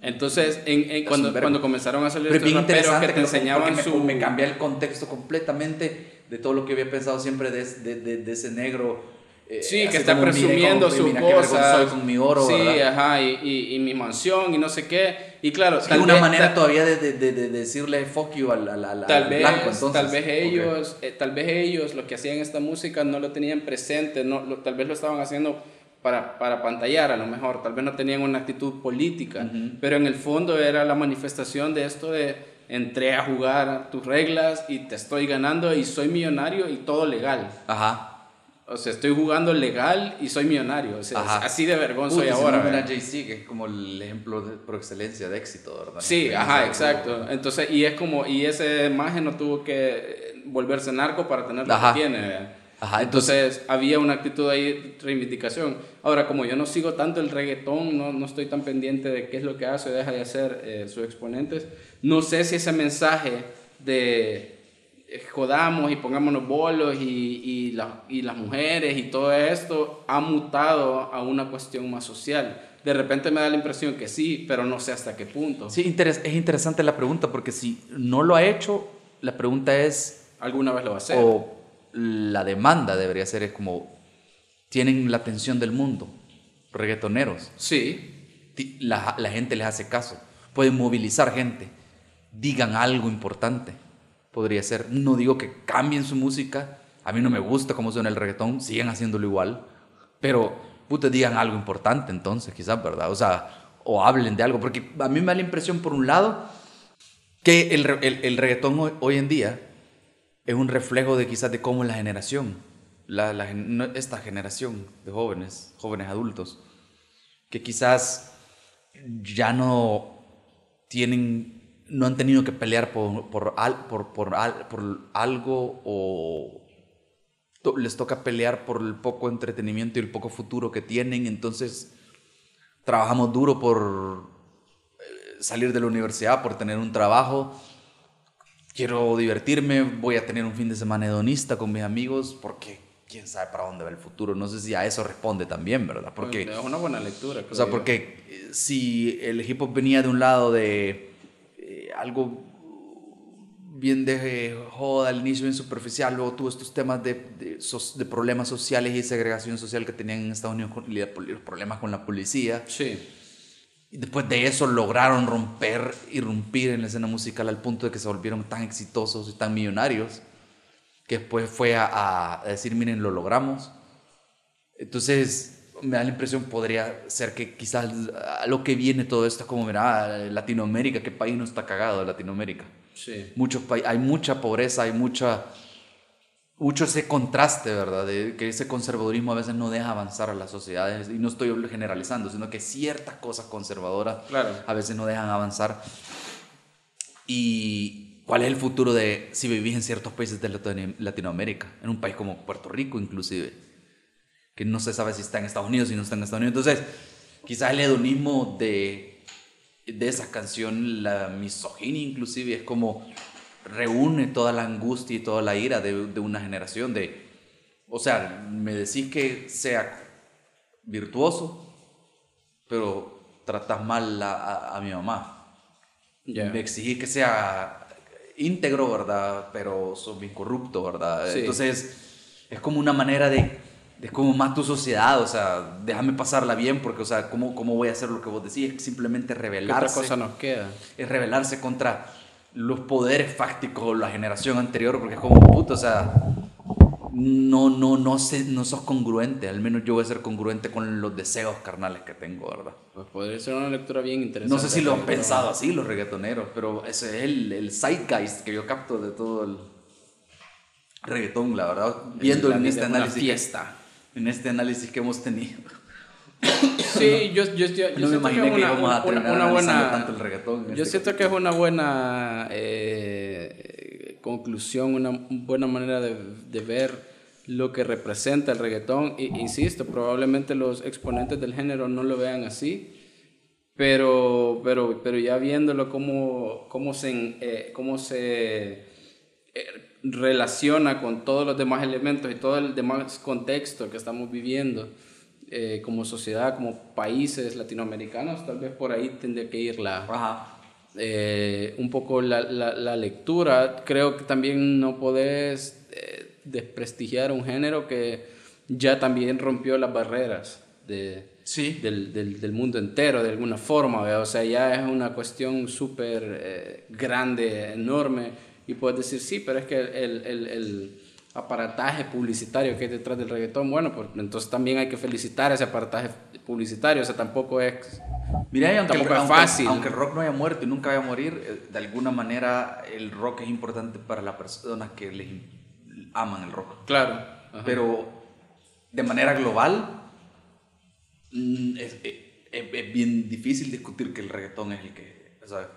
[0.00, 3.12] Entonces, en, en- cuando, cuando comenzaron a salir Pero es estos bien raperos interesante que
[3.12, 3.96] te que enseñaban me, su...
[4.04, 8.16] me cambia el contexto completamente de todo lo que había pensado siempre de, de, de-
[8.18, 9.17] de ese negro.
[9.50, 11.86] Eh, Sí, que está presumiendo sus cosas.
[11.90, 12.88] con mi oro, sí, ¿verdad?
[12.88, 15.16] ajá, y, y, y mi mansión y no sé qué.
[15.40, 18.84] Y claro, Es una manera todavía de, de, de- de decirle fuck you al, al,
[18.84, 19.92] al- Tal al vez, blanco, entonces.
[19.92, 23.60] tal vez ellos, eh, tal vez ellos, los que hacían esta música no lo tenían
[23.62, 25.62] presente, no, lo- tal vez lo estaban haciendo
[26.02, 29.48] para, para pantallar a lo mejor, tal vez no tenían una actitud política,
[29.80, 32.36] pero en el fondo era la manifestación de esto de
[32.68, 37.48] entré a jugar tus reglas y te estoy ganando y soy millonario y todo legal.
[37.66, 38.17] Ajá.
[38.70, 40.98] O sea, estoy jugando legal y soy millonario.
[40.98, 41.38] O sea, Ajá.
[41.38, 42.58] así de vergón soy ahora.
[42.58, 42.84] ¿verdad?
[42.86, 46.00] Jay-Z, que es como el ejemplo de, por excelencia de éxito, ¿verdad?
[46.00, 47.26] Sí, ajá, exacto.
[47.30, 51.72] Entonces, y es como, y ese imagen no tuvo que volverse narco para tener lo
[51.72, 51.94] Ajá.
[51.94, 52.58] que tiene.
[52.80, 55.78] Ajá, entonces, Entonces, había una actitud ahí de reivindicación.
[56.02, 59.38] Ahora, como yo no sigo tanto el reggaetón, no, no estoy tan pendiente de qué
[59.38, 61.66] es lo que hace o deja de hacer eh, sus exponentes,
[62.02, 63.32] no sé si ese mensaje
[63.80, 64.57] de
[65.32, 71.00] jodamos y pongámonos bolos y, y, la- y las mujeres y todo esto ha mutado
[71.12, 72.60] a una cuestión más social.
[72.84, 75.68] De repente me da la impresión que sí, pero no sé hasta qué punto.
[75.70, 78.86] Sí, interes- es interesante la pregunta porque si no lo ha hecho,
[79.20, 81.16] la pregunta es, Alguna vez lo va a hacer.
[81.18, 81.54] o
[81.92, 83.90] la demanda debería ser, es como,
[84.68, 86.08] tienen la atención del mundo,
[86.72, 90.20] reggaetoneros, Sí, la, la gente les hace caso,
[90.52, 91.68] pueden movilizar gente,
[92.32, 93.72] digan algo importante,
[94.32, 94.90] podría ser.
[94.90, 98.60] No digo que cambien su música, a mí no me gusta cómo suena el reggaetón,
[98.60, 99.66] sigan haciéndolo igual,
[100.20, 100.56] pero
[100.88, 103.10] puta, digan algo importante entonces, quizás, ¿verdad?
[103.10, 106.06] O sea, o hablen de algo, porque a mí me da la impresión, por un
[106.06, 106.48] lado,
[107.42, 109.60] que el, el, reggaetón hoy, en día
[110.44, 112.56] es un reflejo de quizás de cómo la generación,
[113.94, 116.62] esta generación de jóvenes, jóvenes adultos,
[117.48, 118.34] que quizás
[119.22, 120.18] ya no
[120.88, 121.57] tienen,
[121.88, 123.54] no han tenido que pelear por, por,
[123.88, 124.32] por, por,
[124.68, 126.62] por algo o
[127.62, 131.94] to- les toca pelear por el poco entretenimiento y el poco futuro que tienen, entonces
[132.84, 134.28] trabajamos duro por
[135.00, 137.54] eh, salir de la universidad, por tener un trabajo.
[138.74, 142.78] Quiero divertirme, voy a tener un fin de semana hedonista con mis amigos, porque
[143.08, 144.34] quién sabe para dónde va el futuro.
[144.36, 146.12] No sé si a eso responde también, ¿verdad?
[146.14, 147.42] Porque, es una buena lectura.
[147.50, 151.07] o sea, porque eh, si el hip hop venía de un lado de
[151.98, 152.44] algo
[153.78, 158.94] bien de joda al inicio, bien superficial, luego tuvo estos temas de, de, problemas sociales
[158.94, 162.64] y segregación social que tenían en Estados Unidos, con, y los problemas con la policía.
[162.66, 162.98] Sí,
[163.90, 167.98] Y después de eso lograron romper, irrumpir en la escena musical al punto de que
[167.98, 170.22] se volvieron tan exitosos y tan millonarios,
[171.06, 173.70] que después fue a, a decir, miren, lo logramos.
[174.76, 177.86] Entonces, me da la impresión, podría ser que quizás
[178.40, 182.04] a lo que viene todo esto es como, mira, Latinoamérica, ¿qué país no está cagado
[182.04, 182.64] Latinoamérica?
[182.94, 183.32] sí.
[183.36, 185.44] Muchos hay mucha pobreza, hay mucha,
[186.56, 188.04] mucho ese contraste, ¿verdad?
[188.06, 191.54] De que ese conservadurismo a veces no deja avanzar a las sociedades, y no estoy
[191.70, 194.50] generalizando, sino que ciertas cosas conservadoras Claro.
[194.66, 195.80] a veces no dejan avanzar.
[197.26, 201.68] ¿Y cuál es el futuro de si vivís en ciertos países de Latino- Latinoamérica?
[201.82, 203.52] En un país como Puerto Rico, inclusive,
[204.58, 206.66] que no se sabe si está en Estados Unidos, si no está en Estados Unidos.
[206.66, 206.84] Entonces,
[207.46, 209.22] quizás el hedonismo de,
[209.86, 213.08] de esa canción, la misoginia inclusive, es como
[213.64, 217.28] reúne toda la angustia y toda la ira de, de una generación de,
[217.86, 219.96] o sea, me decís que sea
[220.82, 221.64] virtuoso,
[222.68, 225.54] pero tratas mal a, a- a mi mamá.
[226.24, 226.50] Ya.
[226.50, 227.86] Me exigís que sea
[228.36, 229.50] íntegro, ¿verdad?
[229.52, 231.32] Pero sos bien corrupto, ¿verdad?
[231.32, 231.38] Sí.
[231.40, 233.67] Entonces, es como una manera de,
[233.98, 237.74] de como más tu sociedad, o sea, déjame pasarla bien, porque, o sea, ¿cómo, cómo
[237.74, 238.74] voy a hacer lo que vos decís?
[238.74, 240.68] Es simplemente ¿Qué otra rebelarse cosa nos queda?
[240.96, 242.06] es rebelarse contra
[242.54, 246.12] los poderes fácticos de la generación anterior, porque es como, puto, o sea,
[247.12, 251.00] no, no, no, sé, no sos congruente, al menos yo voy a ser congruente con
[251.00, 252.72] los deseos carnales que tengo, ¿verdad?
[252.94, 254.54] Pues podría ser una lectura bien interesante.
[254.54, 258.44] No sé si lo han pensado así los reggaetoneros, pero ese es el, el zeitgeist
[258.44, 259.56] que yo capto de todo el
[261.02, 263.74] reggaetón, la verdad, viendo La en este es análisis, fiesta.
[264.18, 265.58] En este análisis que hemos tenido.
[266.98, 269.90] Sí, yo, yo, yo, yo no me imaginé que una, íbamos a terminar una buena...
[269.90, 270.66] tanto el reggaetón.
[270.74, 276.16] Yo este siento que es una buena eh, conclusión, una buena manera de,
[276.50, 276.90] de ver
[277.46, 279.14] lo que representa el reggaetón.
[279.18, 282.94] I- insisto, probablemente los exponentes del género no lo vean así,
[283.76, 288.84] pero, pero, pero ya viéndolo cómo, cómo se, eh, cómo se
[289.54, 294.88] eh, relaciona con todos los demás elementos y todo el demás contexto que estamos viviendo
[295.50, 300.06] eh, como sociedad, como países latinoamericanos, tal vez por ahí tendría que ir la,
[300.96, 303.82] eh, un poco la, la- la lectura.
[303.84, 308.26] Creo que también no podés eh, desprestigiar un género que
[308.68, 311.78] ya también rompió las barreras de, Sí.
[311.82, 314.02] del, del- del mundo entero de alguna forma.
[314.02, 314.18] ¿vea?
[314.20, 318.30] O sea, ya es una cuestión súper eh, grande, enorme.
[318.68, 321.00] Y puedes decir, sí, pero es que el, el- el
[321.34, 325.64] aparataje publicitario que hay detrás del reggaetón, bueno, pues entonces también hay que felicitar ese
[325.64, 326.10] aparataje
[326.46, 327.02] publicitario.
[327.02, 328.00] O sea, tampoco es
[328.50, 329.66] Mira, aunque, el, Tampoco es aunque- fácil.
[329.68, 332.82] aunque el rock no haya muerto y nunca vaya a morir, eh, de alguna manera
[332.92, 335.28] el rock es importante para las personas que les
[336.12, 336.84] aman el rock.
[336.86, 337.14] claro.
[337.52, 337.62] Ajá.
[337.64, 338.06] Pero
[338.92, 340.02] de manera global,
[341.32, 342.14] mm, es, es-
[342.52, 345.68] es- es bien difícil discutir que el reggaetón es el que, o sea,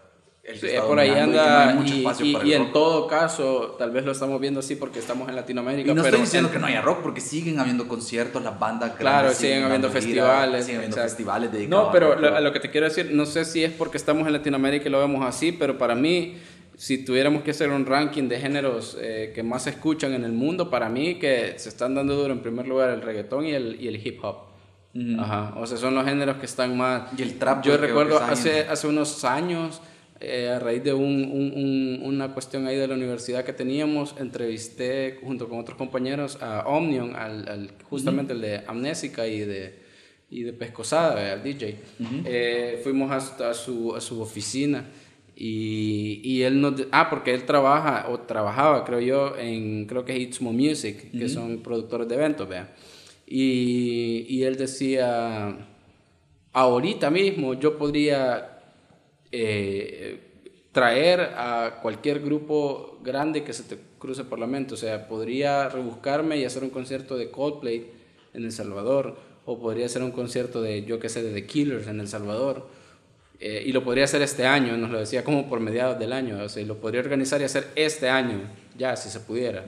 [0.44, 2.74] el Sí, por ahí y anda y, y- y el en rock.
[2.74, 5.92] todo caso, tal vez lo estamos viendo así porque estamos en Latinoamérica.
[5.92, 8.60] Y no pero estoy diciendo en- que no haya rock, porque siguen habiendo conciertos, las
[8.60, 10.66] bandas Claro, grandes siguen habiendo festivales.
[10.66, 11.10] siguen habiendo exacto.
[11.16, 12.22] festivales dedicados No, pero rock.
[12.22, 14.88] lo- a lo que te quiero decir, no sé si es porque estamos en Latinoamérica
[14.90, 16.38] y lo vemos así, pero para mí
[16.76, 20.32] si tuviéramos que hacer un ranking de géneros eh, que más se escuchan en el
[20.32, 23.78] mundo, para mí que se están dando duro en primer lugar el reggaetón y el,
[23.80, 24.38] y el hip hop.
[25.20, 25.54] Ajá.
[25.58, 27.04] O sea, son los géneros que están más...
[27.18, 29.80] Y el trap, Yo recuerdo hace, hace unos años,
[30.22, 34.16] eh, a raíz de un, un- un- una cuestión ahí de la universidad que teníamos,
[34.20, 39.80] entrevisté junto con otros compañeros a Omnium, al, al- justamente el de Amnésica y de,
[40.30, 41.76] y de Pescosada, al DJ.
[42.26, 44.86] Eh, fuimos hasta su, a su oficina
[45.36, 46.74] y, y él nos...
[46.92, 51.28] Ah, porque él trabaja, o trabajaba, creo yo, en, creo que es Itzmo Music, que
[51.30, 52.74] son productores de eventos, vea.
[53.28, 55.58] Y, y él decía,
[56.54, 58.51] ahorita mismo yo podría
[59.32, 60.20] eh,
[60.72, 64.74] traer a cualquier grupo grande que se te cruce por la mente.
[64.74, 67.92] O sea, podría rebuscarme y hacer un concierto de Coldplay
[68.34, 71.88] en El Salvador, o podría hacer un concierto de, yo qué sé, de The Killers
[71.88, 72.68] en El Salvador.
[73.40, 76.44] Eh, y lo podría hacer este año, nos lo decía como por mediados del año,
[76.44, 78.40] o sea, lo podría organizar y hacer este año,
[78.78, 79.66] ya, si se pudiera.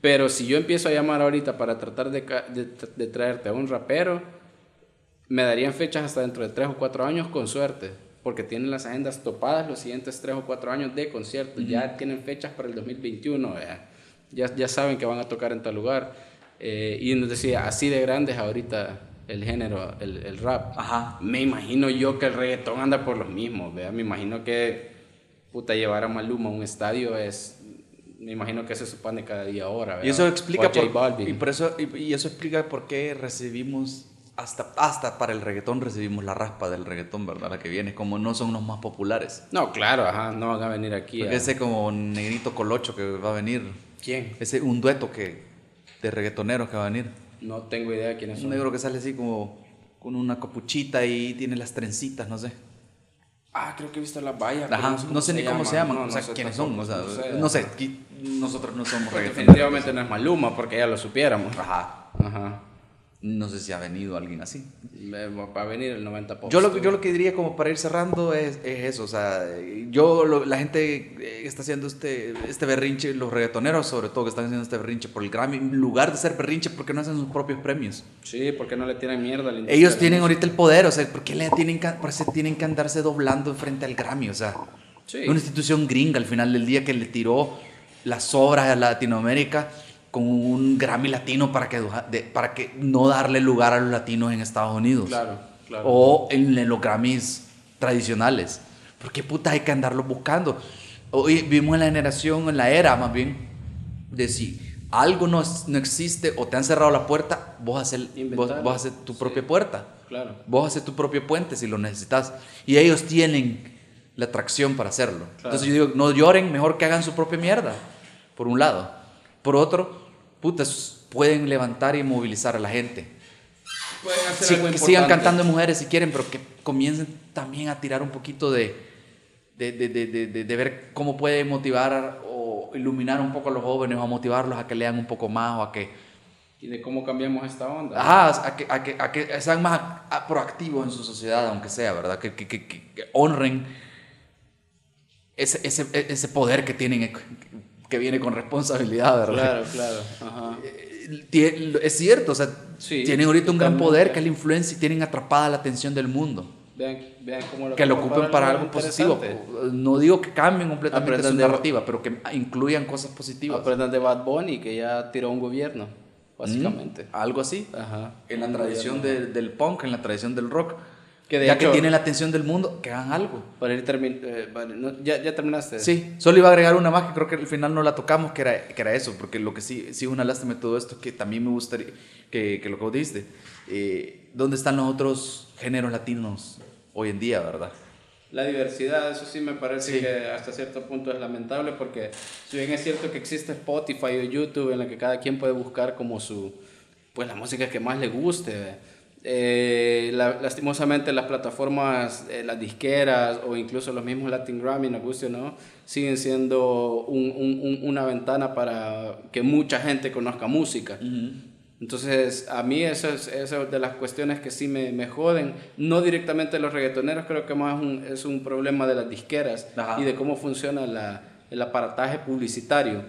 [0.00, 3.68] Pero si yo empiezo a llamar ahorita para tratar de, de, de traerte a un
[3.68, 4.22] rapero,
[5.28, 7.90] me darían fechas hasta dentro de tres o cuatro años con suerte,
[8.24, 12.20] porque tienen las agendas topadas los siguientes tres o cuatro años de conciertos, ya tienen
[12.20, 13.54] fechas para el 2021,
[14.32, 16.14] ya, ya, saben que van a tocar en tal lugar.
[16.58, 20.76] Eh, y nos decía, así de grande es ahorita el género, el, el rap.
[20.76, 21.18] Ajá.
[21.20, 23.92] Me imagino yo que el reggaetón anda por los mismos, ¿vea?
[23.92, 24.94] me imagino que
[25.52, 27.60] puta, llevar a Maluma a un estadio es...
[28.18, 30.00] Me imagino que se supone cada día ahora.
[30.02, 34.72] Y eso explica por, y por eso y, y eso explica por qué recibimos hasta
[34.76, 37.50] hasta para el reggaetón recibimos la raspa del reggaetón, ¿verdad?
[37.50, 39.44] La que viene como no son los más populares.
[39.52, 41.18] No, claro, ajá, no van a venir aquí.
[41.20, 43.70] Porque a- ese como negrito colocho que va a venir,
[44.02, 44.36] ¿Quién?
[44.40, 45.44] ese un dueto que
[46.02, 47.10] de reggaetoneros que va a venir.
[47.40, 48.50] No tengo idea de quiénes Un son.
[48.50, 49.62] negro que sale así como
[50.00, 52.52] con una capuchita y tiene las trencitas, no sé.
[53.52, 54.70] Ah, creo que he visto las vallas.
[54.70, 56.96] Ajá, sé no sé ni cómo se llaman, No, o sea, quiénes son, o sea,
[57.38, 57.64] no sé.
[58.20, 59.36] nosotros no somos Pues reggaetoneros.
[59.36, 61.56] definitivamente no es Maluma, porque ya lo supiéramos.
[61.56, 62.06] Ajá.
[62.18, 62.60] Ajá.
[63.26, 64.66] No sé si ha venido alguien así.
[65.10, 68.34] Va a venir el 90 Yo lo, yo lo que diría como para ir cerrando
[68.34, 69.46] es, es eso, o sea,
[69.90, 74.24] yo, lo- la gente eh, que está haciendo este, este berrinche, los reggaetoneros sobre todo
[74.24, 76.92] que están haciendo este berrinche por el Grammy, en lugar de ser berrinche, ¿por qué
[76.92, 78.04] no hacen sus propios premios?
[78.22, 81.24] Sí, porque no le tiran mierda al Ellos tienen ahorita el poder, o sea, ¿por
[81.24, 84.28] qué le tienen que, por qué tienen que andarse doblando frente al Grammy?
[84.28, 84.54] O sea,
[85.06, 85.20] Sí.
[85.26, 87.58] una institución gringa al final del día que le tiró
[88.04, 89.70] las obras a Latinoamérica
[90.14, 94.32] con un Grammy latino para que, de- para que no darle lugar a los latinos
[94.32, 95.08] en Estados Unidos.
[95.08, 95.84] Claro, claro.
[95.88, 97.46] O en los Grammys
[97.80, 98.60] tradicionales.
[99.02, 100.56] ¿Por qué puta hay que andarlos buscando?
[101.10, 103.48] Hoy vivimos en la generación, en la era más bien,
[104.12, 104.60] de si
[104.92, 108.92] algo no, no existe o te han cerrado la puerta, vos haces, vos, vos haces
[109.04, 109.18] tu Sí.
[109.18, 109.84] propia puerta.
[110.08, 110.36] Claro.
[110.46, 112.32] Vos haces tu propio puente si lo necesitas.
[112.66, 113.74] Y ellos tienen
[114.14, 115.24] la atracción para hacerlo.
[115.38, 117.74] Entonces yo digo, no lloren, mejor que hagan su propia mierda.
[118.36, 118.92] Por un lado.
[119.42, 120.03] Por otro,
[120.44, 123.06] putas, pueden levantar y movilizar a la gente.
[124.02, 127.80] Pueden hacer Sí, algo que sigan cantando mujeres si quieren, pero que comiencen también a
[127.80, 128.76] tirar un poquito de,
[129.56, 133.96] de, de, de, de- ver cómo puede motivar o iluminar un poco a los jóvenes
[133.96, 135.88] o a motivarlos a que lean un poco más o a que,
[136.60, 137.98] Y de cómo cambiamos esta onda.
[137.98, 139.80] ajá, a que, a que, a que sean más
[140.10, 142.18] a- proactivos en su sociedad, aunque sea, ¿verdad?
[142.18, 143.64] Que- que honren
[145.38, 147.10] ese, ese, ese poder que tienen,
[147.94, 149.62] que viene con responsabilidad, ¿verdad?
[149.62, 149.96] Claro, claro.
[150.20, 150.58] Ajá.
[150.64, 152.48] Eh, Es cierto, o sea,
[152.78, 155.94] Sí, tienen ahorita un gran poder que es la influencia y tienen atrapada la atención
[155.94, 156.50] del mundo.
[156.76, 159.20] Vean, vean cómo lo Que lo ocupen para algo positivo.
[159.70, 163.60] No digo que cambien completamente Aprendan su de- narrativa, pero que incluyan cosas positivas.
[163.60, 165.86] Aprendan de Bad Bunny, que ya tiró un gobierno,
[166.36, 167.06] básicamente.
[167.12, 167.68] Algo así.
[167.72, 168.14] Ajá.
[168.28, 170.74] En la tradición de- del punk, en la tradición del rock.
[171.28, 173.42] Que de ya hecho- que tienen la atención del mundo, que hagan algo.
[173.58, 175.78] Para ir termin- eh, vale, no, ya, ya terminaste.
[175.78, 178.32] Sí, solo iba a agregar una más que creo que al final no la tocamos,
[178.32, 181.00] que era, que era eso, porque lo que sí, sí una lástima de todo esto,
[181.00, 181.86] que también me gustaría,
[182.30, 183.24] que, que lo que vos dijiste,
[183.68, 186.58] eh, ¿dónde están los otros géneros latinos
[186.92, 187.72] hoy en día, verdad?
[188.30, 190.00] La diversidad, eso sí me parece Sí.
[190.00, 192.10] que hasta cierto punto es lamentable porque
[192.50, 195.52] si bien es cierto que existe Spotify o YouTube en la que cada quien puede
[195.52, 196.52] buscar como su,
[197.14, 198.74] pues la música que más le guste,
[199.26, 205.02] eh, la- lastimosamente las plataformas, eh, las disqueras o incluso los mismos Latin Grammy, nos
[205.02, 205.56] guste o no,
[205.86, 210.98] siguen siendo un- un- un- una ventana para que mucha gente conozca música.
[211.80, 215.54] Entonces, a mí eso es, eso es de las cuestiones que sí me, me joden.
[215.76, 220.00] No directamente los reggaetoneros, creo que más un- es un problema de las disqueras Ajá.
[220.00, 223.02] y de cómo funciona la- el aparataje publicitario.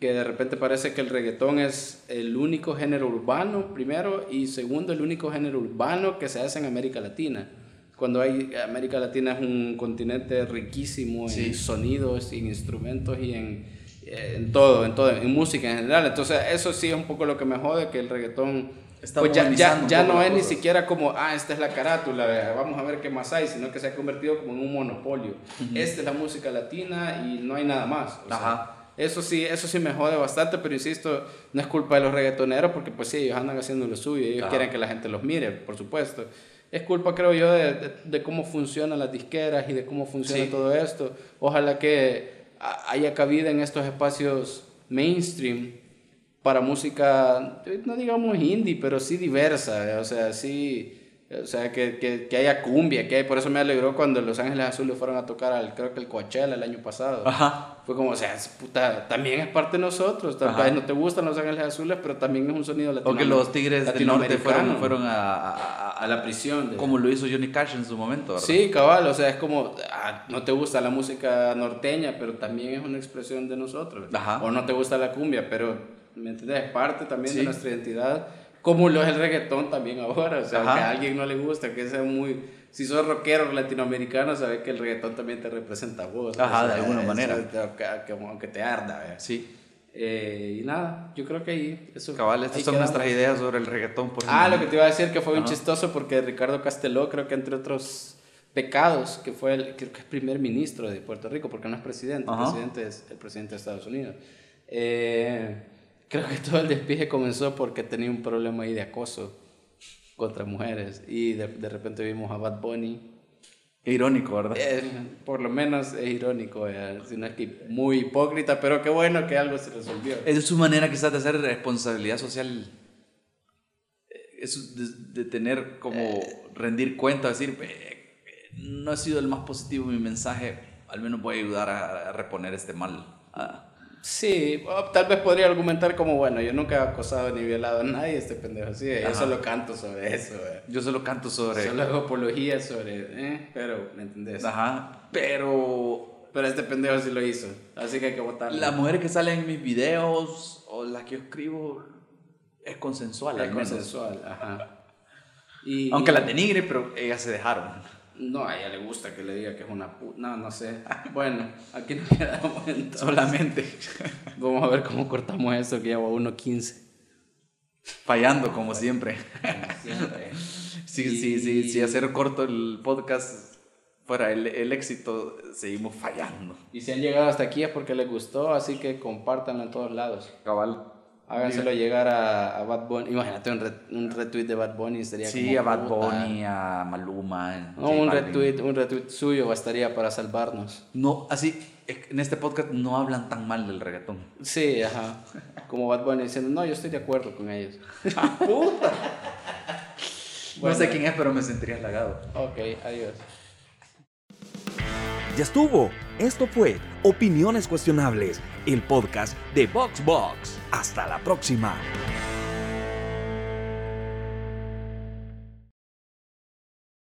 [0.00, 4.92] Que de repente parece que el reggaetón es el único género urbano, primero, y segundo,
[4.92, 7.48] el único género urbano que se hace en América Latina.
[7.96, 11.46] Cuando hay América Latina es un continente riquísimo Sí.
[11.46, 13.66] en sonidos, en instrumentos y en,
[14.04, 16.04] eh, en todo, en todo, en música en general.
[16.06, 19.32] Entonces eso sí es un poco lo que me jode, que el reggaetón Está pues
[19.32, 22.82] ya, ya, ya no es ni siquiera como, ah, esta es la carátula, vamos a
[22.84, 25.34] ver qué más hay, sino que se ha convertido como en un monopolio.
[25.74, 28.18] Esta es la música latina y no hay nada más.
[28.24, 28.73] O sea, Ajá.
[28.96, 32.70] Eso sí, eso sí me jode bastante, pero insisto, no es culpa de los reggaetoneros
[32.72, 34.50] porque pues sí, ellos andan haciendo lo suyo, ellos Ajá.
[34.50, 36.24] quieren que la gente los mire, por supuesto.
[36.70, 40.44] Es culpa, creo yo, de, de- de cómo funcionan las disqueras y de cómo funciona
[40.44, 40.50] Sí.
[40.50, 41.12] todo esto.
[41.40, 42.30] Ojalá que
[42.88, 45.72] haya cabida en estos espacios mainstream
[46.42, 51.00] para música, no digamos indie, pero sí diversa, o sea, sí,
[51.30, 54.38] o sea, que, que, que haya cumbia, que hay, por eso me alegró cuando Los
[54.38, 57.26] Ángeles Azules fueron a tocar al, creo que el Coachella el año pasado.
[57.26, 57.78] Ajá.
[57.86, 60.38] Fue como, o sea, es puta, también es parte de nosotros.
[60.38, 63.16] Tal vez no te gustan Los Ángeles Azules, pero también es un sonido O latino.
[63.16, 64.78] que los Tigres del Norte fueron, latinoamericano.
[64.78, 66.70] fueron a, a- a- a la prisión.
[66.72, 68.46] de- como lo hizo Johnny Cash en su momento, ¿verdad?
[68.46, 72.74] Sí, cabal, o sea, es como, ah, no te gusta la música norteña, pero también
[72.74, 74.08] es una expresión de nosotros.
[74.12, 74.42] Ajá.
[74.42, 75.76] O no te gusta la cumbia, pero,
[76.16, 76.64] ¿me entiendes?
[76.64, 77.38] Es parte también Sí.
[77.40, 78.28] de nuestra identidad,
[78.64, 80.38] como lo es el reggaetón también ahora.
[80.38, 80.70] O sea, Ajá.
[80.70, 82.40] aunque a alguien no le gusta, que sea muy...
[82.72, 86.36] Si sos rockero latinoamericano, sabes que el reggaetón también te representa a vos.
[86.40, 87.36] Ajá, O de sea, alguna eso manera.
[87.36, 89.14] es de- que- como aunque te arda, ¿verdad?
[89.18, 89.54] Sí.
[89.94, 91.92] Eh, y nada, yo creo que ahí...
[91.94, 92.90] Eso, Cabal, estas ahí son quedamos.
[92.90, 94.10] nuestras ideas sobre el reggaetón.
[94.10, 95.52] Por Ah, lo que te iba a decir que fue bien Ajá.
[95.54, 98.16] chistoso porque Ricardo Casteló, creo que entre otros
[98.54, 101.82] pecados, que fue el creo que es primer ministro de Puerto Rico, porque no es
[101.82, 104.16] presidente, el presidente es el presidente de Estados Unidos.
[104.68, 105.62] Eh,
[106.14, 109.36] creo que todo el despije comenzó porque tenía un problema ahí de acoso
[110.16, 113.10] contra mujeres y de, de repente vimos a Bad Bunny.
[113.86, 114.56] Irónico, ¿verdad?
[114.58, 114.82] Eh,
[115.26, 119.26] por lo menos es irónico, eh, si no es que muy hipócrita, pero qué bueno
[119.26, 120.14] que algo se resolvió.
[120.24, 122.70] Es su manera quizás de hacer responsabilidad social.
[124.08, 124.46] eh,
[124.76, 126.42] de, de tener como Eh.
[126.54, 130.58] rendir cuenta, decir, "Eh, no ha sido el más positivo mi mensaje,
[130.88, 133.04] al menos voy a ayudar a, a reponer este mal.
[133.34, 133.73] Ah,
[134.06, 134.62] Sí,
[134.92, 138.34] tal vez podría argumentar como, bueno, yo nunca he acosado ni violado a nadie, este
[138.34, 140.62] pendejo así, yo solo canto sobre eso, eh.
[140.68, 141.64] yo solo canto sobre...
[141.64, 144.44] solo hago apología sobre, eh, pero, ¿me entendés?
[144.44, 148.60] Ajá, pero Pero este pendejo sí lo hizo, así que hay que votarlo.
[148.60, 151.84] las mujeres que salen en mis videos o las que yo escribo
[152.62, 153.40] es consensual.
[153.40, 154.68] Es consensual, ajá.
[155.66, 157.72] Y, Aunque las denigre, pero ellas se dejaron.
[158.16, 160.84] No, a ella le gusta que le diga que es una puta, no, no sé.
[161.12, 163.00] Bueno, aquí nos quedamos entonces.
[163.00, 163.64] Solamente
[164.38, 166.82] Vamos a ver cómo cortamos esto que lleva 1.15.
[167.82, 169.16] fallando como siempre.
[169.82, 170.30] Siempre.
[170.86, 173.54] Sí, Y- sí, sí, sí, hacer corto el podcast
[174.06, 176.56] fuera el, el éxito, seguimos fallando.
[176.72, 179.90] Y si han llegado hasta aquí es porque les gustó, así que compártanlo en todos
[179.90, 180.32] lados.
[180.44, 180.92] Cabal.
[181.34, 183.10] Háganselo llegar a, a Bad Bunny.
[183.10, 186.06] Imagínate un, ret- un retweet de Bad Bunny sería Sí, como a Bad puta.
[186.06, 187.74] Bunny, a Maluma.
[187.76, 190.84] No, un retweet, un retweet suyo bastaría para salvarnos.
[190.94, 194.18] No, así, en este podcast no hablan tan mal del reggaetón.
[194.42, 195.16] Sí, ajá.
[195.68, 197.76] Como Bad Bunny diciendo, no, yo estoy de acuerdo con ellos.
[200.62, 202.20] no sé quién es, pero me sentiría halagado.
[202.34, 203.12] Ok, adiós.
[205.36, 205.90] Ya estuvo.
[206.20, 210.58] Esto fue Opiniones Cuestionables, el podcast de VoxBox.
[210.70, 211.74] Hasta la próxima.